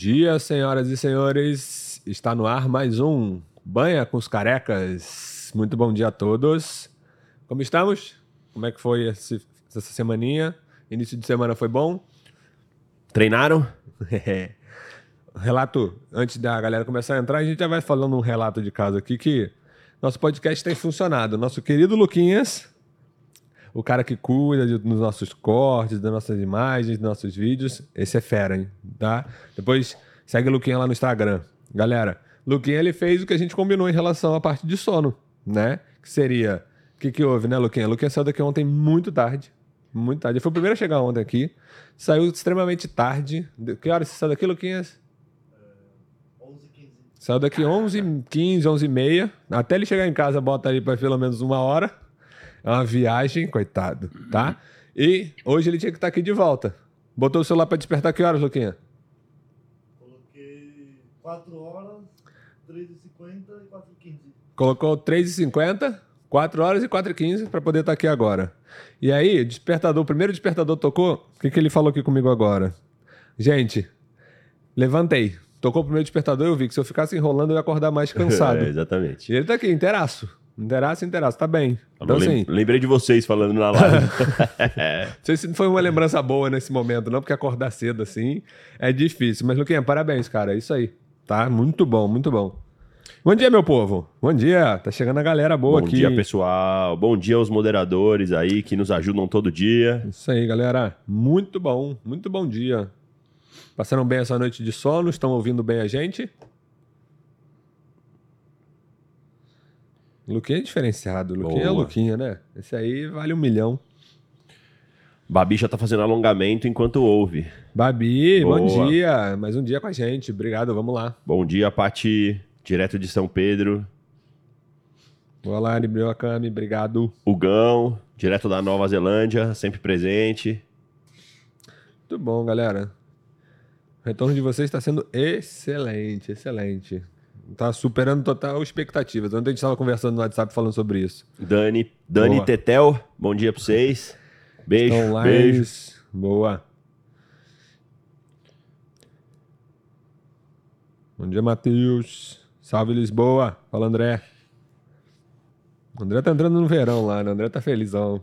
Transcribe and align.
dia, 0.00 0.38
senhoras 0.38 0.88
e 0.88 0.96
senhores. 0.96 2.00
Está 2.06 2.34
no 2.34 2.46
ar 2.46 2.66
mais 2.70 2.98
um 2.98 3.38
Banha 3.62 4.06
com 4.06 4.16
os 4.16 4.26
Carecas. 4.26 5.52
Muito 5.54 5.76
bom 5.76 5.92
dia 5.92 6.08
a 6.08 6.10
todos. 6.10 6.88
Como 7.46 7.60
estamos? 7.60 8.14
Como 8.50 8.64
é 8.64 8.72
que 8.72 8.80
foi 8.80 9.08
esse, 9.08 9.46
essa 9.68 9.82
semaninha? 9.82 10.54
Início 10.90 11.18
de 11.18 11.26
semana 11.26 11.54
foi 11.54 11.68
bom? 11.68 12.02
Treinaram? 13.12 13.66
relato, 15.36 15.94
antes 16.10 16.38
da 16.38 16.58
galera 16.58 16.82
começar 16.82 17.16
a 17.16 17.18
entrar, 17.18 17.36
a 17.36 17.44
gente 17.44 17.58
já 17.58 17.68
vai 17.68 17.82
falando 17.82 18.16
um 18.16 18.20
relato 18.20 18.62
de 18.62 18.70
casa 18.70 18.96
aqui 18.96 19.18
que 19.18 19.52
nosso 20.00 20.18
podcast 20.18 20.64
tem 20.64 20.74
funcionado. 20.74 21.36
Nosso 21.36 21.60
querido 21.60 21.94
Luquinhas, 21.94 22.69
o 23.72 23.82
cara 23.82 24.02
que 24.02 24.16
cuida 24.16 24.66
de, 24.66 24.78
dos 24.78 25.00
nossos 25.00 25.32
cortes, 25.32 25.98
das 25.98 26.12
nossas 26.12 26.40
imagens, 26.40 26.98
dos 26.98 27.08
nossos 27.08 27.34
vídeos, 27.36 27.82
esse 27.94 28.16
é 28.16 28.20
fera, 28.20 28.56
hein? 28.56 28.68
Tá? 28.98 29.26
Depois 29.56 29.96
segue 30.26 30.48
o 30.48 30.52
Luquinha 30.52 30.78
lá 30.78 30.86
no 30.86 30.92
Instagram. 30.92 31.40
Galera, 31.74 32.20
Luquinha 32.46 32.78
ele 32.78 32.92
fez 32.92 33.22
o 33.22 33.26
que 33.26 33.34
a 33.34 33.38
gente 33.38 33.54
combinou 33.54 33.88
em 33.88 33.92
relação 33.92 34.34
à 34.34 34.40
parte 34.40 34.66
de 34.66 34.76
sono, 34.76 35.14
né? 35.46 35.80
Que 36.02 36.08
seria. 36.08 36.64
O 36.96 37.00
que, 37.00 37.10
que 37.10 37.24
houve, 37.24 37.48
né, 37.48 37.56
Luquinha? 37.56 37.86
Luquinha 37.86 38.10
saiu 38.10 38.24
daqui 38.24 38.42
ontem 38.42 38.64
muito 38.64 39.10
tarde. 39.10 39.52
Muito 39.92 40.20
tarde. 40.20 40.34
Ele 40.34 40.40
foi 40.40 40.50
o 40.50 40.52
primeiro 40.52 40.74
a 40.74 40.76
chegar 40.76 41.00
ontem 41.00 41.20
aqui. 41.20 41.50
Saiu 41.96 42.28
extremamente 42.28 42.86
tarde. 42.86 43.48
Que 43.80 43.90
horas 43.90 44.08
você 44.08 44.16
saiu 44.16 44.30
daqui, 44.30 44.46
Luquinhas? 44.46 44.98
Saiu 47.18 47.38
daqui 47.38 47.64
11 47.64 48.24
15 48.30 48.68
11 48.68 48.84
e 48.84 48.88
meia. 48.88 49.32
Até 49.50 49.74
ele 49.74 49.84
chegar 49.84 50.06
em 50.06 50.12
casa, 50.12 50.40
bota 50.40 50.68
ali 50.68 50.80
para 50.80 50.96
pelo 50.96 51.18
menos 51.18 51.40
uma 51.40 51.58
hora. 51.58 51.92
É 52.62 52.70
uma 52.70 52.84
viagem, 52.84 53.46
coitado, 53.46 54.10
tá? 54.30 54.56
E 54.94 55.30
hoje 55.44 55.70
ele 55.70 55.78
tinha 55.78 55.90
que 55.90 55.98
estar 55.98 56.08
aqui 56.08 56.20
de 56.20 56.32
volta. 56.32 56.74
Botou 57.16 57.40
o 57.42 57.44
celular 57.44 57.66
para 57.66 57.78
despertar 57.78 58.12
que 58.12 58.22
horas, 58.22 58.40
Luquinha? 58.40 58.76
Coloquei 59.98 60.98
4 61.22 61.62
horas, 61.62 62.02
3h50 62.68 63.44
e 63.62 63.68
4h15. 63.70 64.18
Colocou 64.56 64.96
3h50, 64.98 65.98
4 66.28 66.62
horas 66.62 66.82
e 66.82 66.88
4h15 66.88 67.48
para 67.48 67.60
poder 67.60 67.80
estar 67.80 67.92
aqui 67.92 68.06
agora. 68.06 68.52
E 69.00 69.10
aí, 69.10 69.44
despertador, 69.44 70.02
o 70.02 70.06
primeiro 70.06 70.32
despertador 70.32 70.76
tocou. 70.76 71.30
O 71.36 71.40
que, 71.40 71.50
que 71.50 71.58
ele 71.58 71.70
falou 71.70 71.90
aqui 71.90 72.02
comigo 72.02 72.28
agora? 72.28 72.74
Gente, 73.38 73.88
levantei. 74.76 75.36
Tocou 75.60 75.82
o 75.82 75.84
primeiro 75.84 76.04
despertador 76.04 76.46
eu 76.46 76.56
vi 76.56 76.68
que 76.68 76.74
se 76.74 76.80
eu 76.80 76.84
ficasse 76.84 77.16
enrolando 77.16 77.50
eu 77.50 77.54
ia 77.54 77.60
acordar 77.60 77.90
mais 77.90 78.12
cansado. 78.14 78.58
É, 78.58 78.68
exatamente. 78.68 79.32
E 79.32 79.36
ele 79.36 79.44
tá 79.44 79.54
aqui, 79.54 79.70
inteiraço. 79.70 80.39
Inteiraço, 80.60 81.04
inteiraço, 81.06 81.38
tá 81.38 81.46
bem. 81.46 81.78
Então, 82.00 82.16
assim, 82.16 82.44
Lembrei 82.46 82.78
de 82.78 82.86
vocês 82.86 83.24
falando 83.24 83.54
na 83.54 83.70
live. 83.70 84.06
não 85.16 85.24
sei 85.24 85.36
se 85.36 85.54
foi 85.54 85.66
uma 85.66 85.80
lembrança 85.80 86.20
boa 86.22 86.50
nesse 86.50 86.70
momento, 86.70 87.10
não, 87.10 87.20
porque 87.20 87.32
acordar 87.32 87.70
cedo 87.70 88.02
assim 88.02 88.42
é 88.78 88.92
difícil. 88.92 89.46
Mas, 89.46 89.56
Luquinha, 89.56 89.82
parabéns, 89.82 90.28
cara. 90.28 90.54
É 90.54 90.58
isso 90.58 90.74
aí. 90.74 90.92
Tá? 91.26 91.48
Muito 91.48 91.86
bom, 91.86 92.06
muito 92.06 92.30
bom. 92.30 92.58
Bom 93.24 93.34
dia, 93.34 93.50
meu 93.50 93.62
povo. 93.62 94.08
Bom 94.20 94.32
dia. 94.32 94.78
Tá 94.78 94.90
chegando 94.90 95.18
a 95.18 95.22
galera 95.22 95.56
boa 95.56 95.80
Bom 95.80 95.86
aqui. 95.86 95.96
dia, 95.96 96.14
pessoal. 96.14 96.96
Bom 96.96 97.16
dia 97.16 97.36
aos 97.36 97.50
moderadores 97.50 98.32
aí 98.32 98.62
que 98.62 98.76
nos 98.76 98.90
ajudam 98.90 99.28
todo 99.28 99.50
dia. 99.52 100.06
Isso 100.08 100.30
aí, 100.30 100.46
galera. 100.46 100.96
Muito 101.06 101.60
bom, 101.60 101.96
muito 102.04 102.30
bom 102.30 102.46
dia. 102.48 102.90
Passaram 103.76 104.04
bem 104.04 104.18
essa 104.20 104.38
noite 104.38 104.62
de 104.62 104.72
sono? 104.72 105.10
Estão 105.10 105.30
ouvindo 105.30 105.62
bem 105.62 105.80
a 105.80 105.86
gente? 105.86 106.30
Luquinha 110.30 110.58
é 110.58 110.62
diferenciado. 110.62 111.34
Luquinha 111.34 111.62
é 111.62 111.66
Boa. 111.66 111.80
Luquinha, 111.80 112.16
né? 112.16 112.38
Esse 112.56 112.76
aí 112.76 113.06
vale 113.08 113.34
um 113.34 113.36
milhão. 113.36 113.78
Babi 115.28 115.56
já 115.56 115.68
tá 115.68 115.76
fazendo 115.76 116.02
alongamento 116.02 116.68
enquanto 116.68 117.02
ouve. 117.02 117.46
Babi, 117.74 118.44
bom 118.44 118.66
Boa. 118.66 118.88
dia. 118.88 119.36
Mais 119.36 119.56
um 119.56 119.62
dia 119.62 119.80
com 119.80 119.88
a 119.88 119.92
gente. 119.92 120.30
Obrigado, 120.30 120.74
vamos 120.74 120.94
lá. 120.94 121.16
Bom 121.26 121.44
dia, 121.44 121.70
Pati, 121.70 122.40
direto 122.64 122.98
de 122.98 123.08
São 123.08 123.26
Pedro. 123.26 123.84
Olá, 125.44 125.78
Nibriokami, 125.80 126.48
obrigado. 126.48 127.12
Hugão, 127.24 127.98
direto 128.16 128.48
da 128.48 128.60
Nova 128.62 128.86
Zelândia, 128.86 129.54
sempre 129.54 129.80
presente. 129.80 130.62
Muito 132.08 132.22
bom, 132.22 132.44
galera. 132.44 132.92
O 134.04 134.08
retorno 134.08 134.34
de 134.34 134.40
vocês 134.40 134.66
está 134.66 134.80
sendo 134.80 135.06
excelente, 135.12 136.32
excelente. 136.32 137.02
Tá 137.56 137.72
superando 137.72 138.22
total 138.22 138.62
expectativas. 138.62 139.34
Ontem 139.34 139.48
a 139.48 139.52
gente 139.52 139.58
estava 139.58 139.76
conversando 139.76 140.14
no 140.14 140.20
WhatsApp 140.20 140.54
falando 140.54 140.72
sobre 140.72 141.00
isso. 141.00 141.26
Dani, 141.38 141.90
Dani 142.08 142.36
Boa. 142.36 142.46
Tetel, 142.46 143.00
bom 143.18 143.34
dia 143.34 143.52
pra 143.52 143.60
vocês. 143.60 144.16
Beijo, 144.66 144.94
beijo. 144.94 145.52
lives. 145.52 146.00
Boa. 146.12 146.64
Bom 151.18 151.28
dia, 151.28 151.42
Matheus. 151.42 152.40
Salve, 152.62 152.94
Lisboa. 152.94 153.58
Fala, 153.70 153.86
André. 153.86 154.22
O 155.98 156.04
André 156.04 156.22
tá 156.22 156.30
entrando 156.30 156.60
no 156.60 156.66
verão 156.68 157.04
lá, 157.04 157.22
né? 157.22 157.30
O 157.30 157.32
André 157.34 157.48
tá 157.48 157.60
felizão. 157.60 158.22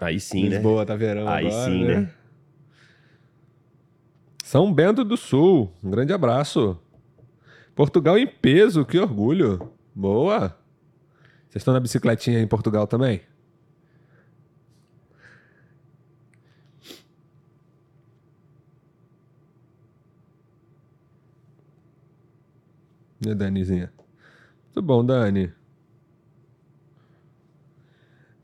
Aí 0.00 0.18
sim, 0.18 0.44
né? 0.44 0.56
Lisboa 0.56 0.84
tá 0.84 0.96
verão 0.96 1.28
Aí 1.28 1.46
agora, 1.46 1.64
sim, 1.64 1.84
né? 1.84 2.10
São 4.42 4.72
Bento 4.72 5.04
do 5.04 5.16
Sul. 5.16 5.72
Um 5.82 5.90
grande 5.90 6.12
abraço. 6.12 6.78
Portugal 7.78 8.18
em 8.18 8.26
peso, 8.26 8.84
que 8.84 8.98
orgulho. 8.98 9.70
Boa. 9.94 10.48
Vocês 11.48 11.60
estão 11.60 11.72
na 11.72 11.78
bicicletinha 11.78 12.40
em 12.40 12.46
Portugal 12.48 12.88
também? 12.88 13.20
A 23.24 23.32
Danizinha? 23.34 23.92
Muito 24.64 24.82
bom, 24.82 25.04
Dani. 25.04 25.52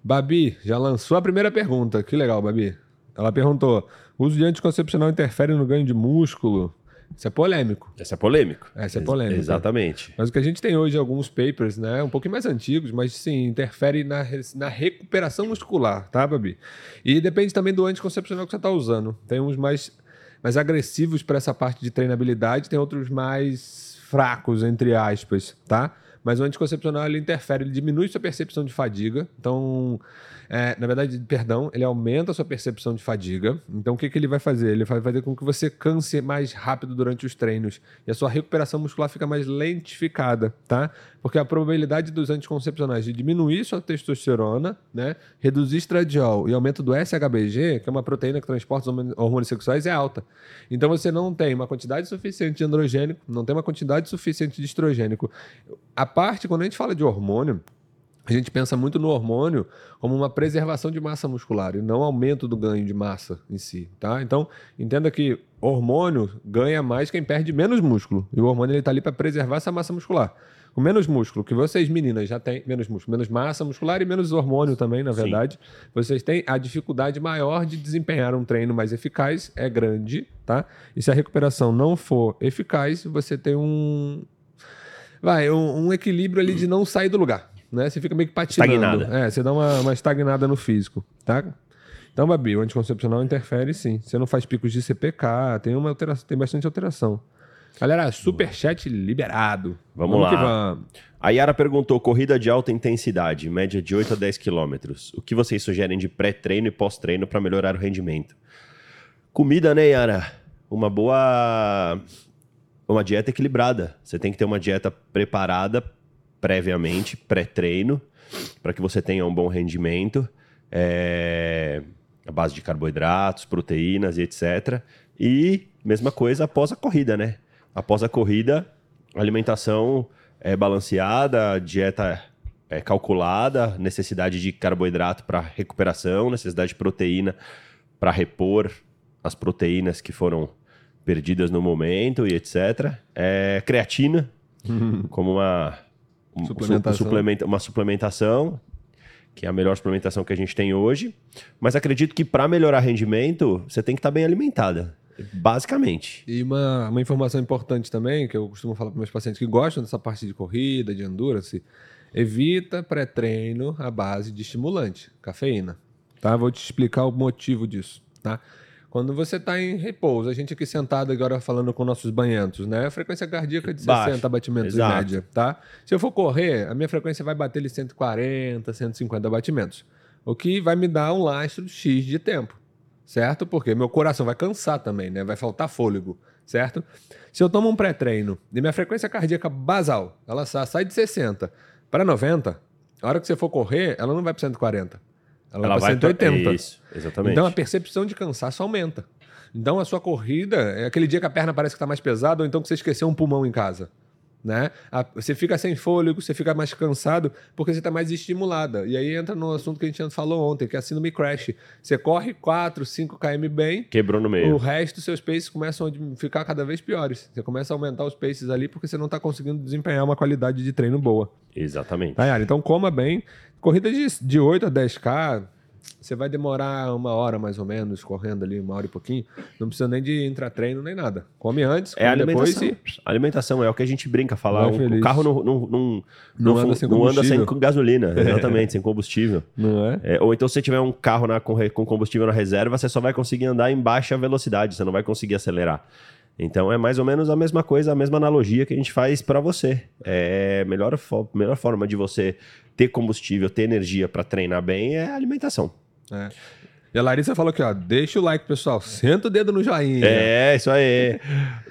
Babi 0.00 0.56
já 0.62 0.78
lançou 0.78 1.16
a 1.16 1.22
primeira 1.22 1.50
pergunta. 1.50 2.04
Que 2.04 2.14
legal, 2.14 2.40
Babi. 2.40 2.78
Ela 3.16 3.32
perguntou: 3.32 3.88
o 4.16 4.26
uso 4.26 4.36
de 4.36 4.44
anticoncepcional 4.44 5.10
interfere 5.10 5.56
no 5.56 5.66
ganho 5.66 5.84
de 5.84 5.92
músculo? 5.92 6.72
Isso 7.16 7.26
é 7.28 7.30
polêmico. 7.30 7.92
Esse 7.98 8.14
é 8.14 8.16
polêmico. 8.16 8.66
Essa 8.74 8.98
é 8.98 9.00
Ex- 9.00 9.06
polêmica. 9.06 9.38
Exatamente. 9.38 10.12
Mas 10.18 10.28
o 10.28 10.32
que 10.32 10.38
a 10.38 10.42
gente 10.42 10.60
tem 10.60 10.76
hoje, 10.76 10.96
alguns 10.98 11.28
papers, 11.28 11.78
né? 11.78 12.02
Um 12.02 12.08
pouquinho 12.08 12.32
mais 12.32 12.44
antigos, 12.46 12.90
mas 12.90 13.12
sim, 13.14 13.44
interfere 13.44 14.02
na, 14.04 14.24
na 14.54 14.68
recuperação 14.68 15.46
muscular, 15.46 16.08
tá, 16.10 16.26
Babi? 16.26 16.58
E 17.04 17.20
depende 17.20 17.52
também 17.54 17.72
do 17.72 17.86
anticoncepcional 17.86 18.44
que 18.46 18.50
você 18.50 18.56
está 18.56 18.70
usando. 18.70 19.16
Tem 19.28 19.40
uns 19.40 19.56
mais, 19.56 19.92
mais 20.42 20.56
agressivos 20.56 21.22
para 21.22 21.36
essa 21.36 21.54
parte 21.54 21.80
de 21.82 21.90
treinabilidade, 21.90 22.68
tem 22.68 22.78
outros 22.78 23.08
mais 23.08 23.98
fracos, 24.08 24.62
entre 24.62 24.94
aspas, 24.94 25.56
tá? 25.66 25.94
Mas 26.22 26.40
o 26.40 26.42
anticoncepcional 26.44 27.06
ele 27.06 27.18
interfere, 27.18 27.64
ele 27.64 27.70
diminui 27.70 28.08
sua 28.08 28.20
percepção 28.20 28.64
de 28.64 28.72
fadiga. 28.72 29.28
Então, 29.38 30.00
é, 30.56 30.76
na 30.78 30.86
verdade, 30.86 31.18
perdão, 31.18 31.68
ele 31.74 31.82
aumenta 31.82 32.30
a 32.30 32.34
sua 32.34 32.44
percepção 32.44 32.94
de 32.94 33.02
fadiga. 33.02 33.60
Então, 33.68 33.94
o 33.94 33.96
que, 33.96 34.08
que 34.08 34.16
ele 34.16 34.28
vai 34.28 34.38
fazer? 34.38 34.70
Ele 34.70 34.84
vai 34.84 35.00
fazer 35.00 35.20
com 35.20 35.34
que 35.34 35.42
você 35.42 35.68
canse 35.68 36.20
mais 36.22 36.52
rápido 36.52 36.94
durante 36.94 37.26
os 37.26 37.34
treinos. 37.34 37.80
E 38.06 38.12
a 38.12 38.14
sua 38.14 38.30
recuperação 38.30 38.78
muscular 38.78 39.10
fica 39.10 39.26
mais 39.26 39.48
lentificada, 39.48 40.54
tá? 40.68 40.92
Porque 41.20 41.40
a 41.40 41.44
probabilidade 41.44 42.12
dos 42.12 42.30
anticoncepcionais 42.30 43.04
de 43.04 43.12
diminuir 43.12 43.64
sua 43.64 43.80
testosterona, 43.80 44.78
né? 44.94 45.16
Reduzir 45.40 45.78
estradiol 45.78 46.48
e 46.48 46.54
aumento 46.54 46.84
do 46.84 46.94
SHBG, 46.94 47.80
que 47.80 47.88
é 47.88 47.90
uma 47.90 48.04
proteína 48.04 48.40
que 48.40 48.46
transporta 48.46 48.84
os 48.84 48.88
hormônios- 48.88 49.14
hormônios 49.18 49.48
sexuais, 49.48 49.86
é 49.86 49.90
alta. 49.90 50.22
Então, 50.70 50.88
você 50.88 51.10
não 51.10 51.34
tem 51.34 51.52
uma 51.52 51.66
quantidade 51.66 52.08
suficiente 52.08 52.58
de 52.58 52.62
androgênico, 52.62 53.20
não 53.26 53.44
tem 53.44 53.56
uma 53.56 53.62
quantidade 53.64 54.08
suficiente 54.08 54.60
de 54.60 54.66
estrogênico. 54.66 55.28
A 55.96 56.06
parte, 56.06 56.46
quando 56.46 56.60
a 56.60 56.64
gente 56.64 56.76
fala 56.76 56.94
de 56.94 57.02
hormônio, 57.02 57.60
a 58.26 58.32
gente 58.32 58.50
pensa 58.50 58.76
muito 58.76 58.98
no 58.98 59.08
hormônio 59.08 59.66
como 60.00 60.14
uma 60.14 60.30
preservação 60.30 60.90
de 60.90 60.98
massa 61.00 61.28
muscular 61.28 61.76
e 61.76 61.82
não 61.82 62.02
aumento 62.02 62.48
do 62.48 62.56
ganho 62.56 62.84
de 62.84 62.94
massa 62.94 63.38
em 63.50 63.58
si, 63.58 63.90
tá? 64.00 64.22
Então, 64.22 64.48
entenda 64.78 65.10
que 65.10 65.38
hormônio 65.60 66.30
ganha 66.44 66.82
mais 66.82 67.10
quem 67.10 67.22
perde 67.22 67.52
menos 67.52 67.80
músculo. 67.80 68.26
E 68.32 68.40
o 68.40 68.46
hormônio 68.46 68.74
ele 68.74 68.82
tá 68.82 68.90
ali 68.90 69.00
para 69.00 69.12
preservar 69.12 69.56
essa 69.56 69.70
massa 69.70 69.92
muscular. 69.92 70.34
Com 70.74 70.80
menos 70.80 71.06
músculo, 71.06 71.44
que 71.44 71.54
vocês 71.54 71.88
meninas 71.88 72.28
já 72.28 72.40
têm 72.40 72.64
menos 72.66 72.88
músculo, 72.88 73.12
menos 73.12 73.28
massa 73.28 73.64
muscular 73.64 74.02
e 74.02 74.04
menos 74.04 74.32
hormônio 74.32 74.74
também, 74.74 75.04
na 75.04 75.12
Sim. 75.12 75.22
verdade, 75.22 75.58
vocês 75.94 76.20
têm 76.20 76.42
a 76.48 76.58
dificuldade 76.58 77.20
maior 77.20 77.64
de 77.64 77.76
desempenhar 77.76 78.34
um 78.34 78.44
treino 78.44 78.74
mais 78.74 78.92
eficaz, 78.92 79.52
é 79.54 79.68
grande, 79.68 80.26
tá? 80.44 80.64
E 80.96 81.00
se 81.00 81.12
a 81.12 81.14
recuperação 81.14 81.70
não 81.70 81.94
for 81.94 82.36
eficaz, 82.40 83.04
você 83.04 83.38
tem 83.38 83.54
um 83.54 84.24
vai, 85.22 85.48
um, 85.48 85.86
um 85.86 85.92
equilíbrio 85.92 86.42
ali 86.42 86.54
de 86.54 86.66
não 86.66 86.84
sair 86.84 87.08
do 87.08 87.16
lugar, 87.16 87.53
né? 87.74 87.90
Você 87.90 88.00
fica 88.00 88.14
meio 88.14 88.28
que 88.28 88.34
patinando. 88.34 88.72
Estagnada. 89.02 89.18
É, 89.18 89.30
você 89.30 89.42
dá 89.42 89.52
uma, 89.52 89.80
uma 89.80 89.92
estagnada 89.92 90.48
no 90.48 90.56
físico, 90.56 91.04
tá? 91.24 91.44
Então, 92.12 92.26
Babi, 92.26 92.56
o 92.56 92.60
anticoncepcional 92.60 93.22
interfere 93.22 93.74
sim. 93.74 94.00
Você 94.00 94.16
não 94.18 94.26
faz 94.26 94.46
picos 94.46 94.72
de 94.72 94.80
CPK, 94.80 95.58
tem 95.62 95.74
uma 95.74 95.88
alteração, 95.88 96.26
tem 96.26 96.38
bastante 96.38 96.64
alteração. 96.64 97.20
Galera, 97.80 98.12
superchat 98.12 98.88
liberado. 98.88 99.76
Vamos 99.96 100.20
lá. 100.20 100.30
que 100.30 100.36
vamos. 100.36 100.84
A 101.20 101.30
Yara 101.30 101.52
perguntou: 101.52 101.98
corrida 101.98 102.38
de 102.38 102.48
alta 102.48 102.70
intensidade, 102.70 103.50
média 103.50 103.82
de 103.82 103.96
8 103.96 104.12
a 104.12 104.16
10 104.16 104.38
quilômetros. 104.38 105.12
O 105.14 105.20
que 105.20 105.34
vocês 105.34 105.62
sugerem 105.62 105.98
de 105.98 106.08
pré-treino 106.08 106.68
e 106.68 106.70
pós-treino 106.70 107.26
para 107.26 107.40
melhorar 107.40 107.74
o 107.74 107.78
rendimento? 107.78 108.36
Comida, 109.32 109.74
né, 109.74 109.88
Yara? 109.88 110.32
Uma 110.70 110.88
boa 110.88 112.00
uma 112.86 113.02
dieta 113.02 113.30
equilibrada. 113.30 113.96
Você 114.04 114.18
tem 114.18 114.30
que 114.30 114.38
ter 114.38 114.44
uma 114.44 114.60
dieta 114.60 114.90
preparada 114.90 115.82
previamente, 116.44 117.16
pré-treino, 117.16 117.98
para 118.62 118.74
que 118.74 118.82
você 118.82 119.00
tenha 119.00 119.24
um 119.24 119.34
bom 119.34 119.48
rendimento, 119.48 120.28
é, 120.70 121.80
a 122.26 122.30
base 122.30 122.54
de 122.54 122.60
carboidratos, 122.60 123.46
proteínas 123.46 124.18
e 124.18 124.22
etc. 124.24 124.82
E 125.18 125.68
mesma 125.82 126.12
coisa 126.12 126.44
após 126.44 126.70
a 126.70 126.76
corrida, 126.76 127.16
né? 127.16 127.36
Após 127.74 128.02
a 128.02 128.10
corrida, 128.10 128.70
alimentação 129.14 130.06
é 130.38 130.54
balanceada, 130.54 131.58
dieta 131.58 132.22
é 132.68 132.78
calculada, 132.82 133.78
necessidade 133.78 134.38
de 134.38 134.52
carboidrato 134.52 135.24
para 135.24 135.40
recuperação, 135.40 136.30
necessidade 136.30 136.68
de 136.68 136.74
proteína 136.74 137.34
para 137.98 138.10
repor 138.10 138.70
as 139.22 139.34
proteínas 139.34 140.02
que 140.02 140.12
foram 140.12 140.50
perdidas 141.06 141.50
no 141.50 141.62
momento 141.62 142.26
e 142.26 142.34
etc. 142.34 142.98
É, 143.14 143.62
creatina, 143.64 144.30
como 145.08 145.32
uma, 145.32 145.70
um, 145.70 145.83
Suplementação. 146.46 146.98
su- 146.98 147.04
suplementa- 147.04 147.44
uma 147.44 147.58
suplementação, 147.58 148.60
que 149.34 149.46
é 149.46 149.48
a 149.48 149.52
melhor 149.52 149.76
suplementação 149.76 150.24
que 150.24 150.32
a 150.32 150.36
gente 150.36 150.54
tem 150.54 150.72
hoje. 150.74 151.14
Mas 151.60 151.74
acredito 151.76 152.14
que 152.14 152.24
para 152.24 152.46
melhorar 152.48 152.80
rendimento, 152.80 153.62
você 153.68 153.82
tem 153.82 153.94
que 153.94 153.98
estar 154.00 154.10
bem 154.10 154.24
alimentada, 154.24 154.96
basicamente. 155.32 156.24
E 156.26 156.42
uma, 156.42 156.88
uma 156.88 157.00
informação 157.00 157.40
importante 157.40 157.90
também, 157.90 158.26
que 158.28 158.36
eu 158.36 158.48
costumo 158.48 158.74
falar 158.74 158.90
para 158.90 158.98
meus 158.98 159.10
pacientes 159.10 159.38
que 159.38 159.46
gostam 159.46 159.82
dessa 159.82 159.98
parte 159.98 160.26
de 160.26 160.32
corrida, 160.34 160.94
de 160.94 161.02
endurance, 161.02 161.62
evita 162.12 162.82
pré-treino 162.82 163.74
à 163.78 163.90
base 163.90 164.30
de 164.32 164.42
estimulante, 164.42 165.10
cafeína. 165.20 165.76
Tá? 166.20 166.36
Vou 166.36 166.50
te 166.50 166.62
explicar 166.62 167.04
o 167.04 167.12
motivo 167.12 167.66
disso. 167.66 168.02
Tá? 168.22 168.40
Quando 168.94 169.12
você 169.12 169.38
está 169.38 169.60
em 169.60 169.74
repouso, 169.76 170.28
a 170.30 170.32
gente 170.32 170.52
aqui 170.52 170.64
sentado 170.64 171.10
agora 171.10 171.40
falando 171.40 171.74
com 171.74 171.84
nossos 171.84 172.12
banhentos, 172.12 172.64
né? 172.64 172.86
A 172.86 172.90
frequência 172.92 173.26
cardíaca 173.26 173.74
de 173.74 173.84
Baixa. 173.84 174.10
60 174.12 174.28
batimentos 174.28 174.74
Exato. 174.76 174.92
em 174.92 174.96
média, 174.98 175.24
tá? 175.34 175.58
Se 175.84 175.92
eu 175.92 175.98
for 175.98 176.12
correr, 176.12 176.68
a 176.68 176.74
minha 176.76 176.88
frequência 176.88 177.24
vai 177.24 177.34
bater 177.34 177.58
ali 177.58 177.68
140, 177.68 178.72
150 178.72 179.28
batimentos. 179.28 179.84
O 180.24 180.32
que 180.32 180.60
vai 180.60 180.76
me 180.76 180.86
dar 180.86 181.12
um 181.12 181.24
lastro 181.24 181.68
X 181.68 182.04
de 182.04 182.20
tempo 182.20 182.56
certo? 183.04 183.44
Porque 183.44 183.74
meu 183.74 183.88
coração 183.88 184.24
vai 184.24 184.34
cansar 184.36 184.78
também, 184.78 185.10
né? 185.10 185.24
Vai 185.24 185.34
faltar 185.36 185.68
fôlego, 185.68 186.16
certo? 186.46 186.82
Se 187.32 187.42
eu 187.42 187.50
tomo 187.50 187.68
um 187.68 187.74
pré-treino 187.74 188.38
e 188.52 188.60
minha 188.60 188.72
frequência 188.72 189.08
cardíaca 189.08 189.48
basal, 189.48 190.18
ela 190.26 190.46
sa- 190.46 190.64
sai 190.64 190.84
de 190.84 190.94
60 190.94 191.52
para 191.90 192.04
90, 192.04 192.58
a 193.02 193.08
hora 193.08 193.20
que 193.20 193.26
você 193.26 193.34
for 193.34 193.50
correr, 193.50 193.96
ela 193.98 194.14
não 194.14 194.22
vai 194.22 194.32
para 194.32 194.40
140. 194.40 195.02
Ela, 195.54 195.78
vai 195.78 195.96
para 195.96 196.08
180. 196.08 196.52
Isso, 196.52 196.80
exatamente. 196.94 197.32
Então 197.32 197.46
a 197.46 197.50
percepção 197.50 198.04
de 198.04 198.14
cansaço 198.14 198.62
aumenta. 198.62 199.04
Então 199.54 199.78
a 199.78 199.84
sua 199.84 200.00
corrida 200.00 200.56
é 200.56 200.86
aquele 200.86 201.06
dia 201.06 201.20
que 201.20 201.26
a 201.26 201.30
perna 201.30 201.54
parece 201.54 201.74
que 201.74 201.76
está 201.76 201.86
mais 201.86 202.00
pesada 202.00 202.42
ou 202.42 202.46
então 202.46 202.60
que 202.60 202.66
você 202.66 202.74
esqueceu 202.74 203.08
um 203.08 203.14
pulmão 203.14 203.46
em 203.46 203.52
casa. 203.52 203.88
Né? 204.44 204.70
A- 204.92 205.06
Você 205.14 205.34
fica 205.34 205.56
sem 205.56 205.74
fôlego, 205.74 206.20
você 206.20 206.34
fica 206.34 206.52
mais 206.52 206.74
cansado 206.74 207.32
porque 207.56 207.72
você 207.72 207.78
está 207.78 207.90
mais 207.90 208.10
estimulada. 208.10 208.86
E 208.86 208.94
aí 208.94 209.16
entra 209.16 209.34
no 209.34 209.52
assunto 209.52 209.80
que 209.80 209.86
a 209.86 209.88
gente 209.88 210.10
falou 210.10 210.52
ontem, 210.52 210.68
que 210.68 210.76
é 210.76 210.78
a 210.78 210.82
síndrome 210.82 211.10
crash. 211.10 211.50
Você 211.82 211.96
corre 211.96 212.34
4, 212.34 212.84
5 212.84 213.18
km 213.18 213.48
bem, 213.48 213.84
Quebrou 213.84 214.20
no 214.20 214.28
o 214.28 214.30
meio. 214.30 214.56
resto 214.58 214.96
dos 214.96 215.04
seus 215.04 215.20
paces 215.20 215.48
começam 215.48 215.86
a 215.86 216.16
ficar 216.16 216.44
cada 216.44 216.62
vez 216.64 216.80
piores. 216.82 217.30
Você 217.32 217.42
começa 217.42 217.72
a 217.72 217.74
aumentar 217.74 218.04
os 218.04 218.14
paces 218.14 218.50
ali 218.50 218.68
porque 218.68 218.86
você 218.86 218.98
não 218.98 219.06
está 219.06 219.18
conseguindo 219.18 219.62
desempenhar 219.62 220.04
uma 220.04 220.14
qualidade 220.14 220.62
de 220.62 220.72
treino 220.74 220.98
boa. 220.98 221.32
Exatamente. 221.56 222.14
Tá? 222.16 222.38
Então 222.38 222.60
coma 222.60 222.90
bem. 222.90 223.22
Corrida 223.62 223.90
de, 223.90 224.06
de 224.20 224.38
8 224.38 224.66
a 224.66 224.70
10K, 224.70 225.44
você 226.00 226.14
vai 226.14 226.28
demorar 226.28 226.94
uma 226.94 227.12
hora 227.14 227.38
mais 227.38 227.58
ou 227.58 227.64
menos, 227.64 228.04
correndo 228.04 228.44
ali, 228.44 228.60
uma 228.60 228.74
hora 228.74 228.86
e 228.86 228.88
pouquinho. 228.88 229.24
Não 229.58 229.68
precisa 229.68 229.88
nem 229.88 230.02
de 230.02 230.26
intratreino 230.26 230.82
nem 230.82 230.94
nada. 230.94 231.26
Come 231.38 231.62
antes, 231.62 231.94
come 231.94 232.06
É 232.06 232.08
alimentação. 232.10 232.60
depois 232.60 232.96
e. 232.96 233.00
Alimentação 233.04 233.64
é 233.64 233.68
o 233.70 233.74
que 233.74 233.82
a 233.82 233.86
gente 233.86 234.08
brinca 234.08 234.36
falar. 234.36 234.68
Vai 234.70 234.86
O, 234.86 234.98
o 234.98 235.00
carro 235.00 235.22
não, 235.22 235.42
não, 235.42 235.60
não, 235.68 236.02
Não 236.38 236.56
anda 236.58 236.74
sem 236.74 236.88
não 236.88 237.06
anda 237.06 237.24
sem 237.24 237.44
gasolina, 237.58 238.14
exatamente, 238.20 238.72
sem 238.72 238.82
combustível. 238.82 239.42
Não 239.56 239.86
é? 239.86 240.00
É, 240.02 240.20
ou 240.22 240.34
então, 240.34 240.46
se 240.48 240.54
você 240.54 240.62
tiver 240.62 240.80
um 240.80 240.92
carro 240.92 241.26
na- 241.26 241.40
com, 241.40 241.56
com 241.70 241.86
combustível 241.86 242.26
na 242.26 242.32
reserva, 242.32 242.76
você 242.76 242.88
só 242.88 243.00
vai 243.00 243.12
conseguir 243.12 243.46
andar 243.46 243.70
em 243.70 243.80
baixa 243.80 244.16
velocidade, 244.18 244.74
você 244.74 244.84
não 244.84 244.92
vai 244.92 245.02
conseguir 245.02 245.34
acelerar. 245.34 245.84
Então 246.36 246.72
é 246.72 246.76
mais 246.76 246.98
ou 246.98 247.04
menos 247.04 247.30
a 247.30 247.36
mesma 247.36 247.62
coisa, 247.62 247.92
a 247.92 247.94
mesma 247.94 248.16
analogia 248.16 248.66
que 248.66 248.74
a 248.74 248.76
gente 248.76 248.92
faz 248.92 249.22
para 249.22 249.38
você. 249.38 249.82
É 250.04 250.62
a 250.66 250.68
melhor, 250.68 250.98
melhor 251.32 251.56
forma 251.56 251.86
de 251.86 251.94
você 251.94 252.36
ter 252.76 252.88
combustível, 252.88 253.48
ter 253.50 253.62
energia 253.62 254.08
para 254.08 254.24
treinar 254.24 254.62
bem 254.62 254.96
é 254.96 255.10
alimentação. 255.10 255.72
É. 256.10 256.28
E 256.92 256.98
a 256.98 257.02
Larissa 257.02 257.34
falou 257.34 257.50
aqui, 257.50 257.60
ó. 257.62 257.72
Deixa 257.72 258.20
o 258.20 258.22
like, 258.22 258.46
pessoal. 258.46 258.80
Senta 258.80 259.26
o 259.26 259.30
dedo 259.30 259.52
no 259.52 259.62
joinha. 259.64 260.06
É, 260.06 260.54
isso 260.54 260.70
aí. 260.70 261.18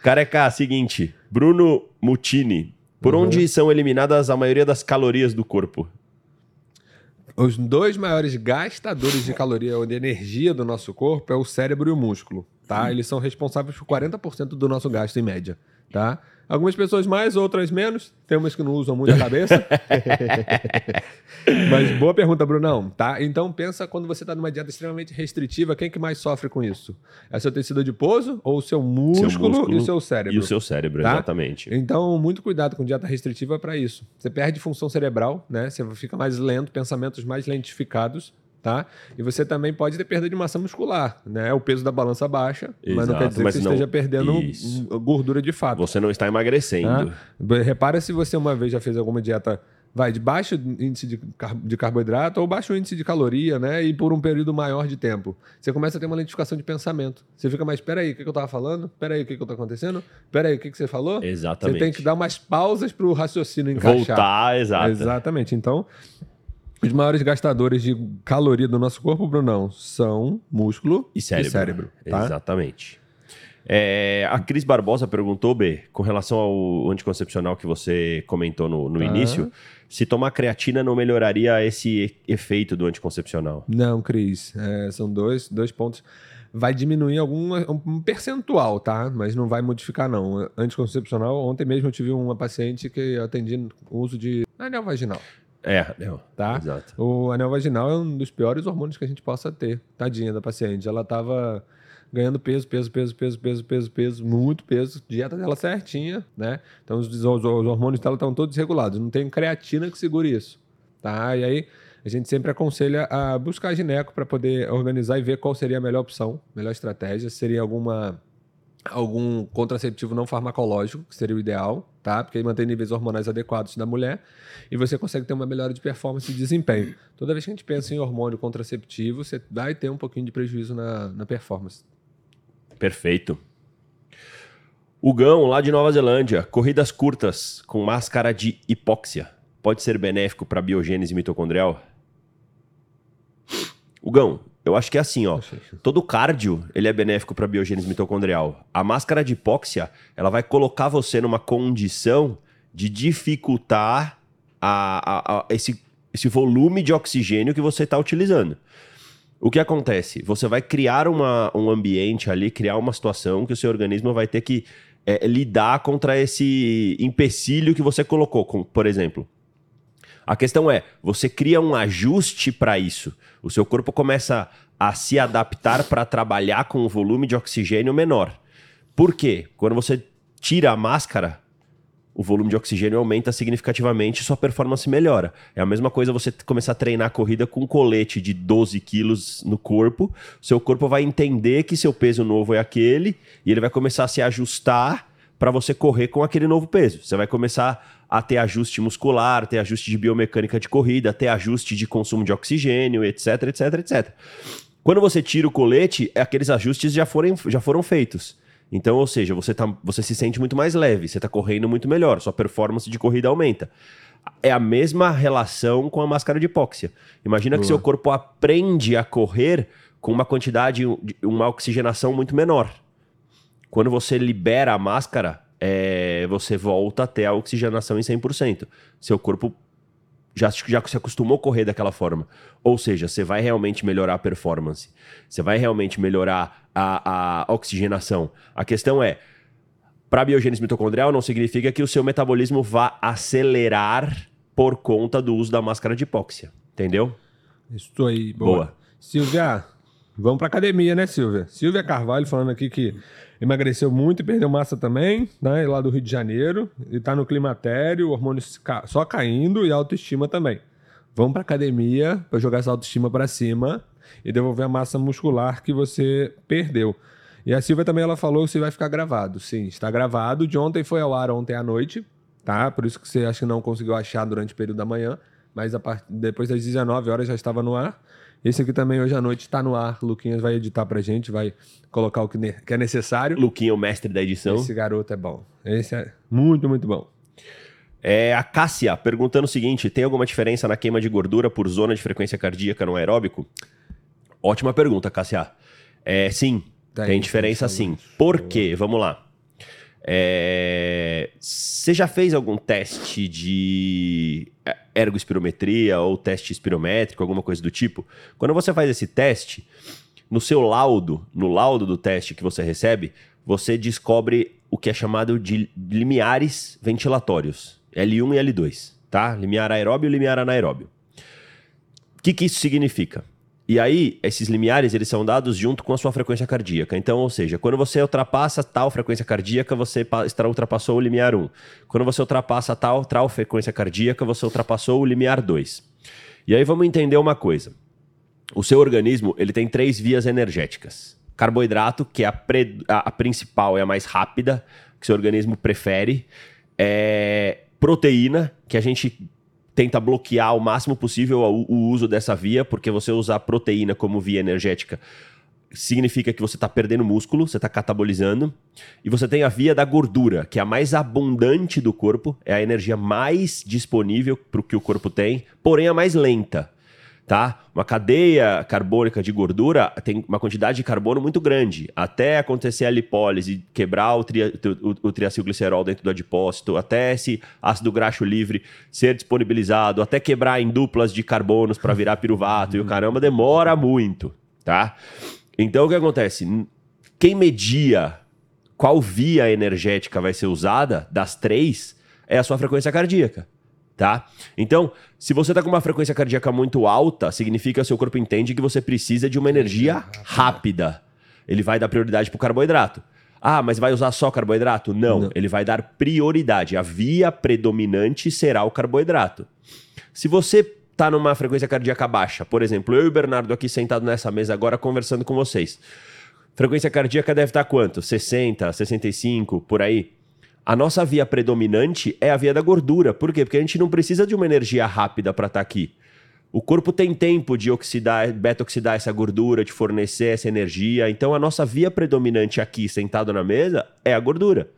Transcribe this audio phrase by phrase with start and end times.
[0.01, 1.15] Careca, seguinte.
[1.31, 2.75] Bruno Mutini.
[2.99, 3.23] Por Uhum.
[3.23, 5.87] onde são eliminadas a maioria das calorias do corpo?
[7.35, 11.89] Os dois maiores gastadores de caloria ou de energia do nosso corpo é o cérebro
[11.89, 12.91] e o músculo, tá?
[12.91, 15.57] Eles são responsáveis por 40% do nosso gasto em média,
[15.91, 16.21] tá?
[16.47, 18.13] Algumas pessoas mais, outras menos.
[18.27, 19.65] Tem umas que não usam muito a cabeça.
[21.69, 23.21] Mas boa pergunta, Brunão, tá?
[23.21, 26.95] Então pensa quando você está numa dieta extremamente restritiva, quem que mais sofre com isso?
[27.31, 30.35] É seu tecido adiposo ou o seu músculo, músculo e o seu cérebro?
[30.35, 31.13] E o seu cérebro, Tá?
[31.13, 31.69] exatamente.
[31.73, 34.05] Então, muito cuidado com dieta restritiva para isso.
[34.17, 35.69] Você perde função cerebral, né?
[35.69, 38.85] Você fica mais lento, pensamentos mais lentificados, tá?
[39.15, 41.53] E você também pode ter perda de massa muscular, né?
[41.53, 44.31] O peso da balança baixa, mas não Exato, quer dizer que você não- esteja perdendo
[44.41, 44.99] Isso.
[44.99, 45.77] gordura de fato.
[45.79, 47.11] Você não está emagrecendo.
[47.45, 47.61] tá?
[47.61, 49.61] Repara se você uma vez já fez alguma dieta
[49.95, 53.83] vai de baixo índice de, car- de carboidrato ou baixo índice de caloria, né?
[53.83, 55.37] E por um período maior de tempo.
[55.61, 57.23] Você começa a ter uma lentificação de pensamento.
[57.37, 58.89] Você fica mais, peraí, o que, que eu tava falando?
[58.99, 60.03] Peraí, o que, que tá acontecendo?
[60.31, 61.23] Peraí, o que, que você falou?
[61.23, 61.77] Exatamente.
[61.77, 63.97] Você tem que dar umas pausas para o raciocínio encaixar.
[64.15, 64.89] Voltar, exato.
[64.89, 65.53] Exatamente.
[65.53, 65.85] Então,
[66.83, 71.89] os maiores gastadores de caloria do nosso corpo, Brunão, são músculo E cérebro.
[72.09, 72.25] tá?
[72.25, 72.99] Exatamente.
[73.65, 78.99] É, a Cris Barbosa perguntou, B, com relação ao anticoncepcional que você comentou no, no
[78.99, 79.05] Tá.
[79.05, 79.49] início,
[79.87, 81.89] se tomar creatina não melhoraria esse
[82.27, 83.63] e- efeito do anticoncepcional.
[83.67, 84.53] Não, Cris.
[84.57, 86.03] É, são dois, dois pontos.
[86.55, 89.09] Vai diminuir algum um percentual, tá?
[89.09, 90.47] Mas não vai modificar, não.
[90.57, 93.55] Anticoncepcional, ontem mesmo eu tive uma paciente que eu atendi
[93.89, 95.19] o uso de anel vaginal.
[95.63, 96.19] É, não.
[96.35, 96.57] Tá?
[96.57, 96.93] Exato.
[97.01, 99.79] O anel vaginal é um dos piores hormônios que a gente possa ter.
[99.97, 100.87] Tadinha da paciente.
[100.87, 101.63] Ela tava
[102.11, 105.01] ganhando peso, peso, peso, peso, peso, peso, peso, muito peso.
[105.07, 106.59] Dieta dela certinha, né?
[106.83, 108.99] Então os, os- os hormônios dela estão todos regulados.
[108.99, 110.59] Não tem creatina que segure isso,
[111.01, 111.35] tá?
[111.37, 111.67] E aí
[112.05, 115.81] a gente sempre aconselha a buscar gineco para poder organizar e ver qual seria a
[115.81, 117.29] melhor opção, melhor estratégia.
[117.29, 118.21] Seria alguma
[118.85, 122.23] algum contraceptivo não farmacológico, que seria o ideal, tá?
[122.23, 124.21] Porque ele mantém níveis hormonais adequados da mulher
[124.69, 126.95] e você consegue ter uma melhora de performance e desempenho.
[127.15, 130.31] Toda vez que a gente pensa em hormônio contraceptivo, você vai ter um pouquinho de
[130.31, 131.83] prejuízo na, na performance.
[132.77, 133.37] Perfeito.
[135.01, 139.29] Hugão, lá de Nova Zelândia, corridas curtas com máscara de hipóxia.
[139.61, 141.81] Pode ser benéfico para a biogênese mitocondrial?
[144.01, 145.39] Hugão, eu acho que é assim, ó.
[145.81, 148.65] Todo cardio, ele é benéfico para a biogênese mitocondrial.
[148.73, 152.37] A máscara de hipóxia, ela vai colocar você numa condição
[152.73, 154.19] de dificultar
[154.61, 155.81] a, a, a esse,
[156.13, 158.57] esse volume de oxigênio que você está utilizando.
[159.39, 160.23] O que acontece?
[160.23, 164.25] Você vai criar uma, um ambiente ali, criar uma situação que o seu organismo vai
[164.25, 164.63] ter que
[165.05, 169.27] é, lidar contra esse empecilho que você colocou, com, por exemplo.
[170.25, 173.13] A questão é, você cria um ajuste para isso.
[173.41, 174.49] O seu corpo começa
[174.79, 178.37] a se adaptar para trabalhar com um volume de oxigênio menor.
[178.95, 179.47] Por quê?
[179.57, 180.03] Quando você
[180.39, 181.39] tira a máscara,
[182.13, 185.33] o volume de oxigênio aumenta significativamente e sua performance melhora.
[185.55, 188.79] É a mesma coisa você começar a treinar a corrida com um colete de 12
[188.79, 190.13] quilos no corpo.
[190.39, 194.07] Seu corpo vai entender que seu peso novo é aquele e ele vai começar a
[194.07, 197.03] se ajustar para você correr com aquele novo peso.
[197.03, 201.75] Você vai começar a ter ajuste muscular, ter ajuste de biomecânica de corrida, ter ajuste
[201.75, 204.11] de consumo de oxigênio, etc, etc, etc.
[204.83, 208.37] Quando você tira o colete, aqueles ajustes já, foram já foram feitos.
[208.71, 211.87] Então, ou seja, você, tá, você se sente muito mais leve, você está correndo muito
[211.87, 213.69] melhor, sua performance de corrida aumenta.
[214.41, 216.91] É a mesma relação com a máscara de hipóxia.
[217.25, 217.61] Imagina Boa.
[217.61, 219.67] que seu corpo aprende a correr
[220.01, 220.85] com uma quantidade,
[221.21, 222.73] uma oxigenação muito menor.
[223.73, 228.67] Quando você libera a máscara, é, você volta até a oxigenação em 100%.
[229.01, 229.51] Seu corpo
[230.35, 232.27] já, já se acostumou a correr daquela forma.
[232.63, 234.91] Ou seja, você vai realmente melhorar a performance.
[235.27, 238.29] Você vai realmente melhorar a, a oxigenação.
[238.53, 239.17] A questão é,
[240.07, 245.51] para biogênese mitocondrial não significa que o seu metabolismo vá acelerar por conta do uso
[245.51, 246.53] da máscara de hipóxia.
[246.73, 247.15] Entendeu?
[247.71, 248.33] Isso aí.
[248.33, 248.51] Boa.
[248.51, 248.77] boa.
[248.99, 249.65] Silvia,
[250.15, 251.47] vamos para academia, né, Silvia?
[251.47, 252.95] Silvia Carvalho falando aqui que
[253.43, 255.67] emagreceu muito e perdeu massa também, né?
[255.67, 256.71] Lá do Rio de Janeiro.
[256.89, 258.41] E tá no climatério, hormônio
[258.85, 260.61] só caindo e autoestima também.
[261.13, 263.83] Vamos pra academia para jogar essa autoestima para cima
[264.23, 266.95] e devolver a massa muscular que você perdeu.
[267.45, 269.41] E a Silvia também ela falou que vai ficar gravado.
[269.41, 270.47] Sim, está gravado.
[270.47, 272.05] De ontem foi ao ar ontem à noite,
[272.45, 272.71] tá?
[272.71, 275.19] Por isso que você acha que não conseguiu achar durante o período da manhã,
[275.53, 275.73] mas
[276.07, 278.01] depois das 19 horas já estava no ar.
[278.43, 279.99] Esse aqui também hoje à noite está no ar.
[280.01, 281.53] Luquinhas vai editar pra gente, vai
[281.89, 283.39] colocar o que, ne que é necessário.
[283.39, 284.55] Luquinha é o mestre da edição.
[284.55, 285.45] Esse garoto é bom.
[285.63, 287.09] Esse é muito, muito bom.
[288.01, 291.95] É a Cássia perguntando o seguinte: tem alguma diferença na queima de gordura por zona
[291.95, 293.47] de frequência cardíaca no aeróbico?
[294.41, 295.51] Ótima pergunta, Cássia.
[296.03, 296.61] É, sim,
[296.93, 297.97] tem, tem diferença sim.
[298.17, 298.75] Por quê?
[298.75, 299.22] Vamos lá.
[300.05, 301.31] É...
[301.39, 304.51] Você já fez algum teste de
[304.93, 308.05] ergoespirometria ou teste espirométrico, alguma coisa do tipo?
[308.37, 309.67] Quando você faz esse teste,
[310.29, 313.13] no seu laudo, no laudo do teste que você recebe,
[313.45, 319.35] você descobre o que é chamado de limiares ventilatórios, L1 e L2, tá?
[319.35, 320.89] Limiar aeróbio e limiar anaeróbio.
[322.17, 323.23] O que, que isso significa?
[323.65, 326.97] E aí, esses limiares, eles são dados junto com a sua frequência cardíaca.
[326.97, 330.05] Então, ou seja, quando você ultrapassa tal frequência cardíaca, você
[330.45, 331.49] ultrapassou o limiar 1.
[331.87, 335.81] Quando você ultrapassa tal, tal frequência cardíaca, você ultrapassou o limiar 2.
[336.45, 337.73] E aí vamos entender uma coisa.
[338.53, 341.17] O seu organismo, ele tem três vias energéticas.
[341.37, 342.79] Carboidrato, que é a, pre...
[342.87, 344.63] a principal e a mais rápida,
[344.99, 346.25] que seu organismo prefere.
[346.77, 347.59] É...
[347.79, 349.29] Proteína, que a gente
[349.75, 354.19] tenta bloquear o máximo possível o, o uso dessa via, porque você usar proteína como
[354.21, 354.99] via energética
[355.73, 358.53] significa que você está perdendo músculo, você está catabolizando.
[359.03, 362.53] E você tem a via da gordura, que é a mais abundante do corpo, é
[362.53, 366.69] a energia mais disponível para o que o corpo tem, porém a mais lenta
[367.25, 367.63] tá?
[367.73, 371.89] Uma cadeia carbônica de gordura tem uma quantidade de carbono muito grande.
[371.95, 377.41] Até acontecer a lipólise, quebrar o, tri, o, o triacilglicerol dentro do adipócito, até esse
[377.61, 382.79] ácido graxo livre ser disponibilizado, até quebrar em duplas de carbonos para virar piruvato e
[382.79, 384.95] o caramba demora muito, tá?
[385.57, 386.67] Então o que acontece?
[387.17, 388.19] Quem media
[388.75, 391.95] qual via energética vai ser usada das três
[392.27, 393.47] é a sua frequência cardíaca
[393.95, 394.27] tá?
[394.57, 398.17] Então, se você está com uma frequência cardíaca muito alta, significa que o seu corpo
[398.17, 401.01] entende que você precisa de uma energia rápida.
[401.47, 403.01] Ele vai dar prioridade para o carboidrato.
[403.41, 404.93] Ah, mas vai usar só carboidrato?
[404.93, 406.77] Não, Não, ele vai dar prioridade.
[406.77, 409.45] A via predominante será o carboidrato.
[410.13, 414.05] Se você está numa frequência cardíaca baixa, por exemplo, eu e o Bernardo aqui sentado
[414.05, 415.77] nessa mesa agora conversando com vocês.
[416.55, 418.01] Frequência cardíaca deve estar quanto?
[418.01, 420.13] 60, 65, por aí.
[420.65, 423.13] A nossa via predominante é a via da gordura.
[423.13, 423.43] Por quê?
[423.43, 425.93] Porque a gente não precisa de uma energia rápida para estar tá aqui.
[426.53, 431.09] O corpo tem tempo de oxidar, beta-oxidar essa gordura, de fornecer essa energia.
[431.09, 434.69] Então, a nossa via predominante aqui, sentado na mesa, é a gordura.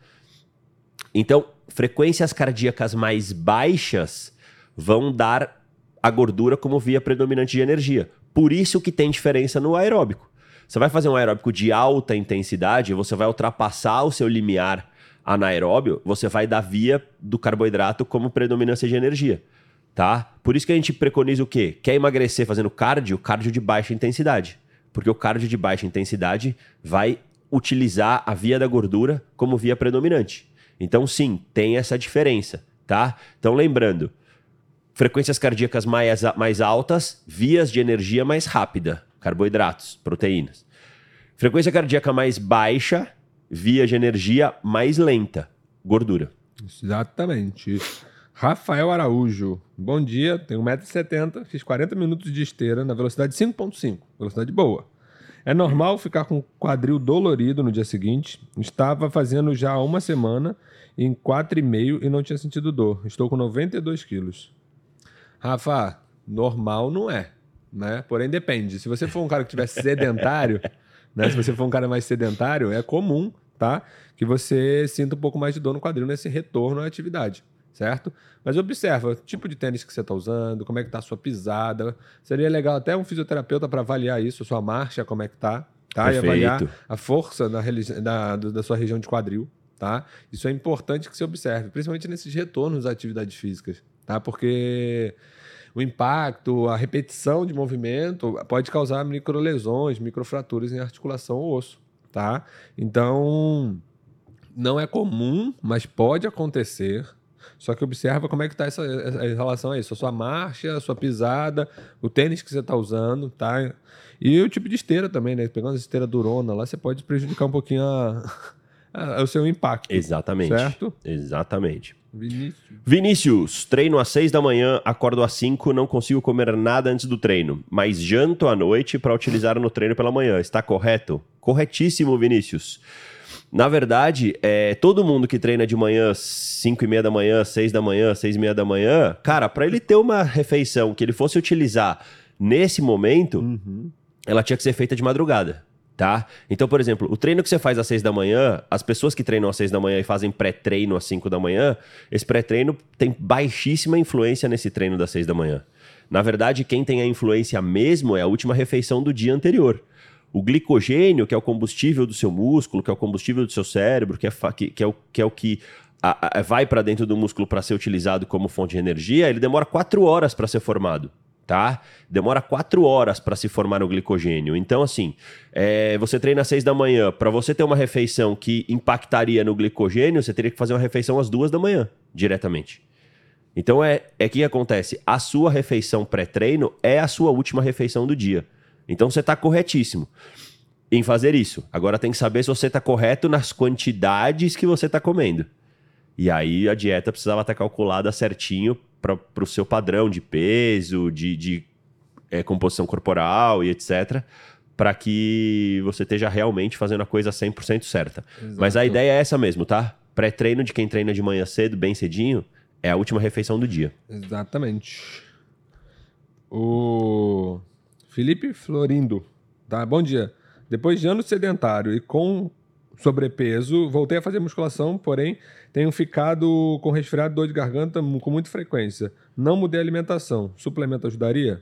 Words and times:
Então, 1.13 1.45
frequências 1.67 2.33
cardíacas 2.33 2.95
mais 2.95 3.31
baixas 3.31 4.33
vão 4.75 5.13
dar 5.15 5.63
a 6.01 6.09
gordura 6.09 6.57
como 6.57 6.79
via 6.79 6.99
predominante 6.99 7.51
de 7.51 7.61
energia. 7.61 8.09
Por 8.33 8.51
isso 8.51 8.81
que 8.81 8.91
tem 8.91 9.11
diferença 9.11 9.59
no 9.59 9.75
aeróbico. 9.75 10.31
Você 10.67 10.79
vai 10.79 10.89
fazer 10.89 11.09
um 11.09 11.15
aeróbico 11.15 11.51
de 11.51 11.71
alta 11.71 12.15
intensidade, 12.15 12.93
você 12.93 13.15
vai 13.15 13.27
ultrapassar 13.27 14.03
o 14.03 14.11
seu 14.11 14.27
limiar 14.27 14.94
anaeróbio, 15.25 16.01
você 16.05 16.27
vai 16.29 16.45
dar 16.45 16.61
via 16.61 17.03
do 17.19 17.39
carboidrato 17.39 18.05
como 18.05 18.29
predominância 18.29 18.87
de 18.87 18.95
energia, 18.95 19.43
tá? 19.95 20.33
Por 20.43 20.55
isso 20.55 20.65
que 20.65 20.71
a 20.71 20.75
gente 20.75 20.93
preconiza 20.93 21.41
o 21.41 21.47
quê? 21.47 21.77
Quer 21.81 21.95
emagrecer 21.95 22.45
fazendo 22.45 22.69
cardio? 22.69 23.17
Cardio 23.17 23.51
de 23.51 23.59
baixa 23.59 23.93
intensidade. 23.93 24.59
Porque 24.93 25.09
o 25.09 25.15
cardio 25.15 25.47
de 25.47 25.57
baixa 25.57 25.85
intensidade 25.85 26.55
vai 26.83 27.17
utilizar 27.51 28.23
a 28.25 28.33
via 28.33 28.59
da 28.59 28.67
gordura 28.67 29.23
como 29.35 29.57
via 29.57 29.75
predominante. 29.75 30.47
Então, 30.79 31.07
sim, 31.07 31.41
tem 31.53 31.77
essa 31.77 31.97
diferença, 31.97 32.63
tá? 32.85 33.15
Então, 33.39 33.53
lembrando, 33.53 34.11
frequências 34.93 35.39
cardíacas 35.39 35.85
mais, 35.85 36.21
mais 36.35 36.61
altas, 36.61 37.23
vias 37.25 37.71
de 37.71 37.79
energia 37.79 38.23
mais 38.23 38.45
rápida, 38.45 39.03
carboidratos, 39.19 39.99
proteínas. 40.03 40.65
Frequência 41.37 41.71
cardíaca 41.71 42.13
mais 42.13 42.37
baixa, 42.37 43.09
via 43.55 43.87
de 43.87 43.95
energia 43.95 44.53
mais 44.61 44.97
lenta, 44.97 45.49
gordura. 45.83 46.29
Exatamente. 46.61 47.79
Rafael 48.33 48.91
Araújo. 48.91 49.61
Bom 49.77 50.03
dia, 50.03 50.37
tenho 50.37 50.61
1,70m, 50.61 51.45
fiz 51.45 51.63
40 51.63 51.95
minutos 51.95 52.33
de 52.33 52.41
esteira 52.41 52.83
na 52.83 52.93
velocidade 52.93 53.33
5.5, 53.33 53.99
velocidade 54.19 54.51
boa. 54.51 54.85
É 55.45 55.53
normal 55.53 55.97
ficar 55.97 56.25
com 56.25 56.43
quadril 56.59 56.99
dolorido 56.99 57.63
no 57.63 57.71
dia 57.71 57.85
seguinte. 57.85 58.45
Estava 58.59 59.09
fazendo 59.09 59.55
já 59.55 59.71
há 59.71 59.81
uma 59.81 60.01
semana 60.01 60.57
em 60.97 61.13
4,5 61.13 62.03
e 62.03 62.09
não 62.09 62.21
tinha 62.21 62.37
sentido 62.37 62.73
dor. 62.73 63.03
Estou 63.05 63.29
com 63.29 63.37
92 63.37 64.03
quilos. 64.03 64.53
Rafa, 65.39 65.97
normal 66.27 66.91
não 66.91 67.09
é, 67.09 67.31
né? 67.71 68.03
Porém 68.05 68.29
depende. 68.29 68.79
Se 68.79 68.89
você 68.89 69.07
for 69.07 69.21
um 69.21 69.29
cara 69.29 69.45
que 69.45 69.47
estiver 69.47 69.67
sedentário, 69.67 70.59
né? 71.15 71.29
Se 71.29 71.37
você 71.37 71.53
for 71.53 71.63
um 71.63 71.69
cara 71.69 71.87
mais 71.87 72.03
sedentário, 72.03 72.73
é 72.73 72.83
comum, 72.83 73.31
tá? 73.57 73.81
Que 74.15 74.25
você 74.25 74.87
sinta 74.87 75.15
um 75.15 75.19
pouco 75.19 75.37
mais 75.37 75.53
de 75.53 75.59
dor 75.59 75.73
no 75.73 75.79
quadril 75.79 76.05
nesse 76.05 76.29
retorno 76.29 76.81
à 76.81 76.85
atividade 76.85 77.43
certo? 77.75 78.11
Mas 78.43 78.57
observa 78.57 79.09
o 79.09 79.15
tipo 79.15 79.47
de 79.47 79.55
tênis 79.55 79.83
que 79.83 79.93
você 79.93 80.01
está 80.01 80.13
usando, 80.13 80.65
como 80.65 80.79
é 80.79 80.81
que 80.81 80.87
está 80.87 80.99
a 80.99 81.01
sua 81.01 81.17
pisada. 81.17 81.95
Seria 82.23 82.49
legal 82.49 82.77
até 82.77 82.95
um 82.95 83.03
fisioterapeuta 83.03 83.67
para 83.67 83.81
avaliar 83.81 84.23
isso, 84.23 84.43
a 84.43 84.45
sua 84.45 84.61
marcha, 84.61 85.03
como 85.03 85.21
é 85.23 85.27
que 85.27 85.35
tá, 85.35 85.67
tá? 85.93 86.11
E 86.11 86.17
avaliar 86.17 86.63
a 86.87 86.97
força 86.97 87.49
da, 87.49 87.61
da, 88.01 88.35
da 88.37 88.63
sua 88.63 88.77
região 88.77 88.97
de 88.97 89.07
quadril, 89.07 89.47
tá? 89.77 90.05
Isso 90.31 90.47
é 90.47 90.51
importante 90.51 91.09
que 91.09 91.17
você 91.17 91.23
observe, 91.25 91.69
principalmente 91.69 92.07
nesses 92.07 92.33
retornos 92.33 92.85
às 92.85 92.93
atividades 92.93 93.35
físicas, 93.35 93.83
tá? 94.05 94.21
Porque 94.21 95.13
o 95.73 95.81
impacto, 95.81 96.69
a 96.69 96.77
repetição 96.77 97.45
de 97.45 97.53
movimento 97.53 98.39
pode 98.47 98.71
causar 98.71 99.03
microlesões, 99.03 99.99
microfraturas 99.99 100.71
em 100.71 100.79
articulação 100.79 101.35
ou 101.35 101.57
osso, 101.57 101.77
tá? 102.15 102.45
Então, 102.77 103.77
não 104.55 104.79
é 104.79 104.87
comum, 104.87 105.53
mas 105.61 105.85
pode 105.85 106.25
acontecer, 106.25 107.05
só 107.59 107.75
que 107.75 107.83
observa 107.83 108.29
como 108.29 108.41
é 108.41 108.47
que 108.47 108.53
está 108.53 108.65
essa, 108.65 108.85
essa, 108.85 109.25
em 109.25 109.35
relação 109.35 109.73
a 109.73 109.77
isso. 109.77 109.93
A 109.93 109.97
sua 109.97 110.13
marcha, 110.13 110.77
a 110.77 110.79
sua 110.79 110.95
pisada, 110.95 111.67
o 112.01 112.09
tênis 112.09 112.41
que 112.41 112.49
você 112.49 112.59
está 112.59 112.73
usando, 112.73 113.29
tá? 113.29 113.69
E 114.21 114.41
o 114.41 114.47
tipo 114.47 114.69
de 114.69 114.75
esteira 114.75 115.09
também, 115.09 115.35
né? 115.35 115.45
Pegando 115.49 115.73
a 115.73 115.75
esteira 115.75 116.07
durona 116.07 116.53
lá, 116.53 116.65
você 116.65 116.77
pode 116.77 117.03
prejudicar 117.03 117.47
um 117.47 117.51
pouquinho 117.51 117.83
a, 117.83 118.23
a, 118.95 119.21
o 119.21 119.27
seu 119.27 119.45
impacto. 119.45 119.91
Exatamente. 119.91 120.55
Certo? 120.55 120.93
Exatamente. 121.03 121.97
Vinícius. 122.15 122.55
Vinícius, 122.85 123.65
treino 123.65 123.99
às 123.99 124.07
6 124.07 124.31
da 124.31 124.41
manhã, 124.41 124.81
acordo 124.85 125.21
às 125.21 125.33
5, 125.33 125.73
não 125.73 125.85
consigo 125.85 126.21
comer 126.21 126.55
nada 126.55 126.89
antes 126.89 127.05
do 127.05 127.17
treino, 127.17 127.63
mas 127.69 127.99
janto 127.99 128.47
à 128.47 128.55
noite 128.55 128.97
para 128.97 129.13
utilizar 129.13 129.59
no 129.59 129.69
treino 129.69 129.95
pela 129.95 130.11
manhã. 130.11 130.39
Está 130.39 130.61
correto? 130.61 131.21
Corretíssimo, 131.41 132.17
Vinícius. 132.17 132.79
Na 133.51 133.67
verdade, 133.67 134.33
é, 134.41 134.75
todo 134.75 135.03
mundo 135.03 135.27
que 135.27 135.37
treina 135.37 135.67
de 135.67 135.75
manhã, 135.75 136.13
5 136.13 136.83
e 136.83 136.87
meia 136.87 137.03
da 137.03 137.11
manhã, 137.11 137.43
6 137.43 137.71
da 137.71 137.81
manhã, 137.81 138.15
6 138.15 138.35
e 138.35 138.39
meia 138.39 138.53
da 138.53 138.65
manhã, 138.65 139.15
cara, 139.23 139.47
para 139.47 139.65
ele 139.65 139.79
ter 139.79 139.95
uma 139.95 140.23
refeição 140.23 140.93
que 140.93 141.03
ele 141.03 141.13
fosse 141.13 141.37
utilizar 141.37 141.99
nesse 142.39 142.81
momento, 142.81 143.39
uhum. 143.39 143.91
ela 144.25 144.43
tinha 144.43 144.57
que 144.57 144.63
ser 144.63 144.73
feita 144.73 144.95
de 144.95 145.03
madrugada. 145.03 145.63
Tá? 145.97 146.27
Então, 146.49 146.67
por 146.67 146.81
exemplo, 146.81 147.07
o 147.09 147.15
treino 147.15 147.41
que 147.41 147.47
você 147.47 147.57
faz 147.57 147.79
às 147.79 147.87
6 147.87 148.01
da 148.01 148.11
manhã, 148.11 148.61
as 148.69 148.83
pessoas 148.83 149.15
que 149.15 149.23
treinam 149.23 149.49
às 149.49 149.55
6 149.55 149.71
da 149.71 149.79
manhã 149.79 149.97
e 149.97 150.03
fazem 150.03 150.29
pré-treino 150.29 150.93
às 150.95 151.05
5 151.05 151.29
da 151.29 151.39
manhã, 151.39 151.77
esse 152.11 152.25
pré-treino 152.25 152.77
tem 152.97 153.15
baixíssima 153.17 153.97
influência 153.97 154.49
nesse 154.49 154.69
treino 154.69 154.97
das 154.97 155.11
6 155.11 155.25
da 155.25 155.33
manhã. 155.33 155.63
Na 156.09 156.21
verdade, 156.21 156.65
quem 156.65 156.83
tem 156.83 157.01
a 157.01 157.05
influência 157.05 157.61
mesmo 157.61 158.17
é 158.17 158.21
a 158.21 158.27
última 158.27 158.53
refeição 158.53 159.01
do 159.01 159.13
dia 159.13 159.33
anterior. 159.33 159.81
O 160.33 160.41
glicogênio, 160.41 161.25
que 161.25 161.33
é 161.33 161.37
o 161.37 161.41
combustível 161.41 162.05
do 162.05 162.13
seu 162.13 162.29
músculo, 162.29 162.83
que 162.83 162.89
é 162.89 162.93
o 162.93 162.97
combustível 162.97 163.45
do 163.45 163.51
seu 163.51 163.63
cérebro, 163.63 164.17
que 164.17 164.27
é, 164.27 164.31
que, 164.55 164.69
que 164.69 164.83
é 164.83 164.87
o 164.87 164.95
que, 165.13 165.21
é 165.21 165.25
o 165.25 165.31
que 165.31 165.61
a, 166.03 166.39
a, 166.39 166.41
vai 166.41 166.65
para 166.65 166.81
dentro 166.81 167.05
do 167.05 167.15
músculo 167.15 167.47
para 167.47 167.61
ser 167.61 167.73
utilizado 167.73 168.25
como 168.25 168.49
fonte 168.49 168.71
de 168.71 168.77
energia, 168.79 169.29
ele 169.29 169.39
demora 169.39 169.65
quatro 169.65 170.03
horas 170.03 170.33
para 170.33 170.45
ser 170.45 170.59
formado. 170.59 171.09
Tá? 171.47 171.81
Demora 172.09 172.41
quatro 172.41 172.83
horas 172.83 173.19
para 173.19 173.35
se 173.35 173.47
formar 173.47 173.83
o 173.83 173.87
glicogênio. 173.87 174.55
Então, 174.55 174.81
assim, 174.81 175.13
é, 175.53 175.95
você 175.99 176.19
treina 176.19 176.41
às 176.41 176.47
seis 176.47 176.63
da 176.63 176.73
manhã. 176.73 177.11
Para 177.11 177.29
você 177.29 177.53
ter 177.53 177.63
uma 177.63 177.75
refeição 177.75 178.35
que 178.35 178.65
impactaria 178.67 179.43
no 179.43 179.53
glicogênio, 179.53 180.23
você 180.23 180.33
teria 180.33 180.49
que 180.49 180.57
fazer 180.57 180.73
uma 180.73 180.79
refeição 180.79 181.19
às 181.19 181.29
duas 181.29 181.51
da 181.51 181.59
manhã, 181.59 181.87
diretamente. 182.13 182.81
Então, 183.55 183.83
é, 183.83 184.03
é 184.17 184.27
que 184.27 184.43
acontece. 184.43 184.99
A 185.05 185.19
sua 185.19 185.51
refeição 185.51 186.03
pré-treino 186.03 186.73
é 186.81 186.99
a 186.99 187.07
sua 187.07 187.29
última 187.29 187.61
refeição 187.61 188.07
do 188.07 188.15
dia. 188.15 188.45
Então 188.87 189.09
você 189.09 189.19
está 189.19 189.35
corretíssimo 189.35 190.07
em 190.91 191.03
fazer 191.03 191.35
isso. 191.35 191.67
Agora 191.71 191.99
tem 191.99 192.11
que 192.11 192.17
saber 192.17 192.43
se 192.43 192.49
você 192.49 192.67
está 192.67 192.79
correto 192.79 193.27
nas 193.27 193.51
quantidades 193.51 194.55
que 194.55 194.65
você 194.65 194.85
está 194.85 194.99
comendo. 194.99 195.45
E 196.17 196.29
aí 196.29 196.69
a 196.69 196.75
dieta 196.75 197.11
precisava 197.11 197.41
estar 197.41 197.55
calculada 197.55 198.11
certinho 198.11 198.77
para 199.01 199.43
o 199.43 199.45
seu 199.45 199.65
padrão 199.65 200.09
de 200.09 200.21
peso, 200.21 201.11
de, 201.11 201.35
de 201.35 201.63
é, 202.31 202.41
composição 202.41 202.85
corporal 202.85 203.63
e 203.63 203.69
etc. 203.69 204.23
Para 204.75 204.93
que 204.93 205.81
você 205.83 206.03
esteja 206.03 206.27
realmente 206.29 206.77
fazendo 206.77 207.01
a 207.01 207.05
coisa 207.05 207.29
100% 207.29 207.83
certa. 207.83 208.25
Exato. 208.41 208.59
Mas 208.59 208.75
a 208.75 208.85
ideia 208.85 209.11
é 209.11 209.19
essa 209.19 209.37
mesmo, 209.37 209.65
tá? 209.65 209.95
Pré-treino 210.13 210.63
de 210.63 210.73
quem 210.73 210.87
treina 210.87 211.13
de 211.13 211.21
manhã 211.21 211.45
cedo, 211.45 211.77
bem 211.77 211.93
cedinho, 211.93 212.43
é 212.81 212.89
a 212.89 212.95
última 212.95 213.19
refeição 213.19 213.59
do 213.59 213.67
dia. 213.67 213.93
Exatamente. 214.09 215.23
O. 216.49 217.59
Felipe 218.09 218.53
Florindo. 218.53 219.25
Tá? 219.67 219.85
Bom 219.85 220.01
dia. 220.01 220.33
Depois 220.69 221.01
de 221.01 221.07
anos 221.07 221.25
sedentário 221.25 221.93
e 221.93 221.99
com 221.99 222.49
sobrepeso, 222.97 223.89
voltei 223.89 224.17
a 224.17 224.21
fazer 224.21 224.39
musculação, 224.39 224.97
porém 224.97 225.37
tenho 225.73 225.91
ficado 225.91 226.79
com 226.81 226.91
resfriado 226.91 227.35
dor 227.35 227.47
de 227.47 227.53
garganta 227.53 228.01
com 228.21 228.31
muita 228.31 228.49
frequência. 228.49 229.11
Não 229.35 229.55
mudei 229.55 229.79
a 229.79 229.83
alimentação. 229.83 230.51
Suplemento 230.55 231.07
ajudaria? 231.07 231.61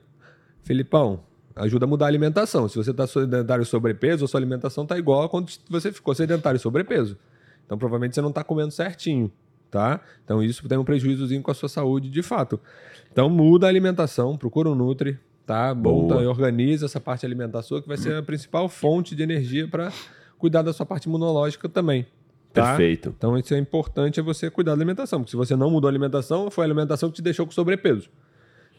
Filipão, 0.64 1.22
ajuda 1.56 1.86
a 1.86 1.88
mudar 1.88 2.06
a 2.06 2.08
alimentação. 2.08 2.68
Se 2.68 2.78
você 2.78 2.92
está 2.92 3.08
sedentário 3.08 3.64
e 3.64 3.66
sobrepeso, 3.66 4.26
a 4.26 4.28
sua 4.28 4.40
alimentação 4.40 4.84
está 4.84 4.98
igual 4.98 5.24
a 5.24 5.30
quando 5.30 5.52
você 5.70 5.92
ficou 5.92 6.14
sedentário 6.14 6.58
e 6.58 6.60
sobrepeso. 6.60 7.18
Então 7.66 7.78
provavelmente 7.78 8.16
você 8.16 8.22
não 8.22 8.30
está 8.30 8.44
comendo 8.44 8.72
certinho, 8.72 9.32
tá? 9.72 10.00
Então 10.24 10.44
isso 10.44 10.68
tem 10.68 10.78
um 10.78 10.84
prejuízozinho 10.84 11.42
com 11.42 11.52
a 11.52 11.54
sua 11.54 11.70
saúde 11.70 12.10
de 12.10 12.22
fato. 12.22 12.60
Então 13.12 13.30
muda 13.30 13.66
a 13.66 13.70
alimentação, 13.70 14.38
procura 14.38 14.70
um 14.70 14.76
Nutri, 14.76 15.18
tá? 15.46 15.74
Monta 15.74 16.16
e 16.16 16.26
organiza 16.26 16.86
essa 16.86 17.00
parte 17.00 17.26
alimentar 17.26 17.62
sua, 17.62 17.82
que 17.82 17.88
vai 17.88 17.98
ser 17.98 18.16
a 18.16 18.24
principal 18.24 18.68
fonte 18.70 19.16
de 19.16 19.24
energia 19.24 19.68
para 19.68 19.92
cuidar 20.44 20.62
da 20.62 20.74
sua 20.74 20.86
parte 20.86 21.06
imunológica 21.06 21.70
também. 21.70 22.06
Tá? 22.52 22.68
Perfeito. 22.68 23.16
Então, 23.18 23.38
isso 23.38 23.54
é 23.54 23.58
importante 23.58 24.20
é 24.20 24.24
você 24.24 24.50
cuidar 24.50 24.72
da 24.72 24.76
alimentação, 24.76 25.20
porque 25.22 25.32
se 25.32 25.38
você 25.38 25.56
não 25.56 25.72
mudou 25.72 25.88
a 25.88 25.92
alimentação, 25.92 26.52
foi 26.52 26.66
a 26.66 26.68
alimentação 26.68 27.10
que 27.10 27.16
te 27.16 27.22
deixou 27.22 27.46
com 27.46 27.54
sobrepeso, 27.54 28.10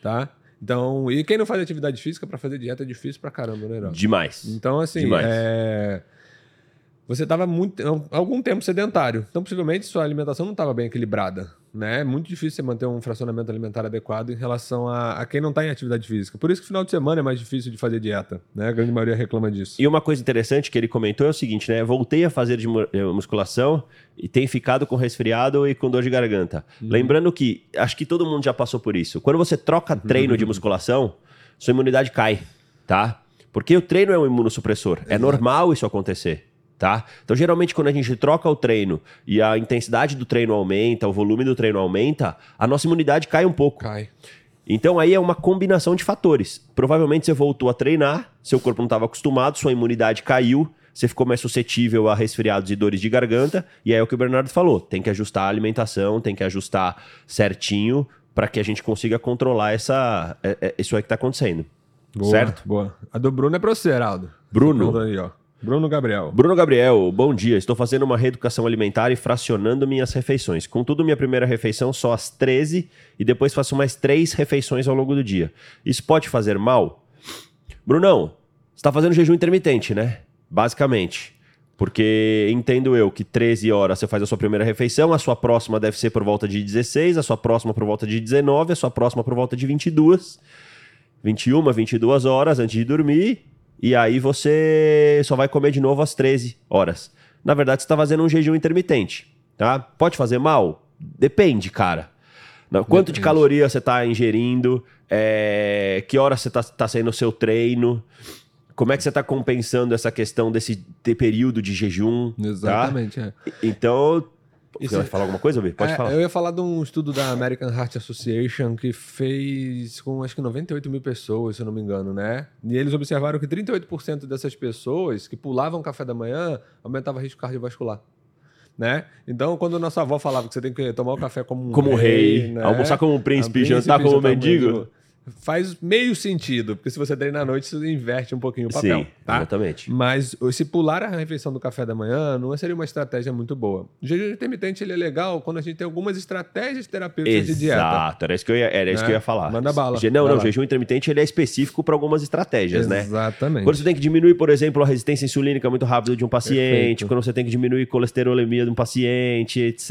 tá? 0.03 0.29
Então, 0.63 1.11
e 1.11 1.25
quem 1.25 1.39
não 1.39 1.47
faz 1.47 1.63
atividade 1.63 2.03
física 2.03 2.27
para 2.27 2.37
fazer 2.37 2.59
dieta 2.59 2.83
é 2.83 2.87
difícil 2.87 3.19
pra 3.19 3.31
caramba, 3.31 3.67
né, 3.67 3.79
Heraldo? 3.79 3.97
Demais. 3.97 4.45
Então, 4.45 4.79
assim, 4.79 5.01
Demais. 5.01 5.25
É 5.27 6.03
você 7.07 7.25
estava 7.25 7.47
muito 7.47 7.83
algum 8.11 8.41
tempo 8.41 8.63
sedentário. 8.63 9.27
Então, 9.29 9.43
possivelmente, 9.43 9.87
sua 9.87 10.05
alimentação 10.05 10.47
não 10.47 10.53
estava 10.53 10.73
bem 10.73 10.87
equilibrada. 10.87 11.51
Né? 11.75 12.03
É 12.03 12.05
muito 12.05 12.29
difícil 12.29 12.53
você 12.53 12.63
manter 12.63 12.87
um 12.87 13.01
fracionamento 13.01 13.51
alimentar 13.51 13.85
adequado 13.85 14.31
em 14.31 14.37
relação 14.37 14.87
a, 14.87 15.15
a 15.15 15.27
quem 15.27 15.41
não 15.41 15.49
está 15.49 15.67
em 15.67 15.71
atividade 15.71 16.07
física. 16.07 16.39
Por 16.39 16.49
isso 16.53 16.61
que 16.61 16.69
final 16.69 16.85
de 16.85 16.91
semana 16.93 17.21
é 17.21 17.23
mais 17.23 17.41
difícil 17.41 17.73
de 17.73 17.77
fazer 17.77 17.99
dieta. 17.99 18.41
Né? 18.55 18.69
A 18.69 18.73
grande 18.73 18.93
maioria 18.93 19.17
reclama 19.17 19.51
disso. 19.51 19.83
E 19.83 19.87
uma 19.87 20.01
coisa 20.01 20.23
interessante 20.23 20.71
que 20.71 20.79
ele 20.79 20.87
comentou 20.87 21.27
é 21.27 21.31
o 21.31 21.33
seguinte, 21.33 21.69
né? 21.69 21.83
Voltei 21.83 22.25
a 22.25 22.31
fazer 22.31 22.57
de 22.59 22.69
eh, 22.93 23.03
musculação 23.07 23.83
e 24.17 24.29
tem 24.29 24.47
ficado 24.47 24.87
com 24.87 24.95
resfriado 24.95 25.67
e 25.67 25.75
com 25.75 25.91
dor 25.91 26.05
de 26.05 26.11
garganta. 26.11 26.65
Uhum. 26.81 26.89
Lembrando 26.91 27.33
que, 27.33 27.65
acho 27.77 27.97
que 27.97 28.07
todo 28.07 28.25
mundo 28.25 28.45
já 28.45 28.55
passou 28.55 28.79
por 28.79 28.95
isso. 28.95 29.21
Quando 29.21 29.37
você 29.37 29.57
troca 29.57 29.97
treino 29.97 30.37
de 30.37 30.47
musculação, 30.47 31.17
sua 31.59 31.73
imunidade 31.73 32.13
cai, 32.13 32.41
tá? 32.87 33.21
Porque 33.53 33.77
o 33.77 33.83
treino 33.83 34.13
é 34.13 34.19
um 34.19 34.27
imunossupressor. 34.27 34.99
É 34.99 35.01
Exato. 35.01 35.15
É 35.15 35.19
normal 35.19 35.73
isso 35.73 35.85
acontecer 35.85 36.54
tá? 36.79 37.05
Então, 37.25 37.37
geralmente, 37.37 37.75
quando 37.75 37.89
a 37.89 37.93
gente 37.93 38.15
troca 38.17 38.49
o 38.49 38.57
treino 38.57 39.01
e 39.27 39.41
a 39.41 39.57
intensidade 39.59 40.17
do 40.17 40.25
treino 40.25 40.53
aumenta, 40.55 41.07
o 41.09 41.13
volume 41.13 41.45
do 41.45 41.55
treino 41.55 41.79
aumenta, 41.79 42.37
a 42.59 42.67
nossa 42.67 42.87
imunidade 42.87 43.29
cai 43.29 43.45
um 43.45 43.53
pouco. 43.53 43.81
Cai. 43.81 44.09
Então 44.67 44.99
aí 44.99 45.13
é 45.13 45.21
uma 45.21 45.35
combinação 45.35 45.95
de 45.95 46.03
fatores. 46.03 46.59
Provavelmente 46.75 47.27
você 47.27 47.33
voltou 47.35 47.69
a 47.69 47.75
treinar, 47.75 48.31
seu 48.43 48.59
corpo 48.59 48.81
não 48.81 48.87
estava 48.87 49.05
acostumado, 49.05 49.59
sua 49.59 49.73
imunidade 49.73 50.23
caiu, 50.23 50.67
você 50.93 51.07
ficou 51.07 51.27
mais 51.27 51.39
suscetível 51.41 52.09
a 52.09 52.15
resfriados 52.15 52.71
e 52.71 52.77
dores 52.77 52.99
de 53.01 53.11
garganta, 53.11 53.67
e 53.85 53.93
aí 53.93 53.99
é 53.99 54.03
o 54.03 54.07
que 54.07 54.15
o 54.15 54.19
Bernardo 54.19 54.49
falou, 54.49 54.81
tem 54.81 55.03
que 55.03 55.11
ajustar 55.11 55.45
a 55.45 55.49
alimentação, 55.49 56.19
tem 56.19 56.35
que 56.35 56.43
ajustar 56.43 56.97
certinho 57.27 58.09
para 58.35 58.49
que 58.49 58.59
a 58.59 58.63
gente 58.63 58.83
consiga 58.83 59.19
controlar 59.19 59.73
essa, 59.73 60.37
é- 60.43 60.57
é- 60.61 60.75
isso 60.79 60.97
aí 60.97 61.03
que 61.03 61.07
está 61.07 61.17
acontecendo. 61.17 61.67
Boa, 62.17 62.31
Certo? 62.31 62.63
Boa. 62.65 62.97
A 63.13 63.19
do 63.19 63.31
Bruno 63.31 63.55
é 63.57 63.59
pra 63.59 63.75
você, 63.75 63.91
Heraldo. 63.91 64.31
Bruno. 64.51 64.91
Bruno 64.93 65.05
aí, 65.05 65.19
ó. 65.19 65.31
Bruno 65.65 65.89
Gabriel. 65.89 66.31
Bruno 66.31 66.55
Gabriel, 66.55 67.11
bom 67.11 67.35
dia. 67.35 67.57
Estou 67.57 67.75
fazendo 67.75 68.03
uma 68.03 68.19
reeducação 68.19 68.67
alimentar 68.67 69.11
e 69.11 69.17
fracionando 69.17 69.89
minhas 69.89 70.13
refeições. 70.13 70.67
Contudo, 70.67 71.03
minha 71.03 71.17
primeira 71.17 71.47
refeição 71.47 71.91
só 71.91 72.13
às 72.13 72.29
13 72.29 72.91
e 73.19 73.25
depois 73.25 73.55
faço 73.55 73.75
mais 73.75 73.97
três 73.97 74.35
refeições 74.35 74.87
ao 74.87 74.95
longo 74.95 75.15
do 75.15 75.25
dia. 75.25 75.51
Isso 75.85 76.05
pode 76.05 76.29
fazer 76.29 76.59
mal? 76.59 77.09
Brunão, 77.87 78.35
você 78.75 78.77
está 78.77 78.93
fazendo 78.93 79.15
jejum 79.15 79.33
intermitente, 79.33 79.95
né? 79.95 80.19
Basicamente. 80.51 81.35
Porque 81.79 82.49
entendo 82.53 82.95
eu 82.95 83.11
que 83.11 83.25
13 83.25 83.73
horas 83.73 83.99
você 83.99 84.07
faz 84.07 84.23
a 84.23 84.27
sua 84.27 84.39
primeira 84.39 84.65
refeição, 84.65 85.13
a 85.13 85.19
sua 85.19 85.35
próxima 85.35 85.81
deve 85.81 85.99
ser 85.99 86.11
por 86.11 86.23
volta 86.23 86.47
de 86.47 86.63
16, 86.63 87.17
a 87.17 87.23
sua 87.23 87.39
próxima 87.39 87.73
por 87.73 87.85
volta 87.85 88.07
de 88.07 88.21
19, 88.21 88.75
a 88.75 88.77
sua 88.77 88.91
próxima 88.91 89.25
por 89.25 89.35
volta 89.35 89.57
de 89.57 89.67
22. 89.67 90.39
21, 91.25 91.73
22 91.73 92.27
horas 92.27 92.59
antes 92.59 92.77
de 92.77 92.85
dormir. 92.85 93.54
E 93.81 93.95
aí 93.95 94.19
você 94.19 95.21
só 95.25 95.37
vai 95.37 95.49
comer 95.49 95.71
de 95.71 95.81
novo 95.81 96.03
às 96.03 96.15
13 96.15 96.57
horas. 96.69 97.13
Na 97.45 97.55
verdade, 97.55 97.83
você 97.83 97.85
está 97.85 97.97
fazendo 97.97 98.23
um 98.23 98.29
jejum 98.29 98.55
intermitente, 98.55 99.35
tá? 99.57 99.79
Pode 99.79 100.17
fazer 100.17 100.39
mal? 100.39 100.87
Depende, 100.99 101.71
cara. 101.71 102.11
Quanto 102.89 103.07
de 103.07 103.13
Depende. 103.13 103.21
caloria 103.21 103.69
você 103.69 103.79
está 103.79 104.05
ingerindo? 104.07 104.83
É, 105.09 106.05
que 106.09 106.19
hora 106.19 106.37
você 106.37 106.49
está 106.49 106.63
tá 106.63 106.89
saindo 106.89 107.11
o 107.11 107.13
seu 107.13 107.31
treino? 107.31 108.03
Como 108.75 108.93
é 108.93 108.97
que 108.97 109.03
você 109.03 109.11
está 109.11 109.23
compensando 109.23 109.95
essa 109.95 110.11
questão 110.11 110.51
desse 110.51 110.85
de 111.05 111.15
período 111.15 111.63
de 111.63 111.73
jejum? 111.73 112.33
tá? 112.33 112.49
Exatamente, 112.49 113.21
é. 113.21 113.33
Então, 113.63 114.25
você 114.81 114.97
vai 114.97 115.07
falar 115.07 115.25
alguma 115.25 115.39
coisa, 115.39 115.61
Bê? 115.61 115.73
Pode 115.73 115.93
É, 115.93 115.97
falar. 115.97 116.13
Eu 116.13 116.21
ia 116.21 116.29
falar 116.29 116.51
de 116.51 116.61
um 116.61 116.83
estudo 116.83 117.13
da 117.13 117.31
American 117.31 117.69
Heart 117.71 117.97
Association 117.97 118.77
que 118.77 118.93
fez 118.93 120.01
com 120.01 120.23
acho 120.23 120.35
que 120.35 120.41
98 120.43 120.91
mil 120.91 121.01
pessoas, 121.01 121.57
se 121.57 121.63
eu 121.63 121.67
não 121.67 121.73
me 121.73 121.81
engano, 121.81 122.13
né? 122.13 122.49
E 122.63 122.77
eles 122.77 122.93
observaram 122.95 123.39
que 123.39 123.47
38% 123.47 124.27
dessas 124.27 124.55
pessoas 124.55 125.27
que 125.29 125.37
pulavam 125.37 125.81
café 125.83 126.05
da 126.05 126.15
manhã 126.15 126.61
aumentava 126.83 127.21
risco 127.21 127.41
cardiovascular. 127.41 128.01
Né? 128.77 129.05
Então, 129.29 129.57
quando 129.57 129.79
nossa 129.79 130.03
avó 130.03 130.19
falava 130.19 130.49
que 130.49 130.55
você 130.55 130.61
tem 130.61 130.73
que 130.73 130.93
tomar 130.93 131.13
o 131.13 131.17
café 131.17 131.45
como 131.45 131.69
um 131.69 131.73
Como 131.73 131.93
um 131.93 131.95
rei, 131.95 132.51
né? 132.51 132.63
almoçar 132.65 132.99
como 132.99 133.15
um 133.15 133.21
príncipe, 133.21 133.63
Ah, 133.63 133.65
jantar 133.65 134.03
como 134.03 134.19
um 134.19 134.21
mendigo. 134.21 134.89
Faz 135.41 135.77
meio 135.81 136.15
sentido, 136.15 136.77
porque 136.77 136.91
se 136.91 136.99
você 136.99 137.17
treina 137.17 137.41
à 137.41 137.45
noite, 137.47 137.67
você 137.67 137.91
inverte 137.91 138.35
um 138.35 138.39
pouquinho 138.39 138.69
o 138.69 138.73
papel. 138.73 138.99
Sim, 138.99 139.07
tá? 139.25 139.37
exatamente. 139.37 139.91
Mas 139.91 140.37
se 140.53 140.65
pular 140.67 141.03
a 141.03 141.09
refeição 141.09 141.51
do 141.51 141.59
café 141.59 141.87
da 141.87 141.95
manhã 141.95 142.37
não 142.39 142.55
seria 142.59 142.75
uma 142.75 142.85
estratégia 142.85 143.33
muito 143.33 143.57
boa. 143.57 143.89
O 144.03 144.07
jejum 144.07 144.33
intermitente 144.35 144.85
ele 144.85 144.93
é 144.93 144.97
legal 144.97 145.41
quando 145.41 145.57
a 145.57 145.61
gente 145.63 145.77
tem 145.77 145.85
algumas 145.87 146.19
estratégias 146.19 146.87
terapêuticas 146.87 147.47
de 147.47 147.55
dieta. 147.55 147.77
Exato, 147.77 148.25
era 148.25 148.35
isso 148.35 148.45
que 148.45 148.53
eu 148.53 148.57
ia, 148.57 148.67
era 148.67 148.91
isso 148.91 149.01
Né? 149.01 149.07
que 149.07 149.13
eu 149.13 149.17
ia 149.17 149.21
falar. 149.21 149.51
Manda 149.51 149.73
bala. 149.73 149.99
Não, 150.03 150.11
não, 150.11 150.25
lá. 150.27 150.37
o 150.37 150.41
jejum 150.41 150.63
intermitente 150.63 151.11
ele 151.11 151.21
é 151.21 151.25
específico 151.25 151.83
para 151.83 151.95
algumas 151.95 152.23
estratégias, 152.23 152.87
né? 152.87 153.01
Exatamente. 153.01 153.65
Quando 153.65 153.77
você 153.77 153.85
tem 153.85 153.95
que 153.95 154.01
diminuir, 154.03 154.35
por 154.35 154.51
exemplo, 154.51 154.83
a 154.83 154.87
resistência 154.87 155.25
insulínica 155.25 155.71
muito 155.71 155.87
rápido 155.87 156.15
de 156.17 156.25
um 156.25 156.29
paciente, 156.29 156.59
Perfeito. 156.59 157.07
quando 157.07 157.23
você 157.25 157.33
tem 157.33 157.45
que 157.47 157.51
diminuir 157.51 157.85
a 157.85 157.87
colesterolemia 157.87 158.65
de 158.65 158.71
um 158.71 158.75
paciente, 158.75 159.59
etc. 159.59 159.91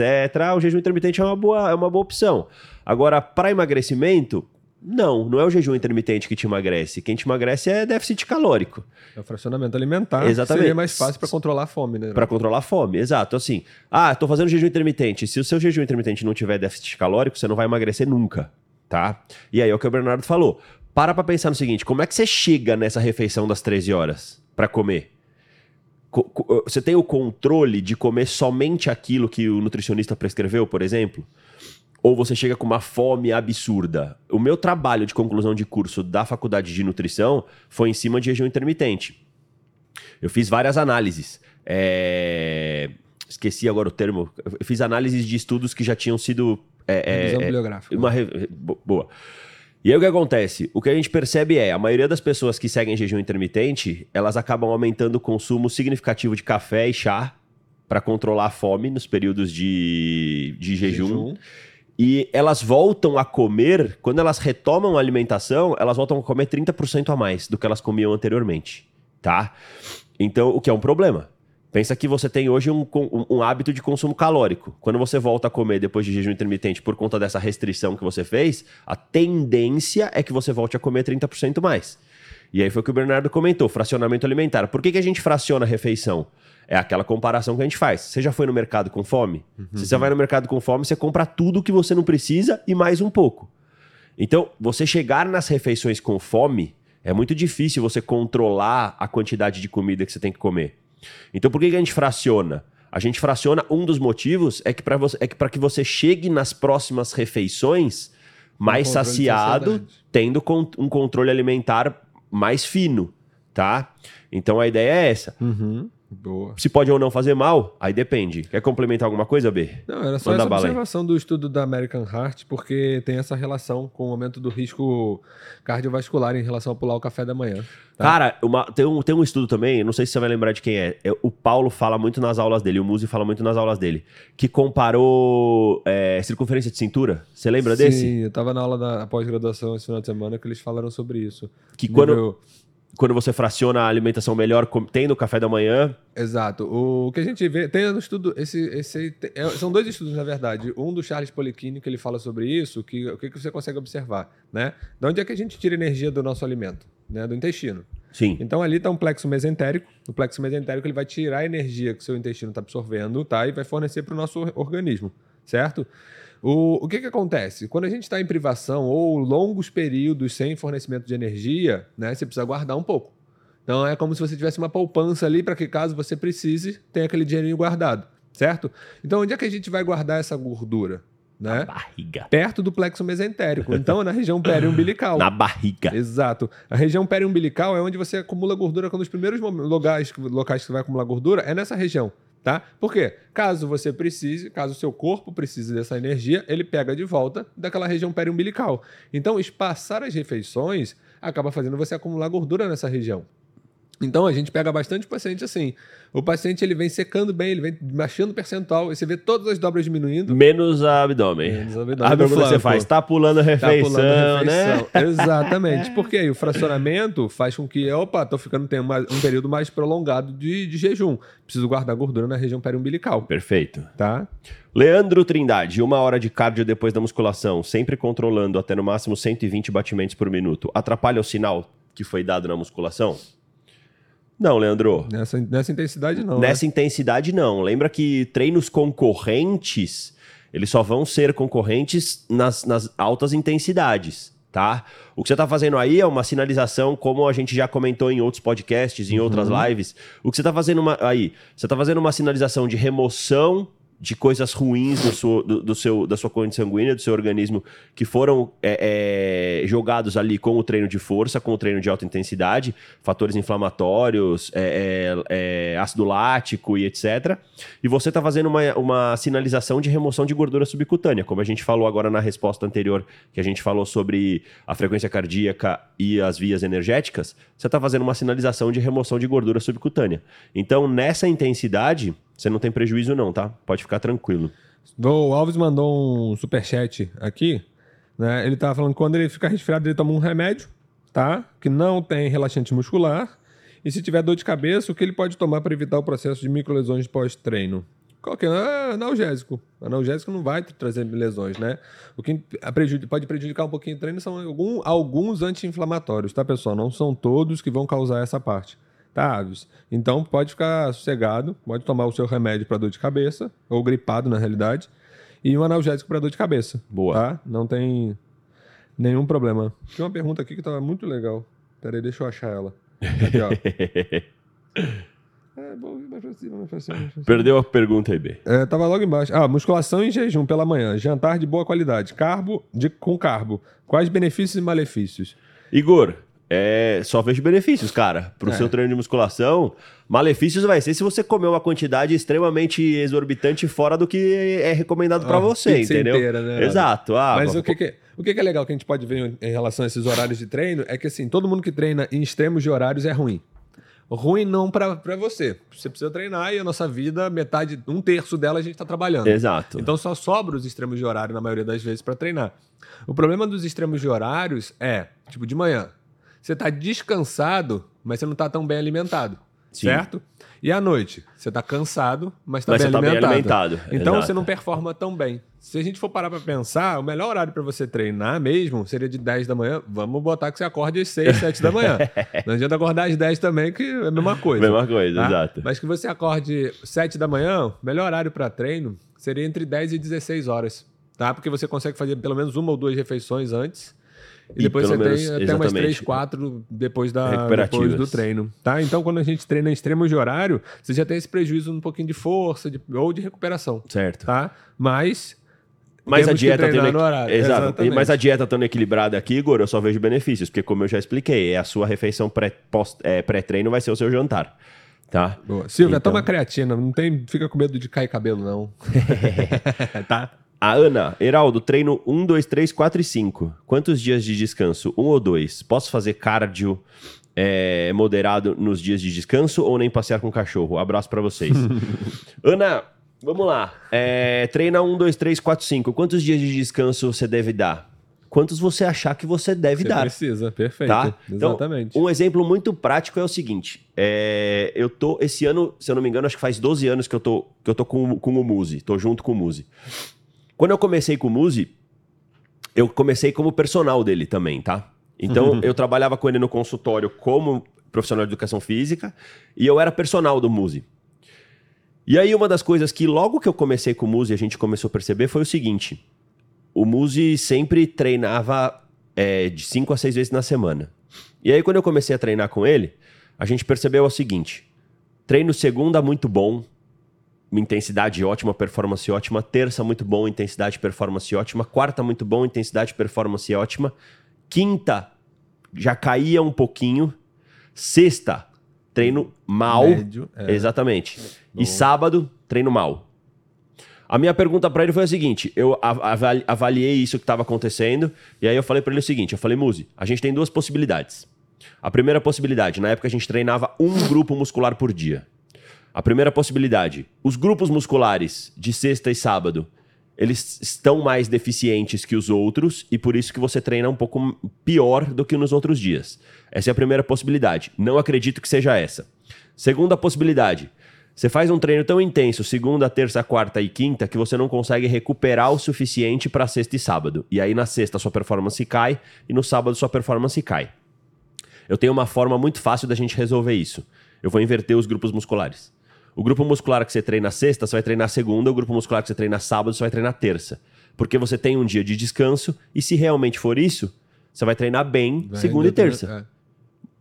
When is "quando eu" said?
450.58-450.78, 471.64-471.84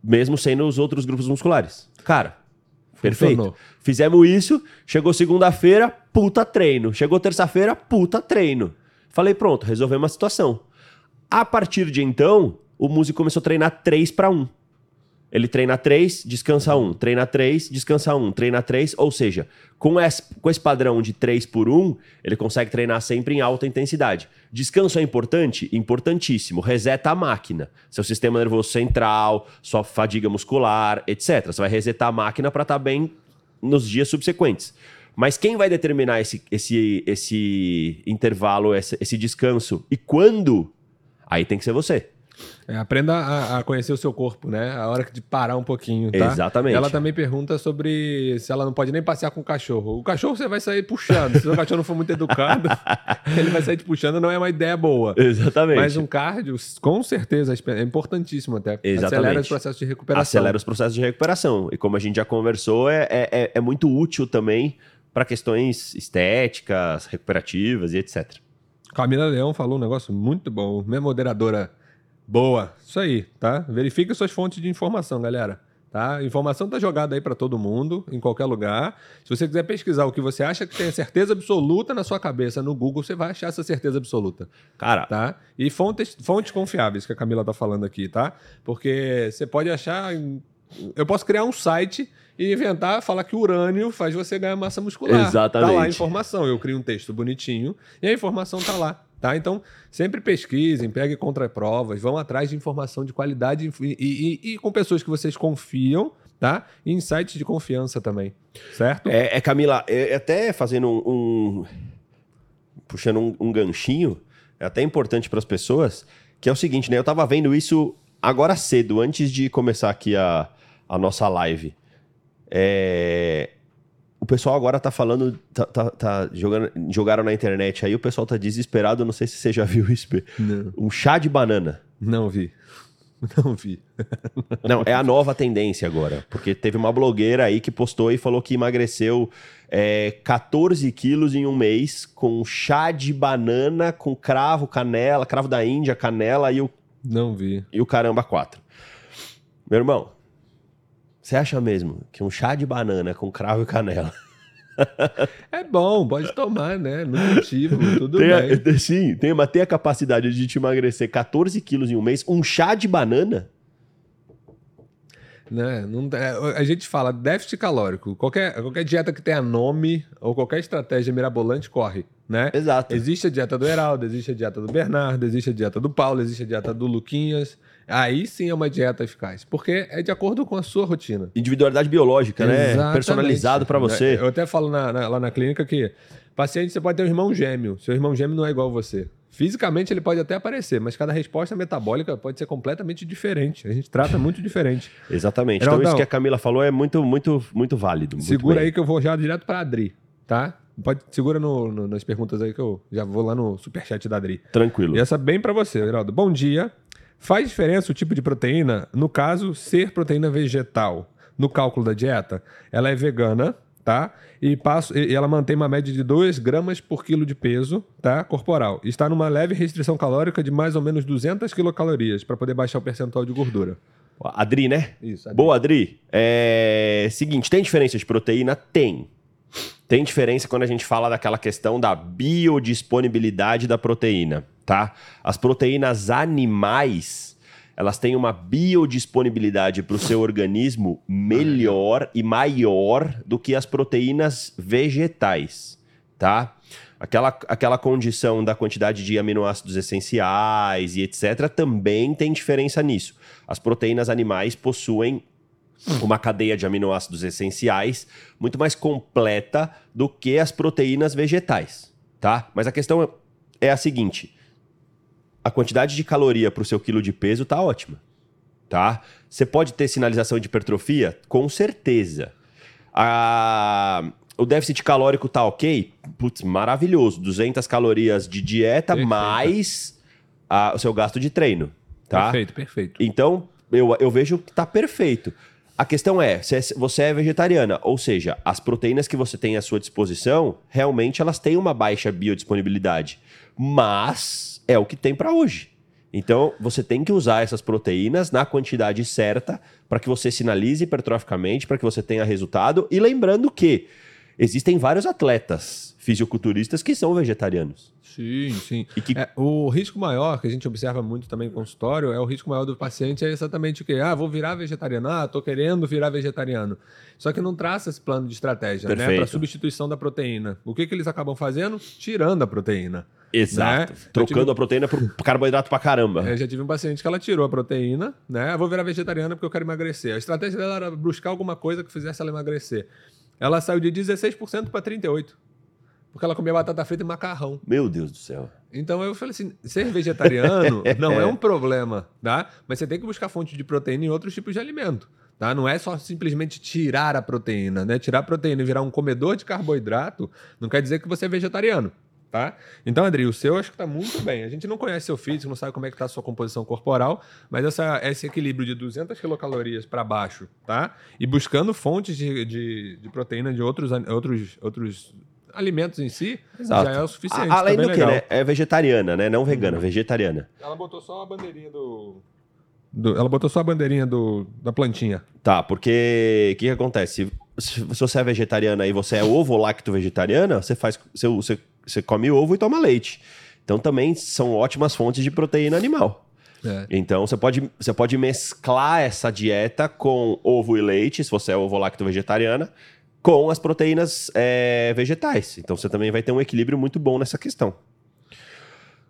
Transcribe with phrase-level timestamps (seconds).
[0.03, 1.89] Mesmo sendo os outros grupos musculares.
[2.03, 2.37] Cara,
[3.01, 3.35] perfeito.
[3.35, 3.57] Funcionou.
[3.81, 6.93] Fizemos isso, chegou segunda-feira, puta treino.
[6.93, 8.73] Chegou terça-feira, puta treino.
[9.09, 10.61] Falei, pronto, resolvemos a situação.
[11.29, 14.47] A partir de então, o músico começou a treinar 3 para 1.
[15.33, 16.93] Ele treina 3, descansa 1.
[16.93, 18.31] Treina 3, descansa 1.
[18.33, 19.47] Treina 3, ou seja,
[19.79, 23.65] com esse, com esse padrão de 3 por 1, ele consegue treinar sempre em alta
[23.65, 24.29] intensidade.
[24.51, 25.67] Descanso é importante?
[25.73, 26.61] Importantíssimo.
[26.61, 27.71] Reseta a máquina.
[27.89, 31.47] Seu sistema nervoso central, sua fadiga muscular, etc.
[31.47, 33.11] Você vai resetar a máquina para estar bem
[33.59, 34.71] nos dias subsequentes.
[35.15, 40.71] Mas quem vai determinar esse, esse, esse intervalo, esse, esse descanso e quando?
[41.25, 42.12] Aí tem que ser você.
[42.67, 44.71] É, aprenda a, a conhecer o seu corpo, né?
[44.71, 46.27] A hora de parar um pouquinho, tá?
[46.27, 46.75] Exatamente.
[46.75, 49.99] Ela também pergunta sobre se ela não pode nem passear com o cachorro.
[49.99, 51.39] O cachorro você vai sair puxando.
[51.39, 52.69] Se o cachorro não for muito educado,
[53.37, 55.13] ele vai sair te puxando, não é uma ideia boa.
[55.17, 55.77] Exatamente.
[55.79, 58.79] Mas um cardio, com certeza, é importantíssimo até.
[58.83, 59.15] Exatamente.
[59.15, 60.21] Acelera os processos de recuperação.
[60.21, 61.69] acelera os processos de recuperação.
[61.71, 64.77] E como a gente já conversou, é, é, é- é muito útil também
[65.13, 68.31] para questões estéticas, recuperativas e etc.
[68.95, 70.83] Camila Leão falou um negócio muito bom.
[70.87, 71.71] Minha moderadora
[72.33, 72.73] boa.
[72.83, 73.59] Isso aí, tá?
[73.59, 75.61] Verifique suas fontes de informação, galera.
[75.91, 76.15] Tá?
[76.15, 78.99] A informação tá jogada aí para todo mundo, em qualquer lugar.
[79.23, 82.63] Se você quiser pesquisar o que você acha que tem certeza absoluta na sua cabeça
[82.63, 85.37] no Google, você vai achar essa certeza absoluta, Cara, tá?
[85.55, 88.33] E fontes, fontes confiáveis que a Camila tá falando aqui, tá?
[88.63, 90.11] Porque você pode achar.
[90.95, 95.27] Eu posso criar um site e inventar, falar que urânio faz você ganhar massa muscular.
[95.27, 95.69] Exatamente.
[95.69, 96.47] Tá lá a informação.
[96.47, 99.05] Eu crio um texto bonitinho e a informação tá lá.
[99.23, 99.37] Tá?
[99.37, 104.69] Então, sempre pesquisem, peguem contraprovas, vão atrás de informação de qualidade e, e- e- com
[104.69, 106.67] pessoas que vocês confiam, tá?
[106.85, 108.33] E em sites de confiança também,
[108.73, 109.07] certo?
[109.09, 111.09] é, é, Camila, é, até fazendo um.
[111.61, 111.65] um-
[112.85, 114.19] puxando um, um ganchinho,
[114.59, 116.05] é até importante para as pessoas,
[116.41, 116.97] que é o seguinte, né?
[116.97, 120.49] Eu tava vendo isso agora cedo, antes de começar aqui a,
[120.89, 121.73] a nossa live.
[122.51, 123.51] É,
[124.23, 128.25] o pessoal agora tá falando, tá, tá- tá jogando, jogaram na internet aí, o pessoal
[128.25, 130.07] tá desesperado, não sei se você já viu isso,
[130.77, 131.81] um chá de banana.
[131.99, 132.51] não vi.
[133.41, 133.79] Não vi.
[134.67, 136.25] Não, é a nova tendência agora.
[136.29, 139.29] Porque teve uma blogueira aí que postou e falou que emagreceu
[139.69, 145.63] é, 14 quilos em um mês com chá de banana, com cravo, canela, cravo da
[145.63, 146.69] Índia, canela e o,
[147.01, 147.63] Não vi.
[147.71, 148.59] e o caramba 4.
[149.71, 150.09] Meu irmão,
[151.23, 154.13] você acha mesmo que um chá de banana com cravo e canela
[155.51, 157.05] É bom, pode tomar, né?
[157.05, 158.73] Nutritivo, tudo tem, bem.
[158.73, 162.25] a, sim, tem, mas tem a capacidade de te emagrecer 14 quilos em um mês?
[162.27, 163.49] Um chá de banana?
[165.49, 165.85] Né?
[165.85, 168.15] Não, é, a gente fala déficit calórico.
[168.15, 172.49] Qualquer, qualquer dieta que tenha nome ou qualquer estratégia mirabolante corre, né?
[172.53, 172.93] Exato.
[172.95, 176.19] Existe a dieta do Heraldo, existe a dieta do Bernardo, existe a dieta do Paulo,
[176.21, 177.57] existe a dieta do Luquinhas.
[177.87, 181.29] Aí sim é uma dieta eficaz, porque é de acordo com a sua rotina.
[181.35, 182.71] Individualidade biológica, né?
[182.71, 182.93] Exatamente.
[182.93, 184.17] Personalizado pra você.
[184.19, 185.91] Eu até falo na- na- lá na clínica que
[186.35, 187.77] paciente você pode ter um irmão gêmeo.
[187.79, 189.07] Seu irmão gêmeo não é igual a você.
[189.29, 193.67] Fisicamente ele pode até aparecer, mas cada resposta metabólica pode ser completamente diferente.
[193.67, 194.91] A gente trata muito diferente.
[195.09, 195.63] Exatamente.
[195.65, 198.15] Então, isso que a Camila falou é muito, muito, muito válido.
[198.15, 198.65] muito Segura bem.
[198.65, 199.93] aí que eu vou já direto para Adri,
[200.27, 200.57] tá?
[200.81, 204.17] Pode segura no- no- nas perguntas aí que eu já vou lá no superchat da
[204.17, 204.41] Adri.
[204.51, 204.95] Tranquilo.
[204.95, 206.11] E essa bem para você, Geraldo.
[206.11, 206.71] Bom dia.
[207.19, 212.43] Faz diferença o tipo de proteína, no caso, ser proteína vegetal, no cálculo da dieta?
[212.71, 214.13] Ela é vegana, tá?
[214.41, 218.23] E, passo, e ela mantém uma média de 2 gramas por quilo de peso, tá?
[218.25, 218.81] Corporal.
[218.83, 222.81] Está numa leve restrição calórica de mais ou menos 200 quilocalorias para poder baixar o
[222.81, 223.77] percentual de gordura.
[224.21, 224.91] Adri, né?
[225.01, 225.29] Isso.
[225.29, 225.37] Adri.
[225.37, 225.99] Boa, Adri.
[226.11, 227.07] É...
[227.11, 228.55] Seguinte, tem diferença de proteína?
[228.55, 229.07] Tem.
[229.87, 234.93] Tem diferença quando a gente fala daquela questão da biodisponibilidade da proteína, tá?
[235.23, 237.37] As proteínas animais,
[237.75, 244.53] elas têm uma biodisponibilidade para o seu organismo melhor e maior do que as proteínas
[244.57, 245.77] vegetais,
[246.17, 246.55] tá?
[246.99, 251.49] Aquela, aquela condição da quantidade de aminoácidos essenciais e etc.
[251.53, 253.15] também tem diferença nisso.
[253.45, 255.21] As proteínas animais possuem
[256.01, 258.07] uma cadeia de aminoácidos essenciais
[258.39, 262.49] muito mais completa do que as proteínas vegetais, tá?
[262.53, 263.07] Mas a questão
[263.59, 264.35] é a seguinte:
[265.43, 267.99] a quantidade de caloria para o seu quilo de peso tá ótima,
[268.69, 269.01] tá?
[269.29, 271.19] Você pode ter sinalização de hipertrofia?
[271.27, 272.31] Com certeza.
[272.93, 274.11] A...
[274.37, 275.93] O déficit calórico tá ok?
[276.17, 277.21] Putz, maravilhoso.
[277.21, 279.07] 200 calorias de dieta Perfeito.
[279.07, 280.01] mais
[280.49, 281.71] a- o seu gasto de treino,
[282.09, 282.23] tá?
[282.25, 283.03] Perfeito, perfeito.
[283.03, 285.31] Então, eu, eu vejo que tá perfeito.
[285.75, 289.61] A questão é, é- você é vegetariana, ou seja, as proteínas que você tem à
[289.61, 293.19] sua disposição, realmente elas têm uma baixa biodisponibilidade.
[293.57, 295.71] Mas é o que tem para hoje.
[296.13, 299.59] Então, você tem que usar essas proteínas na quantidade certa
[299.89, 302.87] para que você sinalize hipertroficamente, para que você tenha resultado.
[302.91, 303.87] E lembrando que
[304.37, 307.93] existem vários atletas fisiculturistas que são vegetarianos.
[308.03, 308.85] Sim, sim.
[309.03, 312.25] Que- É, o risco maior, que a gente observa muito também no consultório, é o
[312.25, 313.93] risco maior do paciente é exatamente o quê?
[313.95, 315.09] Ah, vou virar vegetariano.
[315.09, 316.77] Ah, tô querendo virar vegetariano.
[317.17, 318.95] Só que não traça esse plano de estratégia, né?
[318.95, 319.17] Perfeito.
[319.19, 320.59] Para substituição da proteína.
[320.63, 321.79] O que, que eles acabam fazendo?
[321.79, 323.07] Tirando a proteína.
[323.31, 323.93] Exato.
[323.93, 323.97] Né?
[324.13, 326.21] Trocando tive- a proteína por carboidrato pra caramba.
[326.21, 328.53] Eu já tive um paciente que ela tirou a proteína, né?
[328.53, 330.13] Eu vou virar vegetariana porque eu quero emagrecer.
[330.13, 332.87] A estratégia dela era buscar alguma coisa que fizesse ela emagrecer.
[333.39, 335.33] Ela saiu de 16% para 38%.
[336.11, 337.59] Porque ela comia batata frita e macarrão.
[337.65, 338.47] Meu Deus do céu.
[338.71, 342.49] Então eu falei assim: ser vegetariano não é um problema, tá?
[342.67, 345.09] Mas você tem que buscar fonte de proteína em outros tipos de alimento.
[345.39, 345.55] Tá?
[345.55, 347.97] Não é só simplesmente tirar a proteína, né?
[347.97, 350.29] Tirar a proteína e virar um comedor de carboidrato
[350.59, 351.91] não quer dizer que você é vegetariano.
[352.33, 352.57] Tá?
[352.83, 354.43] Então, Adri, o seu acho que está muito bem.
[354.43, 356.65] A gente não conhece seu físico, não sabe como é que está a sua composição
[356.65, 360.95] corporal, mas essa, esse equilíbrio de 200 quilocalorias para baixo, tá?
[361.19, 365.13] E buscando fontes de, de, de proteína de outros, outros, outros
[365.53, 366.85] alimentos em si, Exato.
[366.85, 367.51] já é o suficiente.
[367.51, 368.15] A- além tá bem do que, legal.
[368.15, 368.23] né?
[368.31, 369.29] É vegetariana, né?
[369.29, 370.49] Não vegana, vegetariana.
[370.59, 372.15] Ela botou só a bandeirinha do.
[372.91, 375.23] do- ela botou só a bandeirinha do, da plantinha.
[375.43, 377.31] Tá, porque o que, que acontece?
[377.59, 380.99] Se, se você é vegetariana e você é ovo lacto vegetariana, você faz.
[381.13, 383.21] Você, você, você come ovo e toma leite.
[383.63, 386.25] Então também são ótimas fontes de proteína animal.
[386.65, 386.85] É.
[386.89, 391.57] Então você pode, você pode mesclar essa dieta com ovo e leite, se você é
[391.57, 392.71] ovo lacto vegetariana,
[393.21, 395.57] com as proteínas é, vegetais.
[395.57, 397.73] Então você também vai ter um equilíbrio muito bom nessa questão.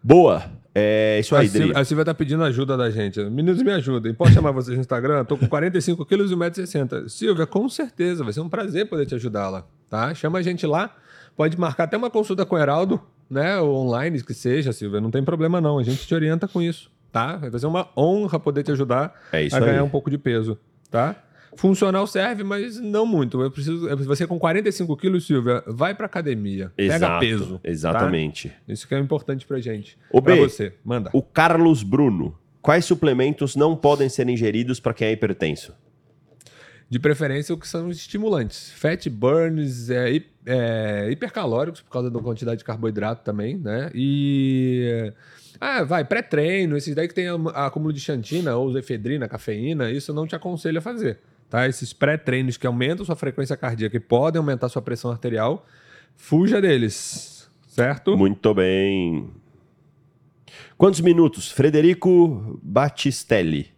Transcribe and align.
Boa. 0.02 0.44
É 0.76 1.20
isso 1.20 1.36
aí, 1.36 1.46
a, 1.46 1.50
Silvia, 1.50 1.68
Dri. 1.68 1.80
a 1.80 1.86
Silvia 1.86 2.06
tá 2.06 2.14
pedindo 2.14 2.44
ajuda 2.44 2.76
da 2.76 2.90
gente. 2.90 3.20
Meninos, 3.26 3.62
me 3.62 3.72
ajudem. 3.72 4.14
Posso 4.14 4.34
chamar 4.34 4.52
vocês 4.52 4.76
no 4.76 4.82
Instagram? 4.82 5.24
Tô 5.24 5.38
com 5.38 5.48
45 5.48 6.04
quilos 6.06 6.32
e 6.32 6.36
1,60m. 6.36 7.08
Silvia, 7.10 7.46
com 7.46 7.70
certeza. 7.70 8.24
Vai 8.24 8.34
ser 8.34 8.42
um 8.42 8.50
prazer 8.50 8.90
poder 8.90 9.06
te 9.06 9.14
ajudar 9.14 9.50
lá. 9.50 9.66
Tá? 9.88 10.14
Chama 10.16 10.40
a 10.40 10.42
gente 10.42 10.66
lá. 10.66 10.96
Pode 11.36 11.60
marcar 11.60 11.86
até 11.86 11.98
uma 11.98 12.10
consulta 12.10 12.46
com 12.46 12.56
o 12.56 12.60
Heraldo, 12.60 13.02
né? 13.30 13.58
Ou 13.60 13.76
online, 13.88 14.22
que 14.24 14.34
seja, 14.34 14.72
Silvia. 14.72 15.02
Não 15.02 15.10
tem 15.12 15.24
problema, 15.24 15.60
não. 15.60 15.80
A 15.80 15.84
gente 15.84 16.06
te 16.08 16.14
orienta 16.14 16.48
com 16.48 16.62
isso. 16.62 16.92
Tá? 17.12 17.38
Vai 17.38 17.60
ser 17.60 17.68
uma 17.68 17.88
honra 17.96 18.40
poder 18.40 18.64
te 18.64 18.72
ajudar 18.72 19.14
É 19.32 19.46
a 19.52 19.60
ganhar 19.60 19.74
aí. 19.74 19.82
um 19.82 19.90
pouco 19.90 20.10
de 20.10 20.18
peso. 20.18 20.58
Tá? 20.90 21.16
Funcional 21.56 22.08
serve, 22.08 22.44
mas 22.44 22.80
não 22.80 23.06
muito. 23.06 23.40
Eu 23.42 23.52
preciso. 23.52 23.88
Você 24.06 24.26
com 24.26 24.40
45 24.40 24.98
quilos, 24.98 25.28
Silvia, 25.28 25.64
vai 25.68 25.94
pra 25.94 26.08
academia. 26.08 26.72
Pega 26.76 26.96
Exato, 26.96 27.20
peso. 27.20 27.60
tá? 27.60 27.70
Exatamente. 27.70 28.52
Isso 28.68 28.88
que 28.88 28.96
é 28.96 29.00
importante 29.00 29.46
pra 29.46 29.60
gente. 29.60 29.96
Ô, 30.12 30.20
pra 30.22 30.34
B, 30.34 30.42
você. 30.42 30.74
Manda. 30.84 31.12
O 31.14 31.22
Carlos 31.22 31.84
Bruno. 31.84 32.36
Quais 32.62 32.86
suplementos 32.86 33.56
não 33.56 33.76
podem 33.76 34.08
ser 34.10 34.28
ingeridos 34.30 34.80
para 34.80 34.94
quem 34.94 35.10
é 35.10 35.12
hipertenso? 35.12 35.74
De 36.94 37.00
preferência, 37.00 37.56
o 37.56 37.58
que 37.58 37.68
são 37.68 37.90
estimulantes. 37.90 38.70
Fat 38.74 39.10
burns, 39.10 39.90
é, 39.90 40.22
é, 40.46 41.10
hipercalóricos, 41.10 41.82
por 41.82 41.90
causa 41.90 42.12
da 42.12 42.20
quantidade 42.20 42.60
de 42.60 42.64
carboidrato 42.64 43.24
também, 43.24 43.58
né? 43.58 43.90
E. 43.96 45.12
Ah, 45.60 45.84
vai, 45.84 46.06
pré-treino, 46.06 46.78
esses 46.78 46.94
daí 46.94 47.08
que 47.08 47.16
tem 47.16 47.26
acúmulo 47.56 47.92
de 47.92 48.00
xantina 48.00 48.56
ou 48.56 48.78
efedrina, 48.78 49.28
cafeína, 49.28 49.90
isso 49.90 50.14
não 50.14 50.28
te 50.28 50.36
aconselho 50.36 50.78
a 50.78 50.82
fazer. 50.82 51.18
Tá? 51.50 51.68
Esses 51.68 51.94
pré-treinos 51.94 52.58
que 52.58 52.68
aumentam 52.68 53.04
sua 53.04 53.16
frequência 53.16 53.58
cardíaca 53.58 53.98
e 53.98 54.00
podem 54.00 54.38
aumentar 54.38 54.70
sua 54.70 54.82
pressão 54.84 55.10
arterial, 55.10 55.66
fuja 56.16 56.62
deles. 56.62 57.50
Certo? 57.70 58.16
Muito 58.16 58.54
bem. 58.54 59.32
Quantos 60.78 61.02
minutos? 61.02 61.52
Frederico 61.52 62.60
Battistelli. 62.62 63.73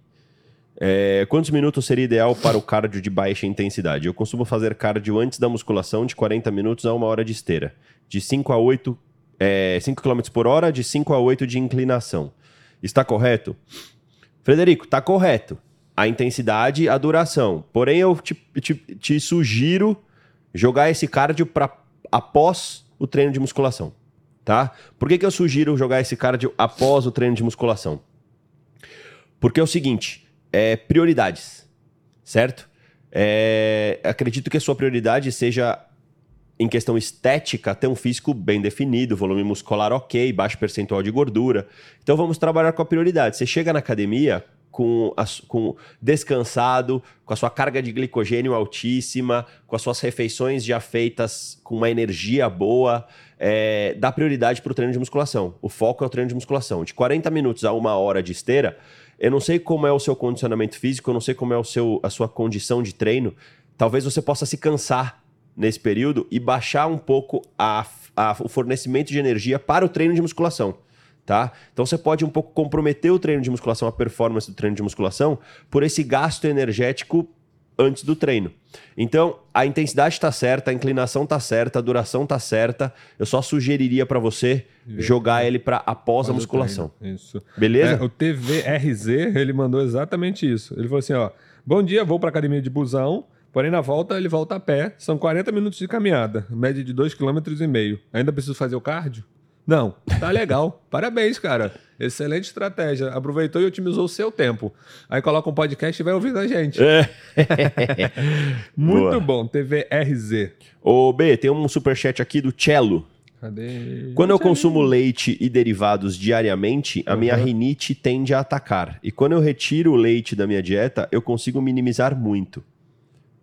É, 0.77 1.25
quantos 1.29 1.49
minutos 1.51 1.85
seria 1.85 2.03
ideal 2.05 2.35
para 2.35 2.57
o 2.57 2.61
cardio 2.61 3.01
de 3.01 3.09
baixa 3.09 3.45
intensidade? 3.47 4.07
Eu 4.07 4.13
costumo 4.13 4.43
fazer 4.43 4.75
cardio 4.75 5.19
antes 5.19 5.39
da 5.39 5.47
musculação 5.47 6.05
de 6.05 6.15
40 6.15 6.51
minutos 6.51 6.85
a 6.85 6.93
uma 6.93 7.05
hora 7.05 7.23
de 7.23 7.31
esteira. 7.31 7.73
De 8.09 8.19
5 8.19 8.51
a 8.51 8.57
8, 8.57 8.97
é, 9.39 9.79
5 9.81 10.01
km 10.01 10.19
por 10.33 10.47
hora, 10.47 10.71
de 10.71 10.83
5 10.83 11.13
a 11.13 11.19
8 11.19 11.47
de 11.47 11.59
inclinação. 11.59 12.31
Está 12.83 13.05
correto? 13.05 13.55
Frederico, 14.43 14.83
está 14.85 15.01
correto. 15.01 15.57
A 15.95 16.07
intensidade, 16.07 16.89
a 16.89 16.97
duração. 16.97 17.63
Porém, 17.71 17.99
eu 17.99 18.15
te, 18.17 18.33
te- 18.59 18.75
te 18.75 19.19
sugiro 19.19 19.97
jogar 20.53 20.89
esse 20.89 21.07
cardio 21.07 21.45
para 21.45 21.73
após 22.11 22.85
o 22.99 23.07
treino 23.07 23.31
de 23.31 23.39
musculação. 23.39 23.93
Tá? 24.43 24.73
Por 24.99 25.07
que, 25.09 25.17
que 25.17 25.25
eu 25.25 25.31
sugiro 25.31 25.75
jogar 25.75 26.01
esse 26.01 26.15
cardio 26.15 26.53
após 26.57 27.07
o 27.07 27.11
treino 27.11 27.35
de 27.35 27.43
musculação? 27.43 28.01
Porque 29.39 29.59
é 29.59 29.63
o 29.63 29.67
seguinte, 29.67 30.24
é 30.55 30.77
prioridades, 30.77 31.67
certo? 32.23 32.69
É, 33.11 33.99
acredito 34.05 34.49
que 34.49 34.55
a 34.55 34.59
sua 34.59 34.73
prioridade 34.73 35.29
seja, 35.33 35.77
em 36.57 36.69
questão 36.69 36.97
estética, 36.97 37.75
ter 37.75 37.87
um 37.87 37.95
físico 37.95 38.33
bem 38.33 38.61
definido, 38.61 39.17
volume 39.17 39.43
muscular 39.43 39.91
ok, 39.91 40.31
baixo 40.31 40.57
percentual 40.57 41.03
de 41.03 41.11
gordura. 41.11 41.67
Então 42.01 42.15
vamos 42.15 42.37
trabalhar 42.37 42.71
com 42.71 42.81
a 42.81 42.85
prioridade. 42.85 43.35
Você 43.35 43.45
chega 43.45 43.73
na 43.73 43.79
academia 43.79 44.45
com, 44.71 45.13
a 45.17 45.25
com 45.45 45.75
descansado, 46.01 47.03
com 47.25 47.33
a 47.33 47.35
sua 47.35 47.49
carga 47.49 47.81
de 47.81 47.91
glicogênio 47.91 48.53
altíssima, 48.53 49.45
com 49.67 49.75
as 49.75 49.81
suas 49.81 49.99
refeições 49.99 50.63
já 50.63 50.79
feitas 50.79 51.59
com 51.65 51.75
uma 51.75 51.89
energia 51.89 52.49
boa, 52.49 53.05
é, 53.37 53.93
dá 53.97 54.09
prioridade 54.09 54.61
para 54.61 54.71
o 54.71 54.75
treino 54.75 54.93
de 54.93 54.99
musculação. 54.99 55.55
O 55.61 55.67
foco 55.67 56.03
é 56.03 56.07
o 56.07 56.09
treino 56.09 56.29
de 56.29 56.35
musculação. 56.35 56.85
De 56.85 56.93
40 56.93 57.29
minutos 57.29 57.65
a 57.65 57.73
uma 57.73 57.97
hora 57.97 58.23
de 58.23 58.31
esteira, 58.31 58.77
eu 59.19 59.31
não 59.31 59.39
sei 59.39 59.59
como 59.59 59.87
é 59.87 59.91
o 59.91 59.99
seu 59.99 60.15
condicionamento 60.15 60.77
físico, 60.77 61.09
eu 61.09 61.13
não 61.13 61.21
sei 61.21 61.33
como 61.33 61.53
é 61.53 61.57
o 61.57 61.63
seu, 61.63 61.99
a 62.03 62.09
sua 62.09 62.27
condição 62.27 62.83
de 62.83 62.93
treino. 62.93 63.33
Talvez 63.77 64.03
você 64.03 64.21
possa 64.21 64.45
se 64.45 64.57
cansar 64.57 65.23
nesse 65.55 65.79
período 65.79 66.27
e 66.29 66.39
baixar 66.39 66.87
um 66.87 66.97
pouco 66.97 67.41
a, 67.57 67.85
a- 68.15 68.35
o 68.41 68.47
fornecimento 68.49 69.07
de 69.11 69.17
energia 69.19 69.57
para 69.57 69.85
o 69.85 69.89
treino 69.89 70.13
de 70.13 70.21
musculação. 70.21 70.75
Tá? 71.25 71.51
Então 71.73 71.85
você 71.85 71.97
pode 71.97 72.23
um 72.23 72.29
pouco 72.29 72.51
comprometer 72.53 73.11
o 73.11 73.17
treino 73.17 73.41
de 73.41 73.49
musculação, 73.49 73.87
a 73.87 73.91
performance 73.91 74.47
do 74.51 74.55
treino 74.55 74.75
de 74.75 74.83
musculação, 74.83 75.39
por 75.71 75.81
esse 75.81 76.03
gasto 76.03 76.45
energético 76.45 77.27
antes 77.77 78.03
do 78.03 78.15
treino. 78.15 78.51
Então, 78.97 79.39
a 79.53 79.65
intensidade 79.65 80.15
está 80.15 80.31
certa, 80.31 80.71
a 80.71 80.73
inclinação 80.73 81.23
está 81.23 81.39
certa, 81.39 81.79
a 81.79 81.81
duração 81.81 82.23
está 82.23 82.39
certa. 82.39 82.93
Eu 83.17 83.25
só 83.25 83.41
sugeriria 83.41 84.05
para 84.05 84.19
você 84.19 84.65
jogar 84.97 85.45
ele 85.45 85.59
para 85.59 85.77
após 85.77 86.29
a 86.29 86.33
musculação. 86.33 86.91
Isso. 87.01 87.41
Beleza? 87.57 87.93
É, 87.93 88.03
o 88.03 88.09
TVRZ, 88.09 89.07
ele 89.35 89.53
mandou 89.53 89.81
exatamente 89.81 90.51
isso. 90.51 90.73
Ele 90.75 90.87
falou 90.87 90.99
assim, 90.99 91.13
ó, 91.13 91.31
bom 91.65 91.81
dia, 91.81 92.03
vou 92.03 92.19
pra 92.19 92.29
academia 92.29 92.61
de 92.61 92.69
busão, 92.69 93.25
porém 93.51 93.71
na 93.71 93.81
volta 93.81 94.17
ele 94.17 94.27
volta 94.27 94.55
a 94.55 94.59
pé, 94.59 94.93
são 94.97 95.17
40 95.17 95.51
minutos 95.51 95.79
de 95.79 95.87
caminhada, 95.87 96.45
média 96.49 96.83
de 96.83 96.93
2,5 96.93 97.17
km. 97.17 97.99
Ainda 98.13 98.31
preciso 98.31 98.55
fazer 98.55 98.75
o 98.75 98.81
cardio? 98.81 99.23
Não, 99.65 99.95
tá 100.19 100.29
legal. 100.31 100.83
Parabéns, 100.91 101.39
cara. 101.39 101.73
Excelente 101.99 102.43
estratégia. 102.45 103.07
Aproveitou 103.09 103.61
e 103.61 103.65
otimizou 103.65 104.03
o 104.05 104.09
seu 104.09 104.29
tempo. 104.31 104.73
Aí 105.09 105.21
coloca 105.21 105.49
um 105.49 105.53
podcast 105.53 106.01
e 106.01 106.03
vai 106.03 106.13
ouvindo 106.13 106.37
a 106.37 106.45
gente. 106.47 106.81
É. 106.83 107.09
Muito 108.75 109.01
Boa. 109.01 109.19
bom, 109.19 109.47
TVRZ. 109.47 110.51
Ô, 110.81 111.11
B, 111.13 111.37
tem 111.37 111.49
um 111.49 111.67
superchat 111.67 112.21
aqui 112.21 112.41
do 112.41 112.53
Cello. 112.55 113.07
Cadê? 113.39 114.11
Quando 114.13 114.31
eu 114.31 114.39
consumo 114.39 114.81
leite 114.81 115.37
e 115.39 115.49
derivados 115.49 116.17
diariamente, 116.17 117.03
a 117.05 117.15
minha 117.15 117.37
Uhum. 117.37 117.43
rinite 117.43 117.93
tende 117.95 118.33
a 118.33 118.39
atacar. 118.39 118.99
E 119.03 119.11
quando 119.11 119.33
eu 119.33 119.39
retiro 119.39 119.91
o 119.91 119.95
leite 119.95 120.35
da 120.35 120.45
minha 120.47 120.61
dieta, 120.63 121.07
eu 121.11 121.21
consigo 121.21 121.61
minimizar 121.61 122.15
muito 122.15 122.63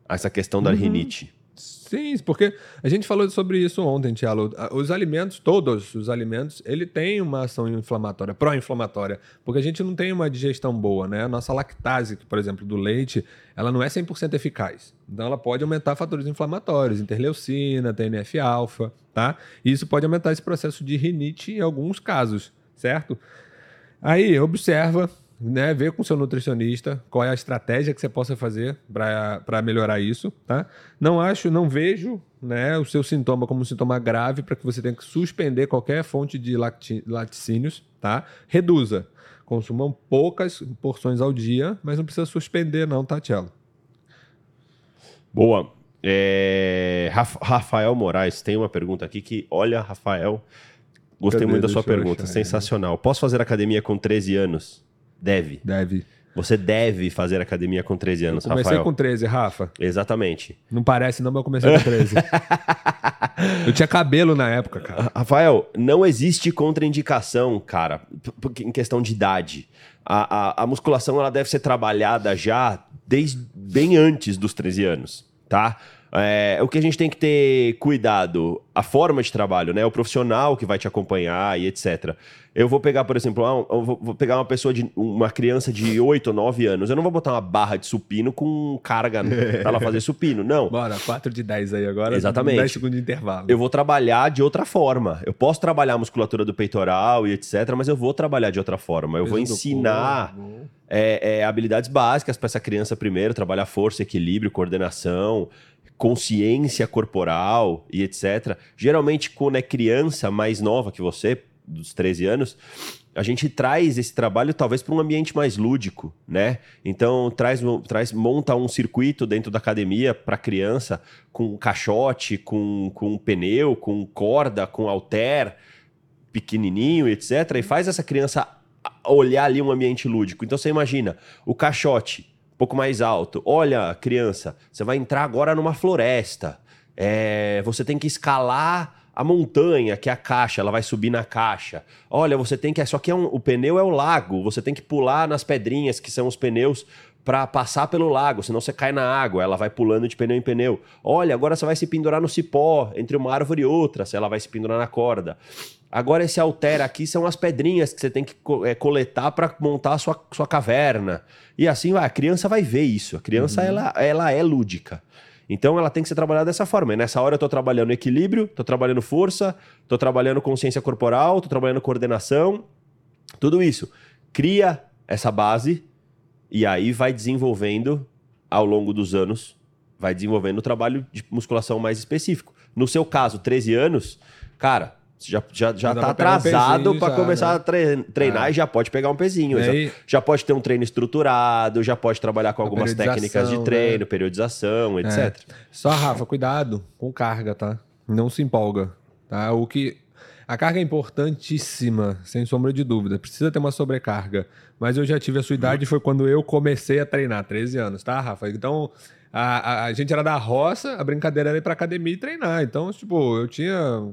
essa 0.08 0.28
questão 0.28 0.62
da 0.62 0.70
Uhum. 0.70 0.76
rinite. 0.76 1.32
Sim, 1.54 2.16
porque 2.24 2.56
a 2.82 2.88
gente 2.88 3.06
falou 3.06 3.28
sobre 3.28 3.58
isso 3.58 3.82
ontem, 3.82 4.14
Tiago. 4.14 4.50
Os 4.72 4.90
alimentos, 4.90 5.38
todos 5.38 5.94
os 5.94 6.08
alimentos, 6.08 6.62
ele 6.64 6.86
tem 6.86 7.20
uma 7.20 7.44
ação 7.44 7.68
inflamatória, 7.68 8.32
pró-inflamatória, 8.32 9.20
porque 9.44 9.58
a 9.58 9.62
gente 9.62 9.82
não 9.82 9.94
tem 9.94 10.12
uma 10.12 10.30
digestão 10.30 10.72
boa, 10.72 11.06
né? 11.06 11.24
A 11.24 11.28
nossa 11.28 11.52
lactase, 11.52 12.16
por 12.16 12.38
exemplo, 12.38 12.64
do 12.64 12.76
leite, 12.76 13.22
ela 13.54 13.70
não 13.70 13.82
é 13.82 13.88
100% 13.88 14.32
eficaz. 14.32 14.94
Então 15.06 15.26
ela 15.26 15.36
pode 15.36 15.62
aumentar 15.62 15.94
fatores 15.94 16.26
inflamatórios, 16.26 17.00
interleucina, 17.00 17.92
TNF-alfa, 17.92 18.90
tá? 19.12 19.36
E 19.62 19.70
isso 19.70 19.86
pode 19.86 20.06
aumentar 20.06 20.32
esse 20.32 20.42
processo 20.42 20.82
de 20.82 20.96
rinite 20.96 21.52
em 21.52 21.60
alguns 21.60 22.00
casos, 22.00 22.50
certo? 22.74 23.18
Aí 24.00 24.40
observa, 24.40 25.10
né, 25.44 25.74
vê 25.74 25.90
com 25.90 26.02
o 26.02 26.04
seu 26.04 26.16
nutricionista 26.16 27.02
qual 27.10 27.24
é 27.24 27.30
a 27.30 27.34
estratégia 27.34 27.92
que 27.92 28.00
você 28.00 28.08
possa 28.08 28.36
fazer 28.36 28.78
para 28.92 29.60
melhorar 29.60 29.98
isso, 29.98 30.30
tá? 30.46 30.66
Não 31.00 31.20
acho, 31.20 31.50
não 31.50 31.68
vejo, 31.68 32.22
né, 32.40 32.78
o 32.78 32.84
seu 32.84 33.02
sintoma 33.02 33.46
como 33.46 33.60
um 33.60 33.64
sintoma 33.64 33.98
grave 33.98 34.42
para 34.42 34.54
que 34.54 34.64
você 34.64 34.80
tenha 34.80 34.94
que 34.94 35.04
suspender 35.04 35.66
qualquer 35.66 36.04
fonte 36.04 36.38
de 36.38 36.56
laticínios, 37.06 37.82
tá? 38.00 38.24
Reduza. 38.46 39.08
Consumam 39.44 39.94
poucas 40.08 40.62
porções 40.80 41.20
ao 41.20 41.32
dia, 41.32 41.76
mas 41.82 41.98
não 41.98 42.04
precisa 42.04 42.24
suspender 42.24 42.86
não, 42.86 43.04
tá, 43.04 43.20
Tchelo? 43.20 43.50
Boa. 45.34 45.72
É, 46.02 47.10
Raf- 47.12 47.38
Rafael 47.42 47.94
Moraes 47.94 48.42
tem 48.42 48.56
uma 48.56 48.68
pergunta 48.68 49.04
aqui 49.04 49.20
que, 49.20 49.46
olha, 49.50 49.80
Rafael, 49.80 50.42
gostei 51.20 51.40
Cadê? 51.40 51.50
muito 51.50 51.62
da 51.62 51.68
sua 51.68 51.82
Deixa 51.82 51.96
pergunta, 51.96 52.26
sensacional. 52.26 52.96
Posso 52.98 53.20
fazer 53.20 53.40
academia 53.40 53.82
com 53.82 53.96
13 53.98 54.36
anos? 54.36 54.84
Deve. 55.22 55.60
Deve. 55.64 56.04
Você 56.34 56.56
deve 56.56 57.10
fazer 57.10 57.40
academia 57.40 57.82
com 57.82 57.96
13 57.96 58.24
anos, 58.24 58.44
Comecei 58.44 58.64
Rafael. 58.64 58.84
com 58.84 58.92
13, 58.92 59.26
Rafa. 59.26 59.70
Exatamente. 59.78 60.58
Não 60.70 60.82
parece 60.82 61.22
não, 61.22 61.30
mas 61.30 61.40
eu 61.40 61.44
comecei 61.44 61.72
com 61.72 61.84
13. 61.84 62.14
eu 63.66 63.72
tinha 63.72 63.86
cabelo 63.86 64.34
na 64.34 64.48
época, 64.48 64.80
cara. 64.80 65.12
Rafael, 65.14 65.70
não 65.76 66.06
existe 66.06 66.50
contraindicação, 66.50 67.60
cara, 67.60 68.00
em 68.60 68.72
questão 68.72 69.02
de 69.02 69.12
idade. 69.12 69.68
A, 70.04 70.62
a, 70.62 70.62
a 70.62 70.66
musculação 70.66 71.20
ela 71.20 71.30
deve 71.30 71.50
ser 71.50 71.60
trabalhada 71.60 72.34
já 72.34 72.82
desde 73.06 73.46
bem 73.54 73.96
antes 73.96 74.38
dos 74.38 74.54
13 74.54 74.84
anos, 74.84 75.26
tá? 75.48 75.76
É, 76.14 76.58
o 76.60 76.68
que 76.68 76.76
a 76.76 76.82
gente 76.82 76.98
tem 76.98 77.08
que 77.08 77.16
ter 77.16 77.74
cuidado, 77.78 78.60
a 78.74 78.82
forma 78.82 79.22
de 79.22 79.32
trabalho, 79.32 79.72
né? 79.72 79.84
O 79.84 79.90
profissional 79.90 80.58
que 80.58 80.66
vai 80.66 80.78
te 80.78 80.86
acompanhar 80.86 81.58
e 81.58 81.66
etc. 81.66 82.14
Eu 82.54 82.68
vou 82.68 82.78
pegar, 82.78 83.04
por 83.04 83.16
exemplo, 83.16 83.42
ah, 83.46 83.64
vou, 83.80 83.98
vou 84.00 84.14
pegar 84.14 84.36
uma 84.36 84.44
pessoa 84.44 84.74
de 84.74 84.92
uma 84.94 85.30
criança 85.30 85.72
de 85.72 85.98
8 85.98 86.26
ou 86.26 86.34
9 86.34 86.66
anos. 86.66 86.90
Eu 86.90 86.96
não 86.96 87.02
vou 87.02 87.10
botar 87.10 87.32
uma 87.32 87.40
barra 87.40 87.76
de 87.76 87.86
supino 87.86 88.30
com 88.30 88.78
carga 88.82 89.24
pra 89.24 89.70
ela 89.70 89.80
fazer 89.80 90.02
supino, 90.02 90.44
não. 90.44 90.68
Bora, 90.68 90.98
4 90.98 91.32
de 91.32 91.42
10 91.42 91.72
aí 91.72 91.86
agora. 91.86 92.14
Exatamente. 92.14 92.58
10 92.58 92.72
segundos 92.72 92.96
de 92.96 93.02
intervalo. 93.02 93.46
Eu 93.48 93.56
vou 93.56 93.70
trabalhar 93.70 94.30
de 94.30 94.42
outra 94.42 94.66
forma. 94.66 95.22
Eu 95.24 95.32
posso 95.32 95.62
trabalhar 95.62 95.94
a 95.94 95.98
musculatura 95.98 96.44
do 96.44 96.52
peitoral 96.52 97.26
e 97.26 97.32
etc., 97.32 97.72
mas 97.74 97.88
eu 97.88 97.96
vou 97.96 98.12
trabalhar 98.12 98.50
de 98.50 98.58
outra 98.58 98.76
forma. 98.76 99.16
Eu 99.16 99.24
vou 99.24 99.38
Peso 99.38 99.52
do 99.52 99.54
ensinar 99.54 100.36
é, 100.94 101.38
é, 101.38 101.44
habilidades 101.44 101.88
básicas 101.88 102.36
para 102.36 102.48
essa 102.48 102.60
criança 102.60 102.94
primeiro, 102.94 103.32
trabalhar 103.32 103.64
força, 103.64 104.02
equilíbrio, 104.02 104.50
coordenação, 104.50 105.48
consciência 106.02 106.84
corporal 106.88 107.86
e 107.88 108.02
etc. 108.02 108.58
Geralmente, 108.76 109.30
quando 109.30 109.54
é 109.54 109.62
criança 109.62 110.32
mais 110.32 110.60
nova 110.60 110.90
que 110.90 111.00
você, 111.00 111.44
dos 111.64 111.94
13 111.94 112.26
anos, 112.26 112.58
a 113.14 113.22
gente 113.22 113.48
traz 113.48 113.96
esse 113.98 114.12
trabalho 114.12 114.52
talvez 114.52 114.82
para 114.82 114.92
um 114.96 114.98
ambiente 114.98 115.36
mais 115.36 115.56
lúdico, 115.56 116.12
né? 116.26 116.58
Então 116.84 117.30
traz, 117.30 117.60
traz 117.86 118.12
monta 118.12 118.56
um 118.56 118.66
circuito 118.66 119.28
dentro 119.28 119.48
da 119.48 119.58
academia 119.58 120.12
para 120.12 120.36
criança 120.36 121.00
com 121.32 121.56
caixote, 121.56 122.36
com, 122.36 122.90
com 122.92 123.16
pneu, 123.16 123.76
com 123.76 124.04
corda, 124.04 124.66
com 124.66 124.88
halter, 124.88 125.54
pequenininho, 126.32 127.06
etc. 127.06 127.58
E 127.58 127.62
faz 127.62 127.86
essa 127.86 128.02
criança 128.02 128.48
olhar 129.06 129.44
ali 129.44 129.62
um 129.62 129.70
ambiente 129.70 130.08
lúdico. 130.08 130.44
Então 130.44 130.58
você 130.58 130.68
imagina 130.68 131.16
o 131.46 131.54
caixote 131.54 132.31
pouco 132.62 132.76
mais 132.76 133.02
alto. 133.02 133.42
Olha, 133.44 133.92
criança, 134.00 134.56
você 134.70 134.84
vai 134.84 134.96
entrar 134.96 135.24
agora 135.24 135.52
numa 135.52 135.74
floresta. 135.74 136.60
É, 136.96 137.60
você 137.64 137.84
tem 137.84 137.98
que 137.98 138.06
escalar 138.06 139.02
a 139.16 139.24
montanha, 139.24 139.96
que 139.96 140.08
é 140.08 140.12
a 140.12 140.16
caixa, 140.16 140.60
ela 140.60 140.70
vai 140.70 140.80
subir 140.80 141.10
na 141.10 141.24
caixa. 141.24 141.84
Olha, 142.08 142.36
você 142.38 142.56
tem 142.56 142.72
que. 142.72 142.86
Só 142.86 143.00
que 143.00 143.10
é 143.10 143.14
um- 143.16 143.24
o 143.24 143.40
pneu 143.40 143.80
é 143.80 143.82
o 143.82 143.90
lago, 143.90 144.44
você 144.44 144.62
tem 144.62 144.72
que 144.72 144.80
pular 144.80 145.26
nas 145.26 145.42
pedrinhas, 145.42 145.98
que 145.98 146.08
são 146.08 146.28
os 146.28 146.36
pneus, 146.36 146.86
para 147.24 147.44
passar 147.48 147.88
pelo 147.88 148.08
lago, 148.08 148.44
senão 148.44 148.60
você 148.60 148.72
cai 148.72 148.92
na 148.92 149.04
água, 149.04 149.42
ela 149.42 149.56
vai 149.56 149.68
pulando 149.68 150.06
de 150.06 150.16
pneu 150.16 150.36
em 150.36 150.40
pneu. 150.40 150.80
Olha, 151.02 151.34
agora 151.34 151.56
você 151.56 151.66
vai 151.66 151.74
se 151.74 151.88
pendurar 151.88 152.20
no 152.20 152.28
cipó, 152.28 152.92
entre 152.94 153.16
uma 153.16 153.34
árvore 153.34 153.62
e 153.62 153.64
outra, 153.64 154.06
se 154.06 154.16
ela 154.16 154.28
vai 154.28 154.38
se 154.38 154.48
pendurar 154.48 154.78
na 154.78 154.86
corda. 154.86 155.36
Agora 155.92 156.24
esse 156.24 156.40
altera 156.40 156.86
aqui 156.86 157.06
são 157.06 157.26
as 157.26 157.36
pedrinhas 157.36 157.92
que 157.92 158.00
você 158.00 158.08
tem 158.08 158.24
que 158.24 158.34
é, 158.64 158.74
coletar 158.74 159.30
para 159.32 159.54
montar 159.60 159.92
a 159.92 159.98
sua, 159.98 160.18
sua 160.32 160.46
caverna. 160.46 161.22
E 161.58 161.68
assim 161.68 161.92
vai, 161.92 162.02
a 162.02 162.08
criança 162.08 162.48
vai 162.48 162.62
ver 162.62 162.84
isso. 162.84 163.14
A 163.14 163.20
criança 163.20 163.60
ela, 163.60 163.92
ela 163.96 164.32
é 164.32 164.42
lúdica. 164.42 165.02
Então 165.50 165.78
ela 165.78 165.90
tem 165.90 166.02
que 166.02 166.08
ser 166.08 166.14
trabalhada 166.14 166.46
dessa 166.46 166.64
forma. 166.64 166.94
E 166.94 166.96
nessa 166.96 167.20
hora 167.20 167.34
eu 167.34 167.38
tô 167.38 167.46
trabalhando 167.46 167.90
equilíbrio, 167.90 168.48
tô 168.48 168.64
trabalhando 168.64 169.02
força, 169.02 169.54
tô 169.86 169.98
trabalhando 169.98 170.40
consciência 170.40 170.80
corporal, 170.80 171.42
tô 171.42 171.48
trabalhando 171.50 171.78
coordenação, 171.78 172.64
tudo 173.38 173.62
isso. 173.62 173.92
Cria 174.32 174.82
essa 175.06 175.30
base 175.30 175.84
e 176.50 176.64
aí 176.64 176.90
vai 176.90 177.12
desenvolvendo 177.12 178.06
ao 178.50 178.64
longo 178.64 178.94
dos 178.94 179.14
anos, 179.14 179.54
vai 179.98 180.14
desenvolvendo 180.14 180.56
o 180.56 180.62
trabalho 180.62 181.06
de 181.12 181.22
musculação 181.30 181.78
mais 181.78 181.98
específico. 181.98 182.54
No 182.74 182.88
seu 182.88 183.04
caso, 183.04 183.38
13 183.38 183.74
anos, 183.74 184.18
cara, 184.58 184.96
já, 185.30 185.42
já, 185.52 185.72
já 185.74 185.94
tá 185.94 186.06
um 186.08 186.10
atrasado 186.10 186.82
pezinho 186.84 186.98
para 187.00 187.14
começar 187.14 187.48
né? 187.50 187.54
a 187.54 187.58
tre- 187.58 187.96
treinar 188.14 188.46
É. 188.46 188.50
e 188.50 188.52
já 188.52 188.66
pode 188.66 188.90
pegar 188.90 189.10
um 189.10 189.16
pezinho. 189.16 189.58
E 189.58 189.62
Já, 189.64 189.72
aí- 189.72 189.92
já 190.06 190.20
pode 190.20 190.44
ter 190.44 190.52
um 190.52 190.60
treino 190.60 190.82
estruturado, 190.84 191.82
já 191.82 191.94
pode 191.96 192.20
trabalhar 192.20 192.52
com 192.52 192.62
algumas 192.62 192.94
técnicas 192.94 193.22
de 193.22 193.30
periodização, 193.56 193.64
treino, 193.64 193.98
né? 194.00 194.04
periodização, 194.04 195.00
etc. 195.00 195.18
É. 195.18 195.32
Só, 195.70 195.90
Rafa, 195.90 196.24
cuidado 196.26 196.82
com 196.98 197.12
carga, 197.12 197.54
tá? 197.54 197.78
Não 198.08 198.28
se 198.30 198.42
empolga, 198.42 198.92
tá? 199.28 199.52
O 199.52 199.66
que... 199.66 199.96
A 200.46 200.56
carga 200.56 200.78
é 200.80 200.82
importantíssima, 200.82 202.18
sem 202.24 202.44
sombra 202.44 202.72
de 202.72 202.84
dúvida. 202.84 203.18
Precisa 203.18 203.50
ter 203.50 203.58
uma 203.58 203.70
sobrecarga. 203.70 204.46
Mas 204.78 204.96
eu 204.98 205.04
já 205.04 205.18
tive 205.18 205.38
a 205.38 205.42
sua 205.42 205.54
idade, 205.54 205.86
foi 205.86 206.00
quando 206.00 206.28
eu 206.28 206.42
comecei 206.42 206.98
a 207.00 207.06
treinar, 207.06 207.44
13 207.44 207.78
anos, 207.78 208.02
tá, 208.02 208.20
Rafa? 208.20 208.48
Então, 208.50 208.90
a, 209.32 209.40
a, 209.40 209.84
a 209.84 209.92
gente 209.94 210.12
era 210.12 210.22
da 210.22 210.36
roça, 210.36 210.94
a 210.96 211.04
brincadeira 211.04 211.48
era 211.48 211.58
ir 211.58 211.62
pra 211.62 211.72
academia 211.72 212.12
e 212.12 212.16
treinar. 212.18 212.62
Então, 212.62 212.92
tipo, 212.92 213.38
eu 213.38 213.48
tinha, 213.48 214.12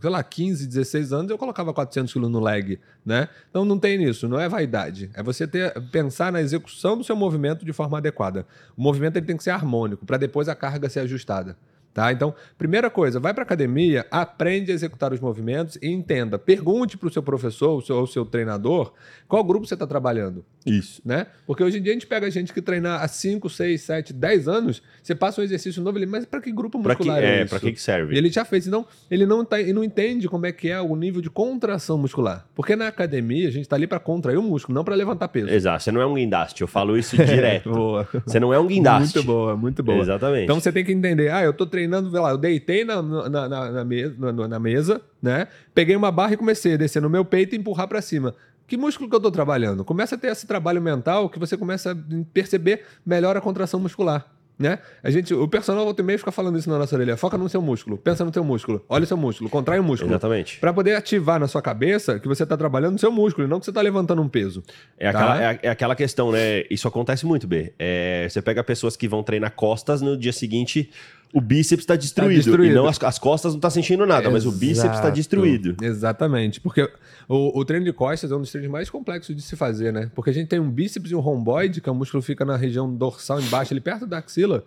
sei 0.00 0.10
lá, 0.10 0.22
15, 0.22 0.66
16 0.66 1.12
anos, 1.12 1.30
eu 1.30 1.36
colocava 1.36 1.74
400 1.74 2.12
quilos 2.12 2.30
no 2.30 2.38
leg, 2.38 2.78
né? 3.04 3.28
Então, 3.50 3.64
não 3.64 3.78
tem 3.78 3.98
nisso, 3.98 4.28
não 4.28 4.38
é 4.38 4.48
vaidade. 4.48 5.10
É 5.14 5.22
você 5.22 5.46
ter, 5.46 5.72
pensar 5.90 6.30
na 6.30 6.40
execução 6.40 6.96
do 6.96 7.02
seu 7.02 7.16
movimento 7.16 7.64
de 7.64 7.72
forma 7.72 7.98
adequada. 7.98 8.46
O 8.76 8.82
movimento 8.82 9.16
ele 9.16 9.26
tem 9.26 9.36
que 9.36 9.42
ser 9.42 9.50
harmônico, 9.50 10.06
para 10.06 10.16
depois 10.16 10.48
a 10.48 10.54
carga 10.54 10.88
ser 10.88 11.00
ajustada. 11.00 11.56
Tá? 11.92 12.12
Então, 12.12 12.32
primeira 12.56 12.88
coisa, 12.88 13.18
vai 13.18 13.34
para 13.34 13.42
academia, 13.42 14.06
aprende 14.10 14.70
a 14.70 14.74
executar 14.74 15.12
os 15.12 15.18
movimentos 15.18 15.76
e 15.82 15.88
entenda. 15.88 16.38
Pergunte 16.38 16.96
para 16.96 17.08
o 17.08 17.12
seu 17.12 17.22
professor 17.22 17.70
ou 17.70 17.80
seu, 17.80 17.96
ou 17.96 18.06
seu 18.06 18.24
treinador 18.24 18.92
qual 19.26 19.42
grupo 19.42 19.66
você 19.66 19.74
está 19.74 19.86
trabalhando. 19.86 20.44
Isso. 20.64 21.00
Né? 21.04 21.26
Porque 21.46 21.64
hoje 21.64 21.78
em 21.78 21.82
dia 21.82 21.92
a 21.92 21.94
gente 21.94 22.06
pega 22.06 22.30
gente 22.30 22.52
que 22.52 22.60
treina 22.60 22.96
há 22.96 23.08
5, 23.08 23.48
6, 23.48 23.80
7, 23.80 24.12
10 24.12 24.48
anos, 24.48 24.82
você 25.02 25.14
passa 25.14 25.40
um 25.40 25.44
exercício 25.44 25.82
novo, 25.82 25.98
ele, 25.98 26.06
mas 26.06 26.24
para 26.24 26.40
que 26.40 26.52
grupo 26.52 26.80
Pra 26.82 26.94
que, 26.94 27.00
muscular 27.02 27.22
é, 27.22 27.40
é, 27.40 27.40
isso? 27.42 27.50
pra 27.50 27.60
que, 27.60 27.72
que 27.72 27.80
serve? 27.80 28.14
E 28.14 28.18
ele 28.18 28.30
já 28.30 28.44
fez, 28.44 28.66
então 28.66 28.86
ele 29.10 29.26
não, 29.26 29.44
tá, 29.44 29.60
ele 29.60 29.72
não 29.72 29.82
entende 29.82 30.28
como 30.28 30.46
é 30.46 30.52
que 30.52 30.68
é 30.68 30.80
o 30.80 30.94
nível 30.94 31.20
de 31.20 31.30
contração 31.30 31.98
muscular. 31.98 32.46
Porque 32.54 32.76
na 32.76 32.88
academia 32.88 33.48
a 33.48 33.50
gente 33.50 33.62
está 33.62 33.76
ali 33.76 33.86
para 33.86 33.98
contrair 33.98 34.38
o 34.38 34.42
músculo, 34.42 34.74
não 34.74 34.84
para 34.84 34.94
levantar 34.94 35.28
peso. 35.28 35.48
Exato, 35.48 35.82
você 35.82 35.92
não 35.92 36.00
é 36.00 36.06
um 36.06 36.14
guindaste, 36.14 36.60
eu 36.60 36.68
falo 36.68 36.96
isso 36.96 37.16
direto. 37.24 37.70
boa. 37.70 38.08
Você 38.26 38.38
não 38.38 38.52
é 38.52 38.58
um 38.58 38.66
guindaste. 38.66 39.16
Muito 39.16 39.26
boa, 39.26 39.56
muito 39.56 39.82
boa. 39.82 39.98
Exatamente. 39.98 40.44
Então 40.44 40.60
você 40.60 40.70
tem 40.70 40.84
que 40.84 40.92
entender, 40.92 41.30
ah, 41.30 41.42
eu 41.42 41.52
tô 41.52 41.66
treinando, 41.66 41.79
sei 41.88 42.20
lá, 42.20 42.30
eu 42.30 42.38
deitei 42.38 42.84
na, 42.84 43.00
na, 43.02 43.28
na, 43.28 43.70
na, 43.70 43.84
mesa, 43.84 44.14
na, 44.18 44.48
na 44.48 44.58
mesa, 44.58 45.00
né? 45.22 45.48
Peguei 45.74 45.96
uma 45.96 46.10
barra 46.10 46.34
e 46.34 46.36
comecei 46.36 46.74
a 46.74 46.76
descer 46.76 47.00
no 47.00 47.10
meu 47.10 47.24
peito 47.24 47.54
e 47.54 47.58
empurrar 47.58 47.86
para 47.88 48.02
cima. 48.02 48.34
Que 48.66 48.76
músculo 48.76 49.10
que 49.10 49.16
eu 49.16 49.20
tô 49.20 49.30
trabalhando? 49.32 49.84
Começa 49.84 50.14
a 50.14 50.18
ter 50.18 50.28
esse 50.28 50.46
trabalho 50.46 50.80
mental 50.80 51.28
que 51.28 51.40
você 51.40 51.56
começa 51.56 51.92
a 51.92 51.96
perceber 52.32 52.84
melhor 53.04 53.36
a 53.36 53.40
contração 53.40 53.80
muscular. 53.80 54.26
Né? 54.60 54.78
A 55.02 55.10
gente, 55.10 55.32
o 55.32 55.48
personal 55.48 55.84
volta 55.86 56.02
e 56.02 56.04
meia 56.04 56.18
fica 56.18 56.30
falando 56.30 56.58
isso 56.58 56.68
na 56.68 56.78
nossa 56.78 56.94
orelha. 56.94 57.16
Foca 57.16 57.38
no 57.38 57.48
seu 57.48 57.62
músculo, 57.62 57.96
pensa 57.96 58.26
no 58.26 58.32
seu 58.32 58.44
músculo, 58.44 58.84
olha 58.90 59.04
o 59.04 59.06
seu 59.06 59.16
músculo, 59.16 59.48
contrai 59.48 59.80
o 59.80 59.82
músculo. 59.82 60.12
Exatamente. 60.12 60.58
Para 60.58 60.70
poder 60.70 60.94
ativar 60.94 61.40
na 61.40 61.48
sua 61.48 61.62
cabeça 61.62 62.20
que 62.20 62.28
você 62.28 62.42
está 62.42 62.58
trabalhando 62.58 62.92
no 62.92 62.98
seu 62.98 63.10
músculo 63.10 63.46
e 63.46 63.50
não 63.50 63.58
que 63.58 63.64
você 63.64 63.70
está 63.70 63.80
levantando 63.80 64.20
um 64.20 64.28
peso. 64.28 64.62
É 64.98 65.10
Tá. 65.10 65.18
aquela, 65.18 65.42
é, 65.42 65.58
é 65.62 65.68
aquela 65.70 65.96
questão, 65.96 66.30
né? 66.30 66.64
Isso 66.70 66.86
acontece 66.86 67.24
muito, 67.24 67.46
B. 67.46 67.72
É, 67.78 68.28
você 68.28 68.42
pega 68.42 68.62
pessoas 68.62 68.96
que 68.96 69.08
vão 69.08 69.22
treinar 69.22 69.52
costas, 69.52 70.02
no 70.02 70.14
dia 70.14 70.32
seguinte 70.32 70.90
o 71.32 71.40
bíceps 71.40 71.82
está 71.82 71.94
destruído. 71.94 72.36
destruído. 72.36 72.72
E 72.72 72.74
não 72.74 72.86
as, 72.86 73.02
as 73.02 73.18
costas 73.18 73.52
não 73.52 73.58
está 73.58 73.70
sentindo 73.70 74.04
nada, 74.04 74.30
mas 74.30 74.46
o 74.46 74.52
bíceps 74.52 74.90
está 74.90 75.04
Exato. 75.04 75.14
destruído. 75.14 75.76
Exatamente. 75.80 76.60
Porque 76.60 76.90
o, 77.28 77.58
o 77.58 77.64
treino 77.64 77.84
de 77.84 77.92
costas 77.92 78.32
é 78.32 78.36
um 78.36 78.40
dos 78.40 78.50
treinos 78.50 78.70
mais 78.70 78.90
complexos 78.90 79.34
de 79.34 79.42
se 79.42 79.54
fazer, 79.54 79.92
né? 79.92 80.10
Porque 80.14 80.30
a 80.30 80.32
gente 80.32 80.48
tem 80.48 80.58
um 80.58 80.70
bíceps 80.70 81.12
e 81.12 81.14
um 81.14 81.20
romboide, 81.20 81.80
que 81.80 81.88
é 81.88 81.92
um 81.92 81.94
músculo 81.94 82.22
fica 82.22 82.44
na 82.44 82.56
região 82.56 82.92
dorsal 82.92 83.40
embaixo, 83.40 83.72
ali 83.72 83.80
perto 83.80 84.06
da 84.06 84.18
axila, 84.18 84.64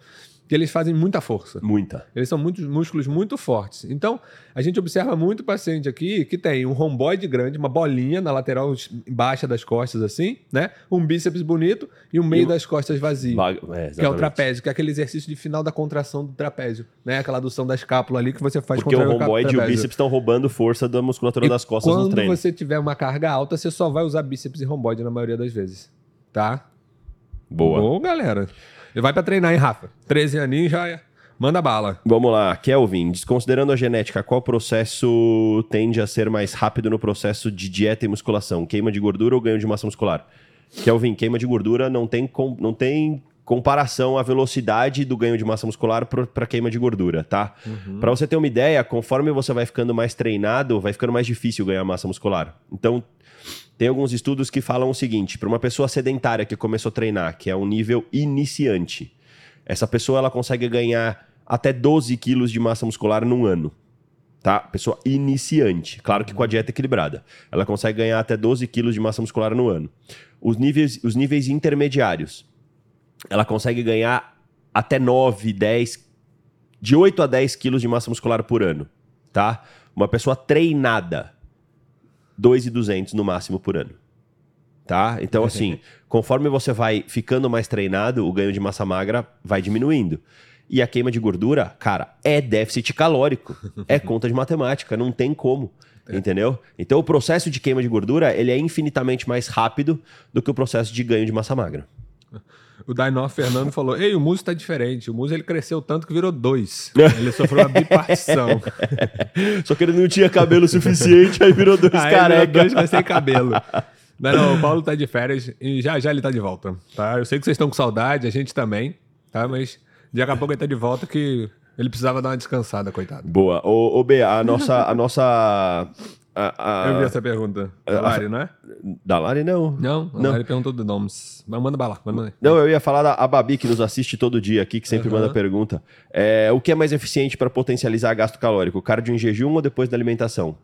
que 0.47 0.53
eles 0.53 0.69
fazem 0.69 0.93
muita 0.93 1.21
força. 1.21 1.59
Muita. 1.63 2.05
Eles 2.15 2.27
são 2.27 2.37
muitos 2.37 2.65
músculos 2.67 3.07
muito 3.07 3.37
fortes. 3.37 3.85
Então, 3.85 4.19
a 4.53 4.61
gente 4.61 4.77
observa 4.77 5.15
muito 5.15 5.43
paciente 5.43 5.87
aqui 5.87 6.25
que 6.25 6.37
tem 6.37 6.65
um 6.65 6.73
romboide 6.73 7.25
grande, 7.27 7.57
uma 7.57 7.69
bolinha 7.69 8.19
na 8.21 8.31
lateral 8.31 8.73
baixa 9.09 9.47
das 9.47 9.63
costas, 9.63 10.01
assim, 10.01 10.37
né? 10.51 10.69
Um 10.91 11.03
bíceps 11.05 11.41
bonito 11.41 11.89
e 12.11 12.19
o 12.19 12.23
meio 12.23 12.43
E- 12.43 12.47
das 12.47 12.65
costas 12.65 12.99
vazio. 12.99 13.35
Va- 13.37 13.51
É, 13.75 13.91
Que 13.91 14.01
é 14.05 14.09
o 14.09 14.13
trapézio, 14.15 14.61
que 14.61 14.67
é 14.69 14.71
aquele 14.71 14.91
exercício 14.91 15.29
de 15.29 15.35
final 15.35 15.63
da 15.63 15.71
contração 15.71 16.25
do 16.25 16.33
trapézio, 16.33 16.85
né? 17.05 17.19
Aquela 17.19 17.37
adução 17.37 17.65
da 17.65 17.73
escápula 17.75 18.19
ali 18.19 18.33
que 18.33 18.41
você 18.43 18.61
faz 18.61 18.81
Porque 18.83 18.95
o 18.95 18.99
romboide 19.17 19.55
e 19.55 19.57
o 19.57 19.65
bíceps 19.65 19.93
estão 19.93 20.07
roubando 20.09 20.49
força 20.49 20.87
da 20.89 21.01
musculatura 21.01 21.45
E 21.45 21.49
das 21.49 21.63
costas 21.63 21.93
quando 21.93 22.03
no 22.03 22.09
treino. 22.09 22.35
você 22.35 22.51
tiver 22.51 22.77
uma 22.77 22.95
carga 22.95 23.31
alta, 23.31 23.55
você 23.57 23.71
só 23.71 23.89
vai 23.89 24.03
usar 24.03 24.21
bíceps 24.23 24.59
e 24.61 24.65
romboide 24.65 25.03
na 25.03 25.09
maioria 25.09 25.37
das 25.37 25.51
vezes. 25.53 25.89
Tá? 26.33 26.69
Boa. 27.49 27.79
Bom, 27.79 27.99
galera. 28.01 28.47
Vai 28.95 29.13
pra 29.13 29.23
treinar, 29.23 29.51
hein, 29.53 29.57
Rafa? 29.59 29.89
13 30.07 30.39
aninhos 30.39 30.71
já 30.71 30.87
é. 30.87 30.99
Manda 31.39 31.61
bala. 31.61 31.99
Vamos 32.05 32.31
lá, 32.31 32.55
Kelvin, 32.55 33.11
desconsiderando 33.11 33.71
a 33.71 33.75
genética, 33.75 34.21
qual 34.23 34.41
processo 34.41 35.65
tende 35.69 35.99
a 35.99 36.07
ser 36.07 36.29
mais 36.29 36.53
rápido 36.53 36.89
no 36.89 36.99
processo 36.99 37.51
de 37.51 37.67
dieta 37.69 38.05
e 38.05 38.07
musculação? 38.07 38.65
Queima 38.65 38.91
de 38.91 38.99
gordura 38.99 39.35
ou 39.35 39.41
ganho 39.41 39.57
de 39.59 39.65
massa 39.67 39.85
muscular? 39.87 40.25
Kelvin, 40.83 41.13
queima 41.15 41.37
de 41.39 41.45
gordura 41.45 41.89
não 41.89 42.07
tem, 42.07 42.25
com- 42.27 42.55
não 42.59 42.73
tem 42.73 43.21
comparação 43.43 44.17
à 44.17 44.23
velocidade 44.23 45.03
do 45.03 45.17
ganho 45.17 45.37
de 45.37 45.43
massa 45.43 45.65
muscular 45.65 46.05
para 46.05 46.45
queima 46.47 46.71
de 46.71 46.79
gordura, 46.79 47.23
tá? 47.23 47.53
Para 47.99 48.09
você 48.11 48.25
ter 48.25 48.35
uma 48.37 48.47
ideia, 48.47 48.83
conforme 48.83 49.31
você 49.31 49.51
vai 49.53 49.65
ficando 49.65 49.93
mais 49.93 50.13
treinado, 50.13 50.79
vai 50.79 50.93
ficando 50.93 51.11
mais 51.11 51.25
difícil 51.27 51.65
ganhar 51.65 51.83
massa 51.83 52.07
muscular. 52.07 52.55
Então, 52.71 53.03
tem 53.83 53.89
alguns 53.89 54.13
estudos 54.13 54.49
que 54.49 54.61
falam 54.61 54.89
o 54.89 54.93
seguinte: 54.93 55.37
para 55.37 55.49
uma 55.49 55.59
pessoa 55.59 55.89
sedentária 55.89 56.45
que 56.45 56.55
começou 56.55 56.89
a 56.89 56.93
treinar, 56.93 57.37
que 57.37 57.49
é 57.49 57.55
um 57.55 57.65
nível 57.65 58.05
iniciante, 58.13 59.13
essa 59.65 59.85
pessoa 59.85 60.19
ela 60.19 60.31
consegue 60.31 60.69
ganhar 60.69 61.27
até 61.45 61.73
12 61.73 62.15
quilos 62.15 62.49
de 62.49 62.61
massa 62.61 62.85
muscular 62.85 63.25
num 63.25 63.45
ano. 63.45 63.73
Tá? 64.41 64.57
Pessoa 64.57 64.97
iniciante. 65.05 66.01
Claro 66.01 66.23
que 66.23 66.33
com 66.33 66.41
a 66.41 66.47
dieta 66.47 66.71
equilibrada. 66.71 67.25
Ela 67.51 67.65
consegue 67.65 67.97
ganhar 67.97 68.21
até 68.21 68.37
12 68.37 68.65
quilos 68.67 68.93
de 68.93 69.01
massa 69.01 69.21
muscular 69.21 69.53
no 69.53 69.67
ano. 69.67 69.89
Os 70.39 70.55
níveis, 70.55 71.01
os 71.03 71.13
níveis 71.13 71.49
intermediários. 71.49 72.45
Ela 73.29 73.43
consegue 73.43 73.83
ganhar 73.83 74.41
até 74.73 74.97
9, 74.97 75.51
10, 75.51 76.09
de 76.79 76.95
8 76.95 77.21
a 77.21 77.27
10 77.27 77.57
quilos 77.57 77.81
de 77.81 77.89
massa 77.89 78.09
muscular 78.09 78.45
por 78.45 78.63
ano. 78.63 78.87
Tá? 79.33 79.61
Uma 79.93 80.07
pessoa 80.07 80.37
treinada, 80.37 81.32
2,200 82.37 83.13
no 83.13 83.23
máximo 83.23 83.59
por 83.59 83.77
ano. 83.77 83.91
Tá? 84.85 85.17
Então, 85.21 85.43
assim, 85.43 85.79
conforme 86.09 86.49
você 86.49 86.73
vai 86.73 87.03
ficando 87.07 87.49
mais 87.49 87.67
treinado, 87.67 88.27
o 88.27 88.33
ganho 88.33 88.51
de 88.51 88.59
massa 88.59 88.85
magra 88.85 89.27
vai 89.43 89.61
diminuindo. 89.61 90.19
E 90.69 90.81
a 90.81 90.87
queima 90.87 91.11
de 91.11 91.19
gordura, 91.19 91.75
cara, 91.79 92.15
é 92.23 92.41
déficit 92.41 92.93
calórico. 92.93 93.55
É 93.87 93.97
conta 93.99 94.27
de 94.27 94.33
matemática, 94.33 94.97
não 94.97 95.11
tem 95.11 95.33
como. 95.33 95.71
Entendeu? 96.09 96.59
Então, 96.77 96.99
o 96.99 97.03
processo 97.03 97.49
de 97.49 97.61
queima 97.61 97.81
de 97.81 97.87
gordura, 97.87 98.33
ele 98.35 98.51
é 98.51 98.57
infinitamente 98.57 99.27
mais 99.27 99.47
rápido 99.47 100.01
do 100.33 100.41
que 100.41 100.51
o 100.51 100.53
processo 100.53 100.93
de 100.93 101.01
ganho 101.03 101.25
de 101.25 101.31
massa 101.31 101.55
magra. 101.55 101.87
O 102.85 102.93
Dainó 102.93 103.27
Fernando 103.29 103.71
falou: 103.71 103.97
Ei, 103.97 104.15
o 104.15 104.19
Muso 104.19 104.43
tá 104.43 104.53
diferente. 104.53 105.09
O 105.09 105.13
Muso 105.13 105.33
ele 105.33 105.43
cresceu 105.43 105.81
tanto 105.81 106.05
que 106.05 106.13
virou 106.13 106.31
dois. 106.31 106.91
Ele 107.17 107.31
sofreu 107.31 107.59
uma 107.67 107.69
bipartição. 107.69 108.61
Só 109.63 109.75
que 109.75 109.83
ele 109.83 109.93
não 109.93 110.07
tinha 110.07 110.29
cabelo 110.29 110.67
suficiente, 110.67 111.43
aí 111.43 111.53
virou 111.53 111.77
dois 111.77 111.93
Aí 111.95 112.09
virou 112.09 112.19
careca. 112.19 112.47
dois, 112.51 112.73
mas 112.73 112.89
sem 112.89 113.03
cabelo. 113.03 113.51
Não, 114.19 114.31
não, 114.31 114.55
o 114.57 114.61
Paulo 114.61 114.81
tá 114.81 114.95
de 114.95 115.07
férias 115.07 115.51
e 115.59 115.81
já 115.81 115.99
já 115.99 116.11
ele 116.11 116.21
tá 116.21 116.31
de 116.31 116.39
volta, 116.39 116.75
tá? 116.95 117.17
Eu 117.17 117.25
sei 117.25 117.39
que 117.39 117.45
vocês 117.45 117.55
estão 117.55 117.67
com 117.67 117.73
saudade, 117.75 118.27
a 118.27 118.29
gente 118.29 118.53
também, 118.53 118.95
tá? 119.31 119.47
Mas 119.47 119.79
daqui 120.13 120.31
a 120.31 120.35
pouco 120.35 120.53
ele 120.53 120.59
tá 120.59 120.65
de 120.65 120.75
volta 120.75 121.05
que 121.07 121.49
ele 121.77 121.89
precisava 121.89 122.21
dar 122.21 122.29
uma 122.29 122.37
descansada, 122.37 122.91
coitado. 122.91 123.27
Boa. 123.27 123.61
Ô, 123.65 123.99
ô 123.99 124.03
B, 124.03 124.21
a 124.21 124.43
nossa. 124.43 124.83
A 124.85 124.93
nossa 124.93 125.87
a- 126.35 126.83
a- 126.85 126.91
Eu 126.91 126.99
vi 126.99 127.03
essa 127.05 127.21
pergunta. 127.21 127.71
Da 127.85 128.01
Lari, 128.01 128.27
não 128.29 128.37
é? 128.39 128.49
Da 129.05 129.19
Lari, 129.19 129.43
não. 129.43 129.71
Não, 129.79 130.11
a 130.13 130.19
Não. 130.19 130.31
Lari 130.31 130.43
perguntou 130.43 130.71
do 130.73 130.83
Nomes. 130.83 131.43
Mas 131.47 131.61
manda 131.61 131.77
bala, 131.77 131.97
manda 132.05 132.25
aí. 132.25 132.33
Não, 132.41 132.57
eu 132.57 132.69
ia 132.69 132.79
falar 132.79 133.03
da 133.03 133.13
a 133.13 133.27
Babi, 133.27 133.57
que 133.57 133.67
nos 133.67 133.79
assiste 133.81 134.17
todo 134.17 134.39
dia 134.41 134.61
aqui, 134.61 134.79
que 134.79 134.87
sempre 134.87 135.09
Aham. 135.09 135.19
manda 135.19 135.33
pergunta. 135.33 135.81
É, 136.11 136.51
o 136.51 136.59
que 136.59 136.71
é 136.71 136.75
mais 136.75 136.91
eficiente 136.91 137.37
para 137.37 137.49
potencializar 137.49 138.13
gasto 138.13 138.39
calórico? 138.39 138.81
Cardio 138.81 139.13
em 139.13 139.17
jejum 139.17 139.51
ou 139.53 139.61
depois 139.61 139.87
da 139.89 139.95
alimentação? 139.97 140.55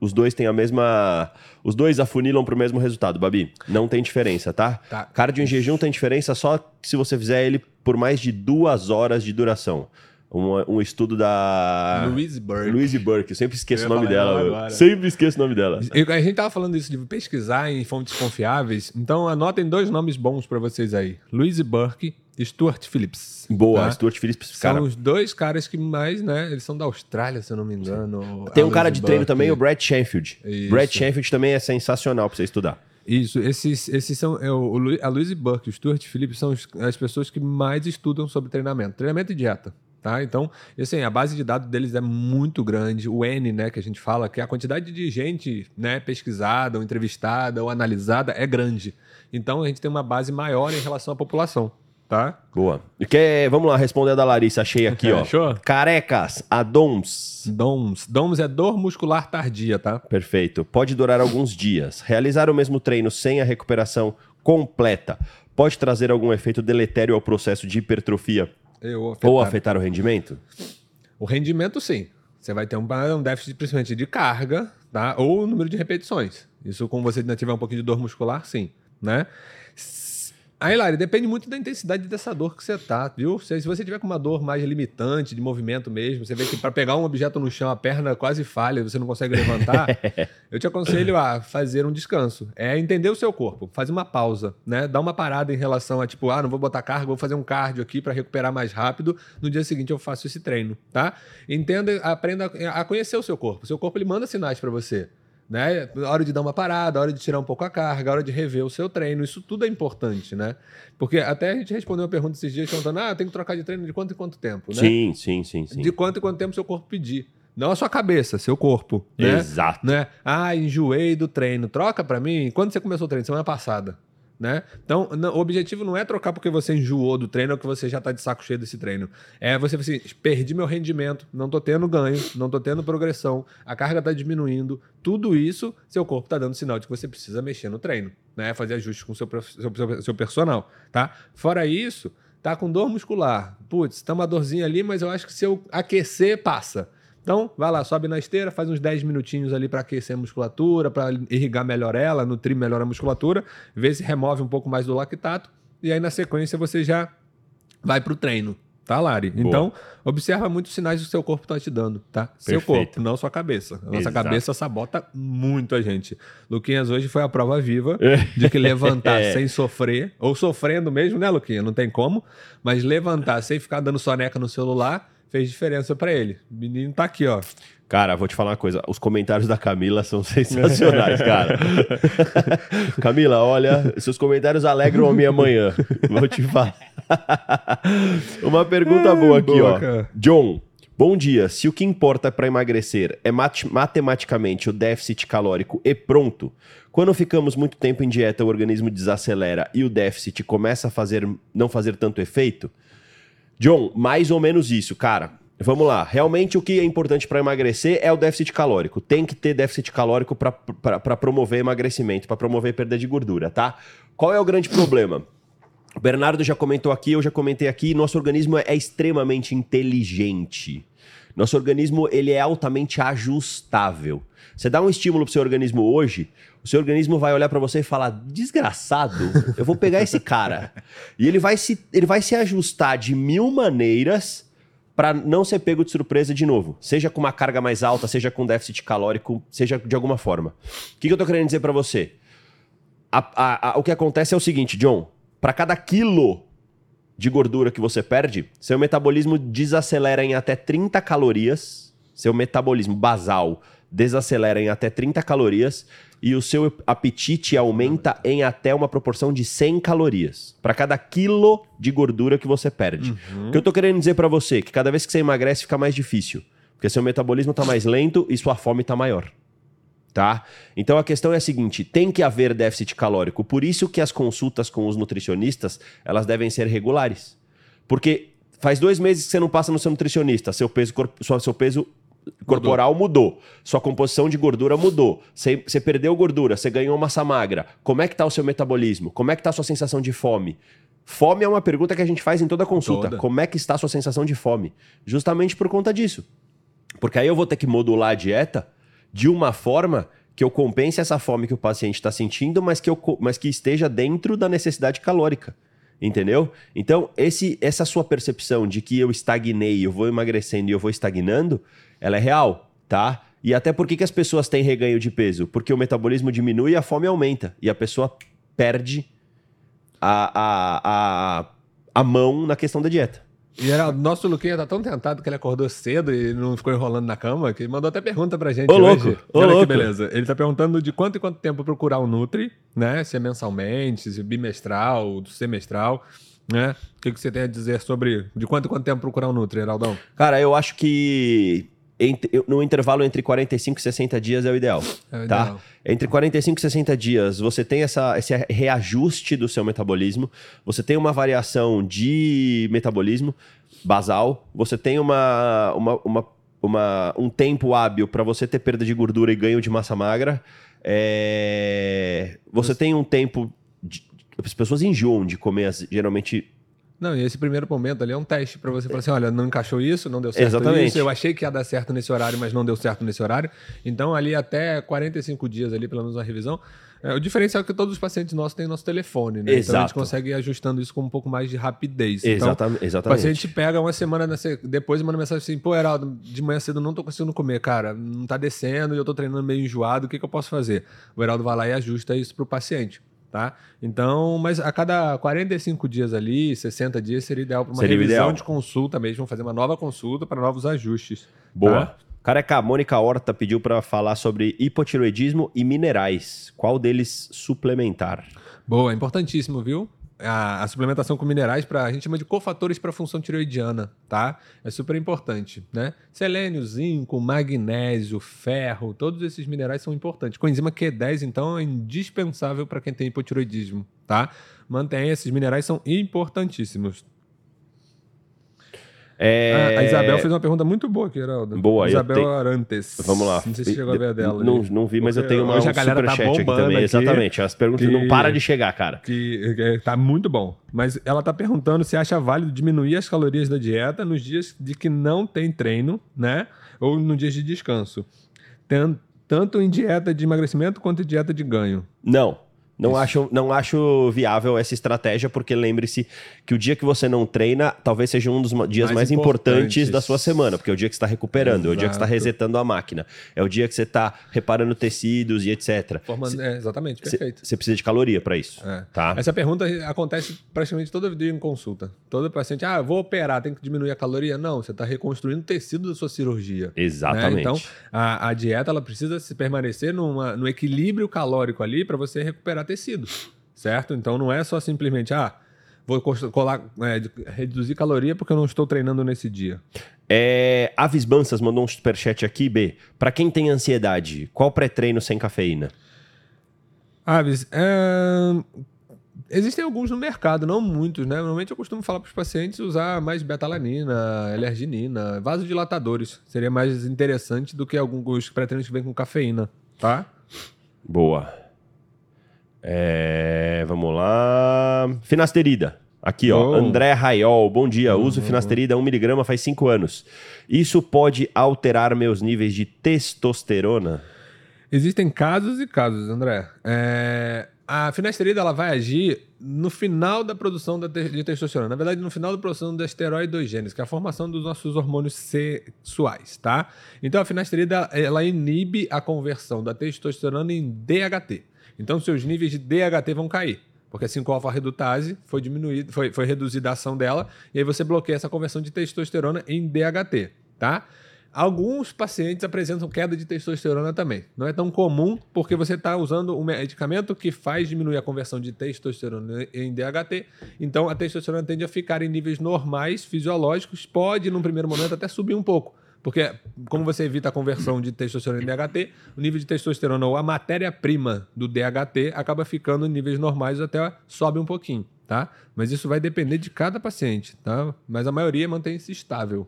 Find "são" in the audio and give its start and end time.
24.54-24.72, 26.62-26.76, 34.18-34.40, 36.38-36.54, 180.04-180.22, 419.82-419.92, 425.64-425.80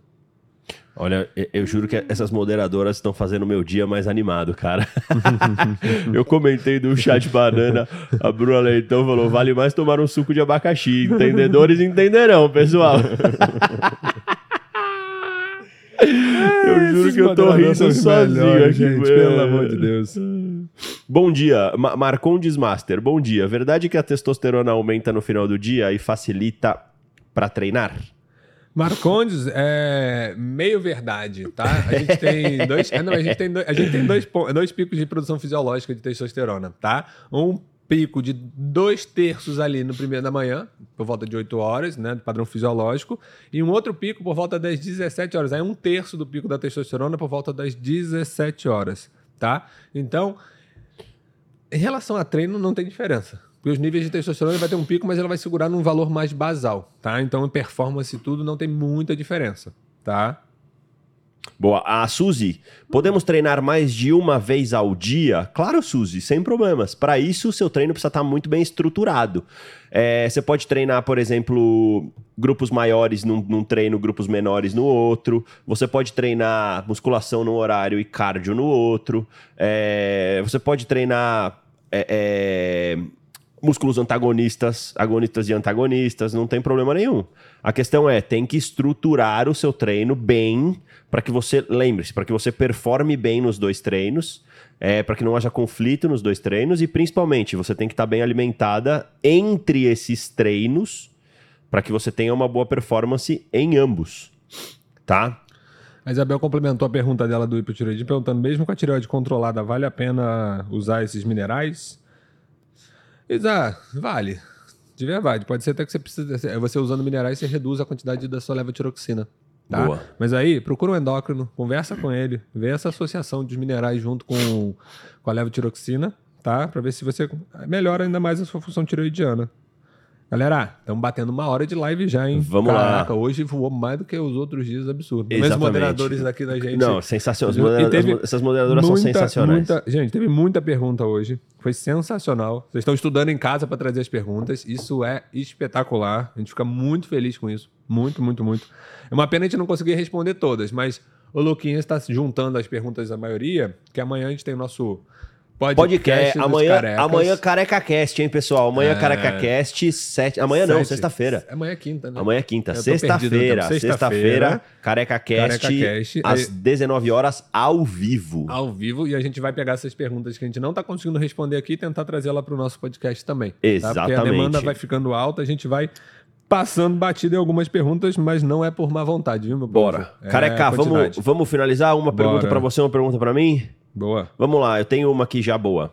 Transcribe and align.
Olha, 0.96 1.28
eu- 1.52 1.66
juro 1.66 1.88
que 1.88 2.04
essas 2.08 2.30
moderadoras 2.30 2.96
estão 2.96 3.12
fazendo 3.12 3.42
o 3.42 3.46
meu 3.46 3.64
dia 3.64 3.84
mais 3.84 4.06
animado, 4.06 4.54
cara. 4.54 4.86
eu 6.14 6.24
comentei 6.24 6.78
do 6.78 6.96
chá 6.96 7.18
de 7.18 7.28
banana, 7.28 7.88
a 8.20 8.30
Bruna 8.30 8.60
Leitão 8.60 9.04
falou: 9.04 9.28
vale 9.28 9.52
mais 9.52 9.74
tomar 9.74 9.98
um 9.98 10.06
suco 10.06 10.32
de 10.32 10.40
abacaxi. 10.40 11.06
Entendedores 11.10 11.80
entenderão, 11.80 12.48
pessoal. 12.48 12.98
eu 16.66 16.92
juro 16.92 17.12
que 17.12 17.20
eu 17.20 17.34
tô 17.34 17.50
rindo 17.50 17.74
sozinho 17.92 18.64
aqui, 18.64 18.72
gente, 18.74 19.02
velho. 19.02 19.04
pelo 19.30 19.40
amor 19.40 19.68
de 19.68 19.76
Deus. 19.76 20.16
Bom 21.08 21.32
dia, 21.32 21.72
Ma 21.76 21.96
Marcondes 21.96 22.56
Master. 22.56 23.00
Bom 23.00 23.20
dia. 23.20 23.46
Verdade 23.48 23.88
que 23.88 23.96
a 23.96 24.02
testosterona 24.02 24.70
aumenta 24.70 25.12
no 25.12 25.20
final 25.20 25.48
do 25.48 25.58
dia 25.58 25.92
e 25.92 25.98
facilita 25.98 26.78
pra 27.34 27.48
treinar? 27.48 27.96
Marcondes 28.74 29.46
é 29.46 30.34
meio 30.36 30.80
verdade, 30.80 31.48
tá? 31.52 31.84
A 31.86 31.96
gente 31.96 32.16
tem 32.16 32.66
dois, 32.66 32.90
é, 32.90 33.02
não, 33.02 33.12
a 33.12 33.22
gente 33.22 33.36
tem 33.36 33.52
dois, 33.52 33.68
a 33.68 33.72
gente 33.72 33.92
tem 33.92 34.04
dois, 34.04 34.26
dois 34.52 34.72
picos 34.72 34.98
de 34.98 35.06
produção 35.06 35.38
fisiológica 35.38 35.94
de 35.94 36.00
testosterona, 36.00 36.74
tá? 36.80 37.06
Um 37.32 37.60
pico 37.86 38.20
de 38.20 38.32
dois 38.32 39.04
terços 39.04 39.60
ali 39.60 39.84
no 39.84 39.94
primeiro 39.94 40.24
da 40.24 40.30
manhã, 40.30 40.66
por 40.96 41.06
volta 41.06 41.26
de 41.26 41.36
8 41.36 41.56
horas, 41.56 41.96
né, 41.96 42.14
do 42.14 42.22
padrão 42.22 42.44
fisiológico, 42.44 43.20
e 43.52 43.62
um 43.62 43.70
outro 43.70 43.94
pico 43.94 44.24
por 44.24 44.34
volta 44.34 44.58
das 44.58 44.80
17 44.80 45.36
horas. 45.36 45.52
Aí 45.52 45.60
um 45.60 45.74
terço 45.74 46.16
do 46.16 46.26
pico 46.26 46.48
da 46.48 46.58
testosterona 46.58 47.16
por 47.16 47.28
volta 47.28 47.52
das 47.52 47.74
17 47.74 48.68
horas, 48.68 49.10
tá? 49.38 49.68
Então, 49.94 50.36
em 51.70 51.78
relação 51.78 52.16
a 52.16 52.24
treino, 52.24 52.58
não 52.58 52.74
tem 52.74 52.84
diferença. 52.84 53.40
Porque 53.64 53.70
os 53.70 53.78
níveis 53.78 54.04
de 54.04 54.10
testosterona 54.10 54.58
vai 54.58 54.68
ter 54.68 54.74
um 54.74 54.84
pico, 54.84 55.06
mas 55.06 55.18
ela 55.18 55.26
vai 55.26 55.38
segurar 55.38 55.70
num 55.70 55.82
valor 55.82 56.10
mais 56.10 56.34
basal, 56.34 56.92
tá? 57.00 57.22
Então, 57.22 57.46
em 57.46 57.48
performance 57.48 58.18
tudo, 58.18 58.44
não 58.44 58.58
tem 58.58 58.68
muita 58.68 59.16
diferença, 59.16 59.72
tá? 60.04 60.42
Boa. 61.58 61.82
A 61.86 62.06
Suzy, 62.06 62.60
podemos 62.90 63.24
treinar 63.24 63.62
mais 63.62 63.94
de 63.94 64.12
uma 64.12 64.38
vez 64.38 64.74
ao 64.74 64.94
dia? 64.94 65.48
Claro, 65.54 65.82
Suzy, 65.82 66.20
sem 66.20 66.42
problemas. 66.42 66.94
Para 66.94 67.18
isso, 67.18 67.48
o 67.48 67.52
seu 67.54 67.70
treino 67.70 67.94
precisa 67.94 68.08
estar 68.08 68.22
muito 68.22 68.50
bem 68.50 68.60
estruturado. 68.60 69.42
É, 69.90 70.28
você 70.28 70.42
pode 70.42 70.66
treinar, 70.66 71.02
por 71.02 71.16
exemplo, 71.16 72.12
grupos 72.36 72.70
maiores 72.70 73.24
num, 73.24 73.40
num 73.48 73.64
treino, 73.64 73.98
grupos 73.98 74.28
menores 74.28 74.74
no 74.74 74.84
outro. 74.84 75.42
Você 75.66 75.88
pode 75.88 76.12
treinar 76.12 76.86
musculação 76.86 77.42
num 77.42 77.54
horário 77.54 77.98
e 77.98 78.04
cardio 78.04 78.54
no 78.54 78.64
outro. 78.64 79.26
É, 79.56 80.42
você 80.44 80.58
pode 80.58 80.86
treinar. 80.86 81.62
é, 81.90 82.06
é, 82.10 83.23
músculos 83.64 83.96
antagonistas, 83.96 84.92
agonistas 84.96 85.48
e 85.48 85.54
antagonistas, 85.54 86.34
não 86.34 86.46
tem 86.46 86.60
problema 86.60 86.92
nenhum. 86.92 87.24
A 87.62 87.72
questão 87.72 88.08
é, 88.08 88.20
tem 88.20 88.44
que 88.44 88.56
estruturar 88.56 89.48
o 89.48 89.54
seu 89.54 89.72
treino 89.72 90.14
bem 90.14 90.80
para 91.10 91.22
que 91.22 91.30
você, 91.30 91.64
lembre-se, 91.68 92.12
para 92.12 92.24
que 92.24 92.32
você 92.32 92.52
performe 92.52 93.16
bem 93.16 93.40
nos 93.40 93.58
dois 93.58 93.80
treinos, 93.80 94.44
é, 94.78 95.02
para 95.02 95.16
que 95.16 95.24
não 95.24 95.34
haja 95.34 95.50
conflito 95.50 96.08
nos 96.08 96.20
dois 96.20 96.38
treinos 96.38 96.82
e 96.82 96.86
principalmente 96.86 97.56
você 97.56 97.74
tem 97.74 97.88
que 97.88 97.94
estar 97.94 98.06
bem 98.06 98.20
alimentada 98.20 99.08
entre 99.22 99.84
esses 99.84 100.28
treinos 100.28 101.10
para 101.70 101.80
que 101.80 101.90
você 101.90 102.12
tenha 102.12 102.34
uma 102.34 102.46
boa 102.46 102.66
performance 102.66 103.46
em 103.52 103.78
ambos, 103.78 104.30
tá? 105.06 105.42
A 106.04 106.12
Isabel 106.12 106.38
complementou 106.38 106.84
a 106.84 106.90
pergunta 106.90 107.26
dela 107.26 107.46
do 107.46 107.56
hipotireoidismo, 107.56 108.06
perguntando, 108.06 108.40
mesmo 108.42 108.66
com 108.66 108.72
a 108.72 108.76
tireoide 108.76 109.08
controlada, 109.08 109.62
vale 109.62 109.86
a 109.86 109.90
pena 109.90 110.66
usar 110.70 111.02
esses 111.02 111.24
minerais? 111.24 111.98
Isa, 113.28 113.78
vale. 113.94 114.40
De 114.96 115.06
verdade. 115.06 115.44
Pode 115.44 115.64
ser 115.64 115.70
até 115.70 115.84
que 115.84 115.92
você 115.92 115.98
precisa. 115.98 116.58
Você 116.58 116.78
usando 116.78 117.02
minerais, 117.02 117.38
você 117.38 117.46
reduz 117.46 117.80
a 117.80 117.84
quantidade 117.84 118.28
da 118.28 118.40
sua 118.40 118.54
levotiroxina. 118.54 119.28
Tá? 119.68 119.84
Boa. 119.84 120.02
Mas 120.18 120.32
aí, 120.32 120.60
procura 120.60 120.92
um 120.92 120.96
endócrino, 120.96 121.50
conversa 121.56 121.96
com 121.96 122.12
ele, 122.12 122.40
vê 122.54 122.68
essa 122.68 122.90
associação 122.90 123.42
dos 123.42 123.56
minerais 123.56 124.00
junto 124.00 124.24
com, 124.24 124.74
com 125.22 125.30
a 125.30 125.32
levotiroxina, 125.32 126.14
tá? 126.42 126.68
Pra 126.68 126.82
ver 126.82 126.92
se 126.92 127.02
você 127.04 127.28
melhora 127.66 128.04
ainda 128.04 128.20
mais 128.20 128.40
a 128.40 128.44
sua 128.44 128.60
função 128.60 128.84
tireoidiana. 128.84 129.50
Galera, 130.30 130.76
estamos 130.80 131.00
batendo 131.00 131.30
uma 131.30 131.46
hora 131.46 131.64
de 131.66 131.74
live 131.76 132.08
já, 132.08 132.28
hein? 132.28 132.40
Vamos 132.40 132.72
lá. 132.72 132.80
Caraca, 132.80 133.14
hoje 133.14 133.44
voou 133.44 133.70
mais 133.70 133.98
do 133.98 134.04
que 134.04 134.18
os 134.18 134.34
outros 134.34 134.66
dias, 134.66 134.88
absurdo. 134.88 135.28
Mas 135.30 135.38
os 135.38 135.46
Exatamente. 135.46 135.66
moderadores 135.66 136.22
daqui 136.22 136.44
da 136.44 136.54
gente. 136.58 136.76
Não, 136.76 137.00
sensacional. 137.00 137.54
Modera- 137.56 138.20
essas 138.22 138.42
moderadoras 138.42 138.84
são 138.84 138.94
muita, 138.96 139.12
sensacionais. 139.12 139.68
muita- 139.68 139.84
gente, 139.86 140.10
teve 140.10 140.26
muita 140.26 140.60
pergunta 140.60 141.04
hoje. 141.06 141.38
Foi 141.60 141.72
sensacional. 141.72 142.66
Vocês 142.72 142.82
estão 142.82 142.94
estudando 142.94 143.28
em 143.28 143.38
casa 143.38 143.64
para 143.66 143.76
trazer 143.76 144.00
as 144.00 144.08
perguntas. 144.08 144.64
Isso 144.66 145.04
é 145.04 145.22
espetacular. 145.32 146.32
A 146.34 146.38
gente 146.40 146.48
fica 146.48 146.64
muito 146.64 147.06
feliz 147.06 147.38
com 147.38 147.48
isso. 147.48 147.70
Muito, 147.88 148.20
muito, 148.20 148.42
muito. 148.42 148.66
É 149.08 149.14
uma 149.14 149.28
pena 149.28 149.44
a 149.44 149.48
gente 149.48 149.58
não 149.58 149.66
conseguir 149.66 149.94
responder 149.94 150.34
todas, 150.34 150.72
mas 150.72 151.00
o 151.32 151.40
Luquinhas 151.40 151.80
está 151.80 151.98
juntando 152.08 152.58
as 152.58 152.66
perguntas 152.66 153.08
da 153.10 153.16
maioria, 153.16 153.76
que 153.92 154.00
amanhã 154.00 154.26
a 154.26 154.30
gente 154.30 154.44
tem 154.44 154.54
o 154.54 154.56
nosso 154.56 155.00
podcast. 155.58 155.76
Podcast, 155.98 156.38
dos 156.38 156.46
amanhã, 156.46 156.74
carecas. 156.74 156.98
amanhã 157.04 157.36
Careca 157.36 157.80
Cast, 157.80 158.22
hein, 158.22 158.28
pessoal? 158.28 158.68
Amanhã 158.68 158.90
É. 158.92 158.94
Careca 158.94 159.32
Cast, 159.40 159.92
sete... 159.92 160.40
amanhã 160.40 160.66
não, 160.66 160.76
Sete. 160.78 160.88
sexta-feira. 160.88 161.46
Amanhã 161.50 161.72
é 161.72 161.76
quinta, 161.76 162.10
né? 162.10 162.20
Amanhã 162.20 162.38
é 162.38 162.42
quinta. 162.42 162.74
Sexta-feira. 162.74 163.62
Sexta-feira. 163.62 163.80
Sexta-feira, 163.80 164.60
Careca 164.82 165.22
às 166.24 166.40
Aí- 166.40 166.46
19 166.50 167.10
horas, 167.10 167.44
ao 167.52 167.84
vivo. 167.84 168.46
Ao 168.48 168.72
vivo, 168.72 169.06
e 169.06 169.14
a 169.14 169.20
gente 169.20 169.40
vai 169.40 169.52
pegar 169.52 169.74
essas 169.74 169.94
perguntas 169.94 170.36
que 170.36 170.44
a 170.44 170.48
gente 170.48 170.58
não 170.60 170.70
está 170.70 170.82
conseguindo 170.82 171.18
responder 171.18 171.56
aqui 171.56 171.74
e 171.74 171.76
tentar 171.76 172.04
trazê-la 172.04 172.42
para 172.42 172.54
o 172.54 172.56
nosso 172.56 172.78
podcast 172.80 173.24
também. 173.24 173.50
Tá? 173.50 173.56
Porque 173.60 173.68
a 173.68 173.76
Exatamente. 173.76 174.24
demanda 174.30 174.60
vai 174.60 174.74
ficando 174.74 175.14
alta, 175.14 175.40
a 175.42 175.44
gente 175.44 175.68
vai 175.68 175.88
passando 176.48 176.96
batida 176.96 177.36
em 177.36 177.38
algumas 177.38 177.68
perguntas, 177.68 178.16
mas 178.16 178.42
não 178.42 178.64
é 178.64 178.70
por 178.70 178.90
má 178.92 179.02
vontade, 179.02 179.48
viu, 179.48 179.56
meu 179.56 179.66
povo? 179.66 179.92
Bora. 179.92 180.12
É 180.22 180.28
Careca, 180.28 180.70
vamos, 180.70 181.16
vamos 181.16 181.48
finalizar? 181.48 181.96
Uma 181.96 182.12
pergunta 182.12 182.40
Bora. 182.40 182.48
pra 182.48 182.58
você, 182.58 182.80
uma 182.80 182.90
pergunta 182.90 183.18
pra 183.18 183.32
mim? 183.32 183.66
Boa. 183.94 184.28
Vamos 184.36 184.60
lá, 184.60 184.80
eu 184.80 184.84
tenho 184.84 185.10
uma 185.12 185.22
aqui 185.22 185.40
já 185.40 185.56
boa. 185.56 185.92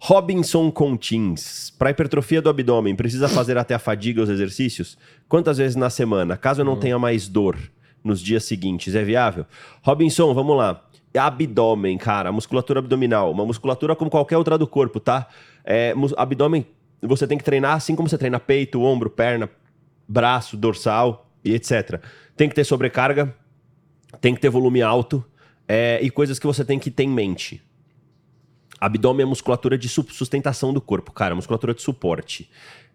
Robinson 0.00 0.70
Contins. 0.72 1.72
Para 1.78 1.90
hipertrofia 1.90 2.42
do 2.42 2.48
abdômen, 2.48 2.96
precisa 2.96 3.28
fazer 3.28 3.56
até 3.56 3.74
a 3.74 3.78
fadiga 3.78 4.22
os 4.22 4.28
exercícios? 4.28 4.98
Quantas 5.28 5.58
vezes 5.58 5.76
na 5.76 5.88
semana? 5.88 6.36
Caso 6.36 6.62
eu 6.62 6.64
não 6.64 6.76
tenha 6.76 6.98
mais 6.98 7.28
dor 7.28 7.56
nos 8.02 8.20
dias 8.20 8.44
seguintes, 8.44 8.94
é 8.94 9.04
viável? 9.04 9.46
Robinson, 9.82 10.34
vamos 10.34 10.56
lá. 10.56 10.84
Abdômen, 11.16 11.96
cara, 11.96 12.32
musculatura 12.32 12.80
abdominal. 12.80 13.30
Uma 13.30 13.44
musculatura 13.44 13.94
como 13.94 14.10
qualquer 14.10 14.36
outra 14.36 14.58
do 14.58 14.66
corpo, 14.66 14.98
tá? 14.98 15.28
É, 15.64 15.94
abdômen, 16.16 16.66
você 17.00 17.26
tem 17.26 17.38
que 17.38 17.44
treinar 17.44 17.74
assim 17.74 17.94
como 17.94 18.08
você 18.08 18.18
treina 18.18 18.40
peito, 18.40 18.82
ombro, 18.82 19.10
perna, 19.10 19.48
braço, 20.08 20.56
dorsal 20.56 21.28
e 21.44 21.54
etc. 21.54 22.00
Tem 22.36 22.48
que 22.48 22.54
ter 22.54 22.64
sobrecarga, 22.64 23.34
tem 24.20 24.34
que 24.34 24.40
ter 24.40 24.48
volume 24.48 24.82
alto 24.82 25.24
é, 25.68 26.00
e 26.02 26.10
coisas 26.10 26.38
que 26.38 26.46
você 26.46 26.64
tem 26.64 26.78
que 26.78 26.90
ter 26.90 27.02
em 27.04 27.10
mente. 27.10 27.62
Abdômen 28.80 29.22
é 29.24 29.28
musculatura 29.28 29.76
de 29.76 29.88
su- 29.88 30.06
sustentação 30.10 30.72
do 30.72 30.80
corpo, 30.80 31.12
cara, 31.12 31.34
musculatura 31.34 31.74
de 31.74 31.82
suporte. 31.82 32.48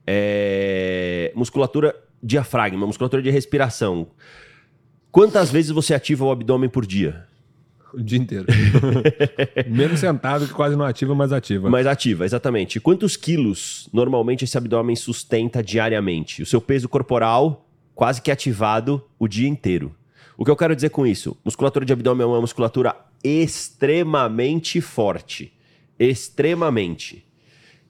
É, 0.08 1.32
musculatura 1.36 1.96
diafragma, 2.22 2.88
musculatura 2.88 3.22
de 3.22 3.30
respiração. 3.30 4.08
Quantas 5.12 5.52
vezes 5.52 5.72
você 5.72 5.94
ativa 5.94 6.26
o 6.26 6.32
abdômen 6.32 6.70
por 6.70 6.86
dia? 6.86 7.26
O 7.94 8.02
dia 8.02 8.18
inteiro. 8.18 8.46
Menos 9.70 10.00
sentado, 10.00 10.48
que 10.48 10.54
quase 10.54 10.76
não 10.76 10.86
ativa, 10.86 11.14
mas 11.14 11.32
ativa. 11.32 11.70
Mais 11.70 11.86
ativa, 11.86 12.26
exatamente. 12.26 12.80
Quantos 12.80 13.16
quilos 13.16 13.88
normalmente 13.94 14.46
esse 14.46 14.58
abdômen 14.58 14.96
sustenta 14.96 15.62
diariamente? 15.62 16.42
O 16.42 16.46
seu 16.46 16.60
peso 16.60 16.90
corporal 16.90 17.68
quase 17.94 18.22
que 18.22 18.32
ativado 18.32 19.06
o 19.20 19.28
dia 19.28 19.48
inteiro. 19.48 19.96
O 20.38 20.44
que 20.46 20.52
eu 20.52 20.56
quero 20.56 20.76
dizer 20.76 20.90
com 20.90 21.06
isso? 21.06 21.38
Musculatura 21.44 21.86
de 21.86 21.94
abdômen 21.94 22.24
é 22.24 22.28
uma 22.28 22.42
musculatura 22.42 22.96
extremamente 23.24 24.82
forte. 24.82 25.54
Extremamente. 26.00 27.26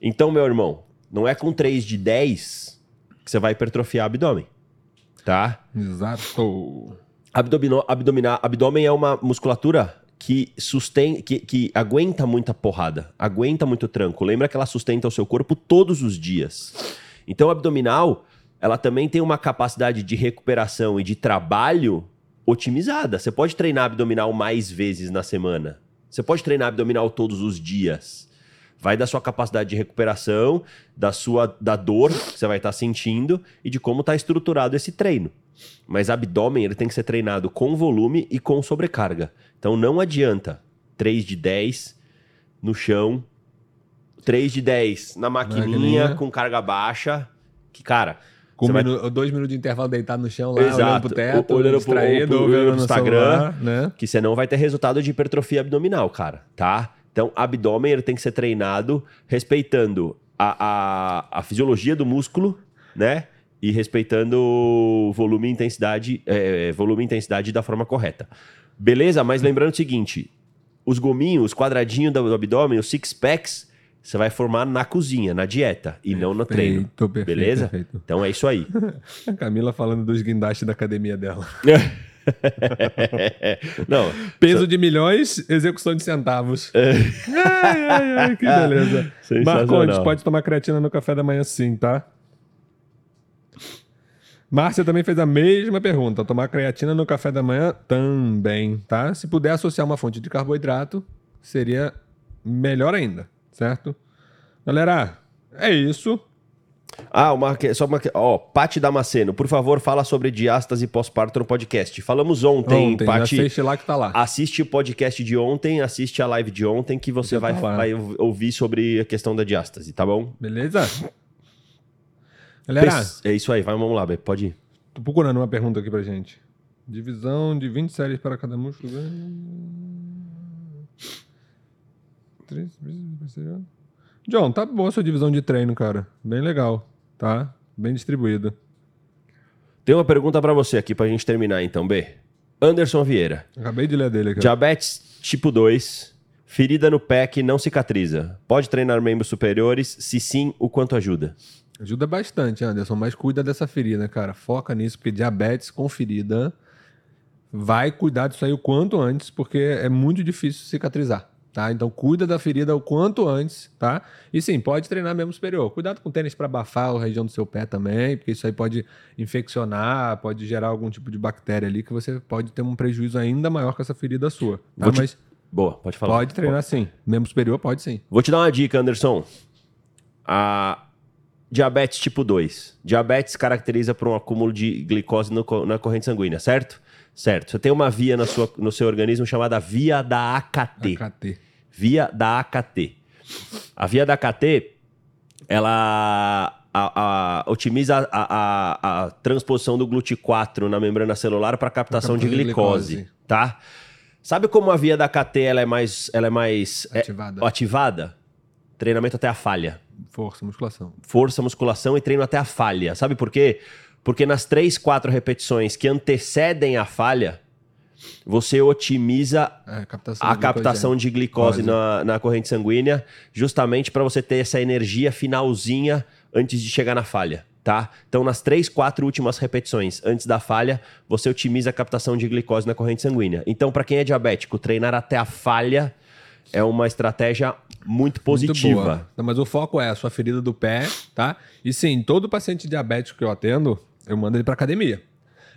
Então, 0.02 0.32
meu 0.32 0.44
irmão, 0.46 0.84
não 1.12 1.28
é 1.28 1.34
com 1.34 1.52
3 1.54 1.84
de 1.84 1.98
10 1.98 2.82
que 3.24 3.32
você 3.32 3.40
vai 3.40 3.54
hipertrofiar 3.54 4.06
abdômen. 4.06 4.46
Tá? 5.24 5.64
Exato. 5.76 6.98
Abdomino, 7.34 7.84
abdomina- 7.88 8.40
abdômen 8.42 8.86
é 8.86 8.92
uma 8.92 9.18
musculatura 9.22 10.02
que 10.20 10.52
sustém, 10.58 11.22
que, 11.22 11.40
que 11.40 11.72
aguenta 11.74 12.26
muita 12.28 12.54
porrada, 12.54 13.14
aguenta 13.18 13.66
muito 13.66 13.88
tranco. 13.88 14.24
Lembra 14.24 14.48
que 14.48 14.56
ela 14.56 14.66
sustenta 14.66 15.08
o 15.08 15.12
seu 15.12 15.26
corpo 15.26 15.56
todos 15.56 16.02
os 16.02 16.18
dias. 16.20 16.74
Então, 17.28 17.50
a 17.50 17.52
abdominal, 17.54 18.26
ela 18.60 18.78
também 18.78 19.08
tem 19.10 19.22
uma 19.22 19.38
capacidade 19.38 20.04
de 20.04 20.16
recuperação 20.16 21.00
e 21.00 21.04
de 21.04 21.16
trabalho 21.16 22.06
otimizada. 22.46 23.20
Você 23.20 23.32
pode 23.32 23.56
treinar 23.56 23.86
abdominal 23.86 24.32
mais 24.34 24.70
vezes 24.70 25.10
na 25.10 25.24
semana. 25.24 25.80
Você 26.10 26.22
pode 26.22 26.44
treinar 26.44 26.68
abdominal 26.68 27.10
todos 27.10 27.42
os 27.42 27.60
dias. 27.60 28.30
Vai 28.80 28.98
da 28.98 29.08
sua 29.08 29.22
capacidade 29.22 29.70
de 29.70 29.76
recuperação, 29.76 30.64
da 30.96 31.12
sua 31.12 31.56
da 31.60 31.76
dor 31.76 32.12
que 32.12 32.38
você 32.38 32.46
vai 32.46 32.58
estar 32.58 32.72
sentindo 32.72 33.42
e 33.64 33.70
de 33.70 33.80
como 33.80 34.02
está 34.02 34.14
estruturado 34.14 34.76
esse 34.76 34.92
treino. 34.92 35.32
Mas 35.88 36.10
abdômen 36.10 36.66
ele 36.66 36.76
tem 36.76 36.88
que 36.88 36.94
ser 36.94 37.04
treinado 37.04 37.50
com 37.50 37.76
volume 37.76 38.28
e 38.30 38.40
com 38.40 38.62
sobrecarga. 38.62 39.32
Então 39.58 39.78
não 39.78 40.00
adianta 40.00 40.62
3 40.98 41.24
de 41.24 41.36
10 41.36 41.98
no 42.62 42.74
chão, 42.74 43.24
3 44.26 44.52
de 44.52 44.62
10 44.62 45.16
na 45.16 45.30
maquininha, 45.30 45.68
Maquininha. 45.68 46.16
com 46.16 46.30
carga 46.30 46.62
baixa, 46.62 47.28
que 47.72 47.84
cara, 47.84 48.20
Com 48.56 48.68
um 48.68 48.74
vai- 48.74 48.84
minu- 48.84 49.10
dois 49.10 49.30
minutos 49.32 49.50
de 49.50 49.56
intervalo 49.58 49.90
deitado 49.90 50.22
no 50.22 50.30
chão 50.30 50.52
lá, 50.52 50.62
Exato. 50.62 50.82
olhando 50.84 51.02
pro 51.02 51.10
teto, 51.16 51.54
olhando 51.54 51.70
pro- 51.72 51.78
distraído, 51.80 52.28
pro- 52.28 52.44
olhando 52.46 52.66
no 52.66 52.72
pro 52.74 52.82
Instagram. 52.84 53.20
celular, 53.32 53.58
né? 53.62 53.92
que 53.98 54.06
você 54.08 54.22
não 54.22 54.36
vai 54.36 54.48
ter 54.48 54.56
resultado 54.58 55.02
de 55.02 55.10
hipertrofia 55.12 55.62
abdominal, 55.62 56.10
cara, 56.10 56.44
tá? 56.56 56.94
Então, 57.12 57.32
abdômen 57.36 57.92
ele 57.92 58.02
tem 58.02 58.16
que 58.16 58.22
ser 58.22 58.32
treinado 58.32 59.04
respeitando 59.28 60.16
a, 60.38 61.26
a, 61.30 61.40
a 61.40 61.44
fisiologia 61.44 61.96
do 61.96 62.06
músculo, 62.06 62.58
né? 62.96 63.26
E 63.62 63.72
respeitando 63.72 65.12
volume 65.16 65.48
e 65.48 65.52
intensidade, 65.52 66.22
é, 66.26 66.72
volume 66.74 67.04
e 67.04 67.06
intensidade 67.06 67.52
da 67.52 67.62
forma 67.64 67.86
correta. 67.86 68.28
Beleza? 68.78 69.24
Mas 69.24 69.42
lembrando 69.42 69.72
o 69.74 69.76
seguinte: 69.76 70.30
os 70.86 71.00
gominhos, 71.00 71.46
os 71.46 71.54
quadradinhos 71.54 72.12
do, 72.14 72.24
do 72.30 72.34
abdômen, 72.34 72.78
os 72.80 72.90
six 72.90 73.14
packs, 73.14 73.70
você 74.04 74.18
vai 74.18 74.30
formar 74.30 74.66
na 74.66 74.84
cozinha, 74.84 75.34
na 75.34 75.46
dieta, 75.46 75.98
e 76.04 76.14
não 76.14 76.34
no 76.34 76.46
treino. 76.46 76.82
Perfeito, 76.82 77.10
perfeito, 77.10 77.26
Beleza? 77.26 77.70
perfeito. 77.70 78.02
Então 78.04 78.24
é 78.24 78.30
isso 78.30 78.46
aí. 78.46 78.68
A 79.26 79.32
Camila 79.34 79.72
falando 79.72 80.04
dos 80.04 80.22
guindastes 80.22 80.68
da 80.68 80.74
academia 80.74 81.16
dela. 81.16 81.48
não, 83.88 84.12
Peso 84.42 84.68
de 84.68 84.78
milhões, 84.78 85.50
execução 85.50 85.96
de 85.96 86.04
centavos. 86.04 86.70
Ai, 86.76 87.88
ai, 87.88 88.18
ai, 88.18 88.36
que 88.36 88.44
beleza. 88.46 89.12
Sensacional. 89.22 89.68
Marcondes, 89.68 89.98
pode 90.00 90.22
tomar 90.22 90.42
creatina 90.42 90.82
no 90.82 90.92
café 90.92 91.16
da 91.16 91.24
manhã 91.24 91.42
sim, 91.44 91.78
tá? 91.78 92.06
Márcia 94.52 94.84
também 94.84 95.04
fez 95.04 95.18
a 95.18 95.26
mesma 95.26 95.80
pergunta. 95.82 96.24
Tomar 96.26 96.48
creatina 96.50 96.94
no 96.94 97.06
café 97.06 97.32
da 97.32 97.42
manhã 97.42 97.74
também, 97.88 98.78
tá? 98.88 99.14
Se 99.14 99.28
puder 99.28 99.52
associar 99.52 99.86
uma 99.88 99.96
fonte 99.98 100.20
de 100.20 100.30
carboidrato, 100.30 101.04
seria 101.42 101.94
melhor 102.46 102.94
ainda, 102.94 103.28
certo? 103.54 103.96
Galera, 104.66 105.18
é 105.54 105.72
isso. 105.72 106.20
Ah, 107.12 107.32
que- 107.60 107.74
só 107.74 107.86
uma. 107.86 108.00
Ó, 108.14 108.38
Pati 108.38 108.80
Damasceno, 108.80 109.34
por 109.34 109.48
favor, 109.48 109.80
fala 109.80 110.04
sobre 110.04 110.30
diástase 110.30 110.86
pós-parto 110.86 111.40
no 111.40 111.46
podcast. 111.46 112.00
Falamos 112.04 112.44
ontem, 112.44 112.94
Ontem, 112.94 113.06
Pati. 113.06 113.40
assiste 113.40 113.62
lá 113.64 113.76
que 113.76 113.84
tá 113.86 113.96
lá. 113.96 114.12
Assiste 114.14 114.62
o 114.62 114.66
podcast 114.66 115.24
de 115.24 115.36
ontem, 115.36 115.82
assiste 115.82 116.22
a 116.22 116.28
live 116.28 116.52
de 116.52 116.64
ontem, 116.66 117.00
que 117.00 117.12
você 117.12 117.40
vai, 117.40 117.54
tá 117.56 117.76
vai 117.78 117.94
ouvir 118.20 118.52
sobre 118.52 119.00
a 119.00 119.06
questão 119.06 119.36
da 119.36 119.44
diástase, 119.44 119.92
tá 119.92 120.06
bom? 120.06 120.34
Beleza? 120.40 120.82
Galera, 122.68 122.92
Pes- 122.92 123.22
É 123.26 123.34
isso 123.34 123.52
aí, 123.52 123.62
vai, 123.64 123.74
vamos 123.76 123.96
lá, 123.96 124.06
Bê, 124.06 124.16
pode 124.16 124.46
ir. 124.48 124.56
Tô 124.94 125.02
procurando 125.02 125.38
uma 125.38 125.48
pergunta 125.48 125.80
aqui 125.80 125.90
pra 125.90 126.04
gente. 126.04 126.40
Divisão 126.88 127.58
de 127.58 127.70
20 127.70 127.92
séries 127.92 128.20
para 128.20 128.38
cada 128.38 128.56
músculo. 128.56 128.94
John, 134.28 134.52
tá 134.52 134.66
boa 134.66 134.90
a 134.90 134.92
sua 134.92 135.04
divisão 135.04 135.32
de 135.32 135.42
treino, 135.42 135.76
cara. 135.76 136.08
Bem 136.24 136.42
legal, 136.42 136.90
tá? 137.18 137.54
Bem 137.76 137.94
distribuído. 137.94 138.54
Tem 139.84 139.94
uma 139.94 140.06
pergunta 140.06 140.42
pra 140.42 140.54
você 140.54 140.78
aqui 140.78 140.96
pra 140.96 141.08
gente 141.08 141.26
terminar 141.26 141.62
então, 141.62 141.86
B. 141.86 142.08
Anderson 142.62 143.04
Vieira. 143.04 143.46
Acabei 143.58 143.86
de 143.86 143.96
ler 143.96 144.10
dele, 144.10 144.30
cara. 144.30 144.40
Diabetes 144.40 145.20
tipo 145.22 145.52
2, 145.52 146.14
ferida 146.46 146.90
no 146.90 147.00
pé 147.00 147.28
que 147.28 147.44
não 147.44 147.58
cicatriza. 147.58 148.40
Pode 148.48 148.70
treinar 148.70 149.02
membros 149.02 149.28
superiores? 149.28 149.98
Se 150.00 150.20
sim, 150.20 150.54
o 150.58 150.70
quanto 150.70 150.96
ajuda? 150.96 151.36
Ajuda 151.80 152.08
bastante, 152.08 152.64
Anderson, 152.64 152.96
mas 152.96 153.14
cuida 153.16 153.44
dessa 153.44 153.68
ferida, 153.68 154.08
cara. 154.08 154.34
Foca 154.34 154.74
nisso, 154.74 154.98
porque 154.98 155.12
diabetes 155.12 155.70
com 155.70 155.90
ferida 155.90 156.54
vai 157.52 157.92
cuidar 157.92 158.30
disso 158.30 158.46
aí 158.46 158.54
o 158.54 158.58
quanto 158.58 159.00
antes, 159.02 159.30
porque 159.30 159.58
é 159.58 159.90
muito 159.90 160.24
difícil 160.24 160.66
cicatrizar. 160.66 161.30
Tá? 161.54 161.72
Então 161.72 161.88
cuida 161.88 162.26
da 162.26 162.40
ferida 162.40 162.76
o 162.76 162.82
quanto 162.82 163.28
antes, 163.30 163.70
tá? 163.78 164.02
E 164.34 164.42
sim, 164.42 164.60
pode 164.60 164.90
treinar 164.90 165.14
membro 165.14 165.32
superior. 165.32 165.70
Cuidado 165.70 166.02
com 166.02 166.10
tênis 166.10 166.34
para 166.34 166.48
abafar 166.48 166.90
a 166.96 167.00
região 167.00 167.24
do 167.24 167.32
seu 167.32 167.46
pé 167.46 167.64
também, 167.64 168.18
porque 168.18 168.32
isso 168.32 168.48
aí 168.48 168.52
pode 168.52 168.84
infeccionar, 169.16 170.18
pode 170.18 170.48
gerar 170.48 170.68
algum 170.70 170.90
tipo 170.90 171.12
de 171.12 171.18
bactéria 171.20 171.68
ali 171.68 171.84
que 171.84 171.94
você 171.94 172.20
pode 172.20 172.52
ter 172.52 172.64
um 172.64 172.76
prejuízo 172.76 173.20
ainda 173.20 173.52
maior 173.52 173.76
com 173.76 173.84
essa 173.84 173.94
ferida 173.94 174.32
sua. 174.32 174.60
Tá? 174.80 174.92
Te- 174.92 174.98
Mas 174.98 175.18
Boa, 175.52 175.74
pode 175.74 175.96
falar. 175.96 176.16
pode 176.16 176.34
treinar 176.34 176.64
sim. 176.64 176.88
Membro 177.06 177.30
superior 177.30 177.60
pode 177.60 177.84
sim. 177.84 178.02
Vou 178.10 178.24
te 178.24 178.32
dar 178.32 178.40
uma 178.40 178.52
dica, 178.52 178.80
Anderson. 178.80 179.24
A 180.26 180.88
diabetes 181.52 182.00
tipo 182.00 182.24
2. 182.24 182.80
Diabetes 182.84 183.36
caracteriza 183.36 183.94
por 183.94 184.08
um 184.08 184.16
acúmulo 184.16 184.52
de 184.52 184.84
glicose 184.84 185.32
no 185.32 185.46
na 185.66 185.78
corrente 185.78 186.06
sanguínea, 186.06 186.40
certo? 186.40 186.82
Certo. 187.14 187.52
Você 187.52 187.60
tem 187.60 187.72
uma 187.72 187.92
via 187.92 188.18
na 188.18 188.26
sua- 188.26 188.52
no 188.58 188.72
seu 188.72 188.88
organismo 188.88 189.24
chamada 189.26 189.60
via 189.60 190.02
da 190.02 190.36
AKT. 190.38 190.96
AKT. 191.00 191.40
Via 191.76 192.10
da 192.14 192.40
AKT. 192.40 192.96
A 193.76 193.88
via 193.88 194.06
da 194.06 194.14
AKT, 194.14 194.72
ela 195.48 196.54
a- 196.74 196.92
a- 197.44 197.44
otimiza 197.48 198.08
a, 198.12 199.06
a- 199.06 199.12
transposição 199.24 199.78
do 199.78 199.88
GLUT4 199.88 200.68
na 200.70 200.80
membrana 200.80 201.16
celular 201.16 201.58
para 201.58 201.70
captação 201.70 202.16
de 202.18 202.22
captação 202.26 202.38
de 202.38 202.44
glicose, 202.44 202.96
glicose. 202.96 203.14
tá? 203.28 203.60
Sabe 204.22 204.48
como 204.48 204.72
a 204.72 204.78
via 204.78 204.96
da 204.96 205.06
AKT 205.06 205.40
ela 205.42 205.62
é 205.62 205.66
mais, 205.66 206.10
ela 206.14 206.28
é 206.28 206.30
mais 206.30 206.88
é, 206.94 207.00
Ativada. 207.00 207.46
ativada? 207.46 208.18
Treinamento 208.78 209.16
até 209.18 209.28
a 209.28 209.34
falha. 209.34 209.80
Força, 210.10 210.44
musculação. 210.46 210.94
Força, 211.02 211.42
musculação 211.42 211.98
e 211.98 212.02
treino 212.02 212.24
até 212.24 212.38
a 212.38 212.44
falha. 212.46 212.96
Sabe 212.96 213.16
por 213.16 213.30
quê? 213.30 213.60
Porque 214.04 214.26
nas 214.26 214.46
três, 214.46 214.78
quatro 214.78 215.12
repetições 215.12 215.76
que 215.76 215.88
antecedem 215.88 216.76
a 216.78 216.86
falha, 216.86 217.40
você 218.26 218.62
otimiza 218.62 219.52
É, 219.68 219.86
captação 219.86 220.28
a 220.28 220.34
de 220.34 220.42
captação 220.42 220.96
de 220.96 221.10
glicose 221.10 221.62
na, 221.62 222.04
na 222.04 222.20
corrente 222.20 222.48
sanguínea, 222.48 223.06
justamente 223.32 223.92
para 223.92 224.04
você 224.04 224.22
ter 224.22 224.38
essa 224.38 224.60
energia 224.62 225.12
finalzinha 225.12 226.06
antes 226.34 226.62
de 226.62 226.70
chegar 226.70 226.96
na 226.96 227.04
falha, 227.04 227.46
tá? 227.64 227.90
Então, 228.10 228.24
nas 228.24 228.42
três, 228.42 228.68
quatro 228.70 229.06
últimas 229.06 229.38
repetições 229.38 230.02
antes 230.04 230.26
da 230.26 230.40
falha, 230.40 230.82
você 231.08 231.30
otimiza 231.30 231.70
a 231.70 231.74
captação 231.74 232.18
de 232.18 232.28
glicose 232.28 232.68
na 232.68 232.74
corrente 232.74 233.02
sanguínea. 233.02 233.44
Então, 233.46 233.72
para 233.72 233.84
quem 233.84 233.98
é 233.98 234.04
diabético, 234.04 234.58
treinar 234.58 234.94
até 234.94 235.18
a 235.18 235.26
falha 235.26 235.94
é 236.52 236.64
uma 236.64 236.88
estratégia 236.88 237.56
muito 237.86 238.22
positiva. 238.22 239.10
Muito 239.16 239.26
mas 239.26 239.40
o 239.40 239.46
foco 239.46 239.80
é 239.80 239.90
a 239.90 239.96
sua 239.96 240.10
ferida 240.10 240.42
do 240.42 240.54
pé, 240.54 240.88
tá? 241.16 241.36
E 241.64 241.74
sim, 241.74 242.02
todo 242.02 242.30
paciente 242.30 242.68
diabético 242.68 243.18
que 243.18 243.24
eu 243.24 243.32
atendo, 243.32 243.80
eu 244.08 244.18
mando 244.18 244.38
ele 244.38 244.44
pra 244.44 244.54
academia. 244.54 245.02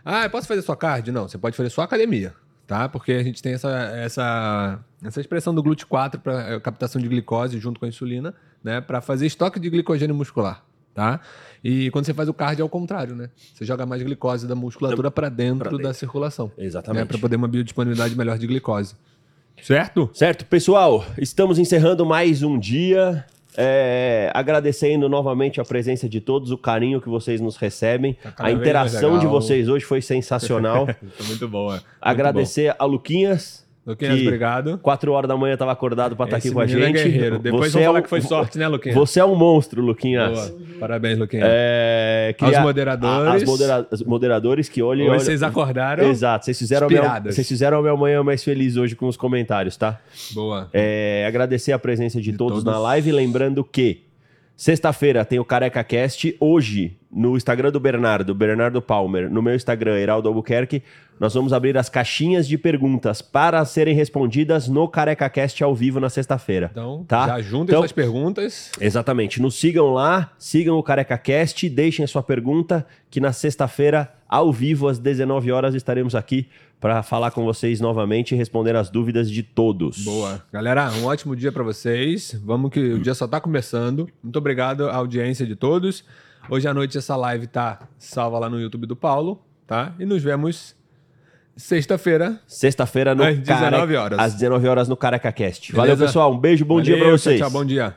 Ah, 0.09 0.22
eu 0.22 0.30
posso 0.30 0.46
fazer 0.46 0.62
só 0.62 0.76
cardio? 0.76 1.12
Não, 1.12 1.26
você 1.26 1.36
pode 1.36 1.57
fazer 1.57 1.68
só 1.68 1.82
academia, 1.82 2.32
tá? 2.64 2.88
Porque 2.88 3.11
a 3.11 3.22
gente 3.24 3.42
tem 3.42 3.54
essa, 3.54 3.68
essa, 3.68 4.78
essa 5.02 5.20
expressão 5.20 5.52
do 5.52 5.61
GLUT4 5.64 6.20
para 6.20 6.61
captação 6.61 7.02
de 7.02 7.09
glicose 7.09 7.59
junto 7.59 7.80
com 7.80 7.86
a 7.86 7.88
insulina, 7.88 8.32
né? 8.62 8.80
Para 8.80 9.00
fazer 9.00 9.26
estoque 9.26 9.59
de 9.59 9.68
glicogênio 9.68 10.14
muscular, 10.14 10.64
tá? 10.94 11.18
E 11.64 11.90
quando 11.90 12.04
você 12.04 12.14
faz 12.14 12.28
o 12.28 12.34
cardio 12.34 12.62
é 12.62 12.64
o 12.64 12.68
contrário, 12.68 13.16
né? 13.16 13.30
Você 13.52 13.64
joga 13.64 13.84
mais 13.84 14.00
glicose 14.00 14.46
da 14.46 14.54
musculatura 14.54 15.11
para 15.11 15.28
dentro, 15.28 15.59
pra 15.59 15.70
dentro. 15.70 15.82
da 15.82 15.92
circulação. 15.92 16.52
Exatamente. 16.57 17.02
Né? 17.02 17.07
Para 17.07 17.18
poder 17.18 17.34
uma 17.34 17.48
biodisponibilidade 17.48 18.16
melhor 18.16 18.38
de 18.38 18.46
glicose. 18.46 18.94
Certo? 19.61 20.09
Certo, 20.14 20.44
pessoal, 20.46 21.04
estamos 21.18 21.59
encerrando 21.59 22.07
mais 22.07 22.44
um 22.44 22.57
dia. 22.61 23.26
É, 23.57 24.30
agradecendo 24.34 25.09
novamente 25.09 25.61
a 25.61 25.64
presença 25.64 26.09
de 26.09 26.20
todos, 26.20 26.50
o 26.50 26.59
carinho 26.59 27.00
que 27.00 27.09
vocês 27.09 27.40
nos 27.40 27.57
recebem. 27.57 28.14
Tá 28.14 28.32
a 28.38 28.52
interação 28.52 29.18
de 29.18 29.26
vocês 29.26 29.68
hoje 29.68 29.84
foi 29.84 30.00
sensacional. 30.00 30.86
Muito 31.26 31.48
boa. 31.48 31.82
Agradecer 32.00 32.74
a 32.78 32.84
Luquinhas. 32.84 33.65
Luquinhas, 33.87 34.20
obrigado. 34.20 34.78
Quatro 34.78 35.12
horas 35.12 35.28
da 35.28 35.37
manhã 35.37 35.53
estava 35.53 35.70
acordado 35.70 36.16
para 36.16 36.24
estar 36.26 36.39
Esse 36.39 36.49
aqui 36.49 36.55
com 36.55 36.61
a 36.61 36.64
é 36.64 36.68
gente. 36.68 36.93
guerreiro. 36.93 37.39
Depois 37.39 37.72
vão 37.72 37.80
é 37.82 37.84
falar 37.84 37.99
um- 38.01 38.03
que 38.03 38.09
foi 38.09 38.20
sorte, 38.20 38.59
né, 38.59 38.66
Luquinhas? 38.66 38.97
Você 38.97 39.20
é 39.20 39.24
um 39.24 39.37
monstro, 39.37 39.80
Luquinhas. 39.80 40.51
Boa. 40.51 40.61
Parabéns, 40.80 41.18
Luquinhas. 41.18 41.47
É, 41.49 42.34
Aos 42.39 42.51
queria- 42.51 42.61
moderadores. 42.62 43.28
a- 43.28 43.34
As 43.37 43.45
modera- 43.45 43.87
moderadores 44.05 44.68
que 44.68 44.82
olhem. 44.82 45.09
Hoje 45.09 45.24
vocês 45.24 45.43
acordaram. 45.43 46.05
Exato, 46.11 46.45
vocês 46.47 46.59
fizeram, 46.59 46.87
a 46.87 46.91
minha, 46.91 47.01
inspiradas. 47.01 47.34
vocês 47.34 47.47
fizeram 47.49 47.78
a 47.78 47.82
minha 47.82 47.97
manhã 47.97 48.22
mais 48.24 48.43
feliz 48.43 48.76
hoje 48.76 48.97
com 48.97 49.07
os 49.07 49.16
comentários, 49.16 49.76
tá? 49.76 50.01
Boa. 50.32 50.68
É, 50.72 51.24
agradecer 51.28 51.70
a 51.72 51.78
presença 51.78 52.20
de, 52.20 52.32
De 52.32 52.37
todos, 52.37 52.64
todos. 52.64 52.72
na 52.72 52.78
live, 52.80 53.12
lembrando 53.12 53.62
que 53.62 54.01
sexta-feira 54.57 55.24
tem 55.24 55.38
o 55.38 55.44
Careca 55.44 55.84
Cast, 55.84 56.34
hoje 56.40 56.96
no 57.12 57.36
Instagram 57.36 57.70
do 57.70 57.78
Bernardo, 57.80 58.34
Bernardo 58.34 58.80
Palmer, 58.82 59.30
no 59.30 59.40
meu 59.42 59.54
Instagram, 59.54 59.98
Heraldo 59.98 60.28
Albuquerque, 60.28 60.82
nós 61.18 61.32
vamos 61.32 61.52
abrir 61.52 61.76
as 61.78 61.88
caixinhas 61.88 62.46
de 62.46 62.59
perguntas 62.59 63.22
para 63.22 63.64
serem 63.64 63.94
respondidas 63.94 64.68
no 64.68 64.86
Careca 64.86 65.28
Cast 65.30 65.62
ao 65.64 65.74
vivo 65.74 65.98
na 65.98 66.11
sexta-feira. 66.11 66.68
Então, 66.72 67.04
tá? 67.09 67.26
já 67.26 67.40
juntem 67.40 67.72
Então- 67.72 67.80
suas 67.80 67.92
perguntas. 67.92 68.70
Exatamente. 68.80 69.40
Nos 69.40 69.54
sigam 69.59 69.92
lá, 69.94 70.32
sigam 70.38 70.76
o 70.76 70.82
Careca 70.82 71.16
Cast, 71.16 71.68
deixem 71.70 72.04
a 72.04 72.09
sua 72.09 72.22
pergunta, 72.22 72.86
que 73.11 73.18
na 73.20 73.32
sexta-feira, 73.32 74.12
ao 74.28 74.52
vivo, 74.52 74.88
às 74.88 74.98
19 74.98 75.50
horas, 75.52 75.74
estaremos 75.74 76.14
aqui 76.14 76.48
para 76.81 77.03
falar 77.03 77.31
com 77.31 77.45
vocês 77.45 77.81
novamente 77.81 78.35
e 78.35 78.37
responder 78.39 78.77
as 78.77 78.91
dúvidas 78.91 79.31
de 79.31 79.43
todos. 79.43 80.05
Boa. 80.05 80.43
Galera, 80.53 80.91
um 80.93 81.07
ótimo 81.07 81.35
dia 81.35 81.51
pra 81.51 81.62
vocês. 81.62 82.39
Vamos 82.45 82.70
que 82.70 82.81
o 82.81 82.99
dia 82.99 83.14
só 83.14 83.27
tá 83.27 83.41
começando. 83.41 84.09
Muito 84.22 84.37
obrigado 84.39 84.89
à 84.89 84.97
audiência 84.97 85.47
de 85.47 85.57
todos. 85.57 86.05
Hoje 86.49 86.68
à 86.68 86.74
noite 86.74 86.97
essa 86.99 87.16
live 87.16 87.47
tá 87.47 87.81
salva 87.99 88.39
lá 88.39 88.49
no 88.49 88.61
YouTube 88.61 88.87
do 88.87 88.95
Paulo, 88.95 89.43
tá? 89.66 89.95
E 89.99 90.05
nos 90.05 90.22
vemos 90.22 90.77
sexta-feira. 91.57 92.39
Sexta-feira 92.47 93.14
no 93.14 93.24
Às 93.24 93.39
19 93.39 93.70
Careca- 93.70 94.03
horas. 94.03 94.18
Às 94.20 94.35
19 94.35 94.68
horas 94.68 94.89
no 94.89 94.97
Careca 94.97 95.33
Cast. 95.33 95.72
Valeu, 95.72 95.97
pessoal. 95.97 96.33
Um 96.33 96.39
beijo, 96.39 96.64
bom 96.64 96.81
dia 96.81 96.95
Valeu, 96.95 97.09
pra 97.09 97.18
vocês. 97.18 97.39
Tchau, 97.41 97.49
tchau, 97.51 97.59
bom 97.61 97.64
dia. 97.64 97.97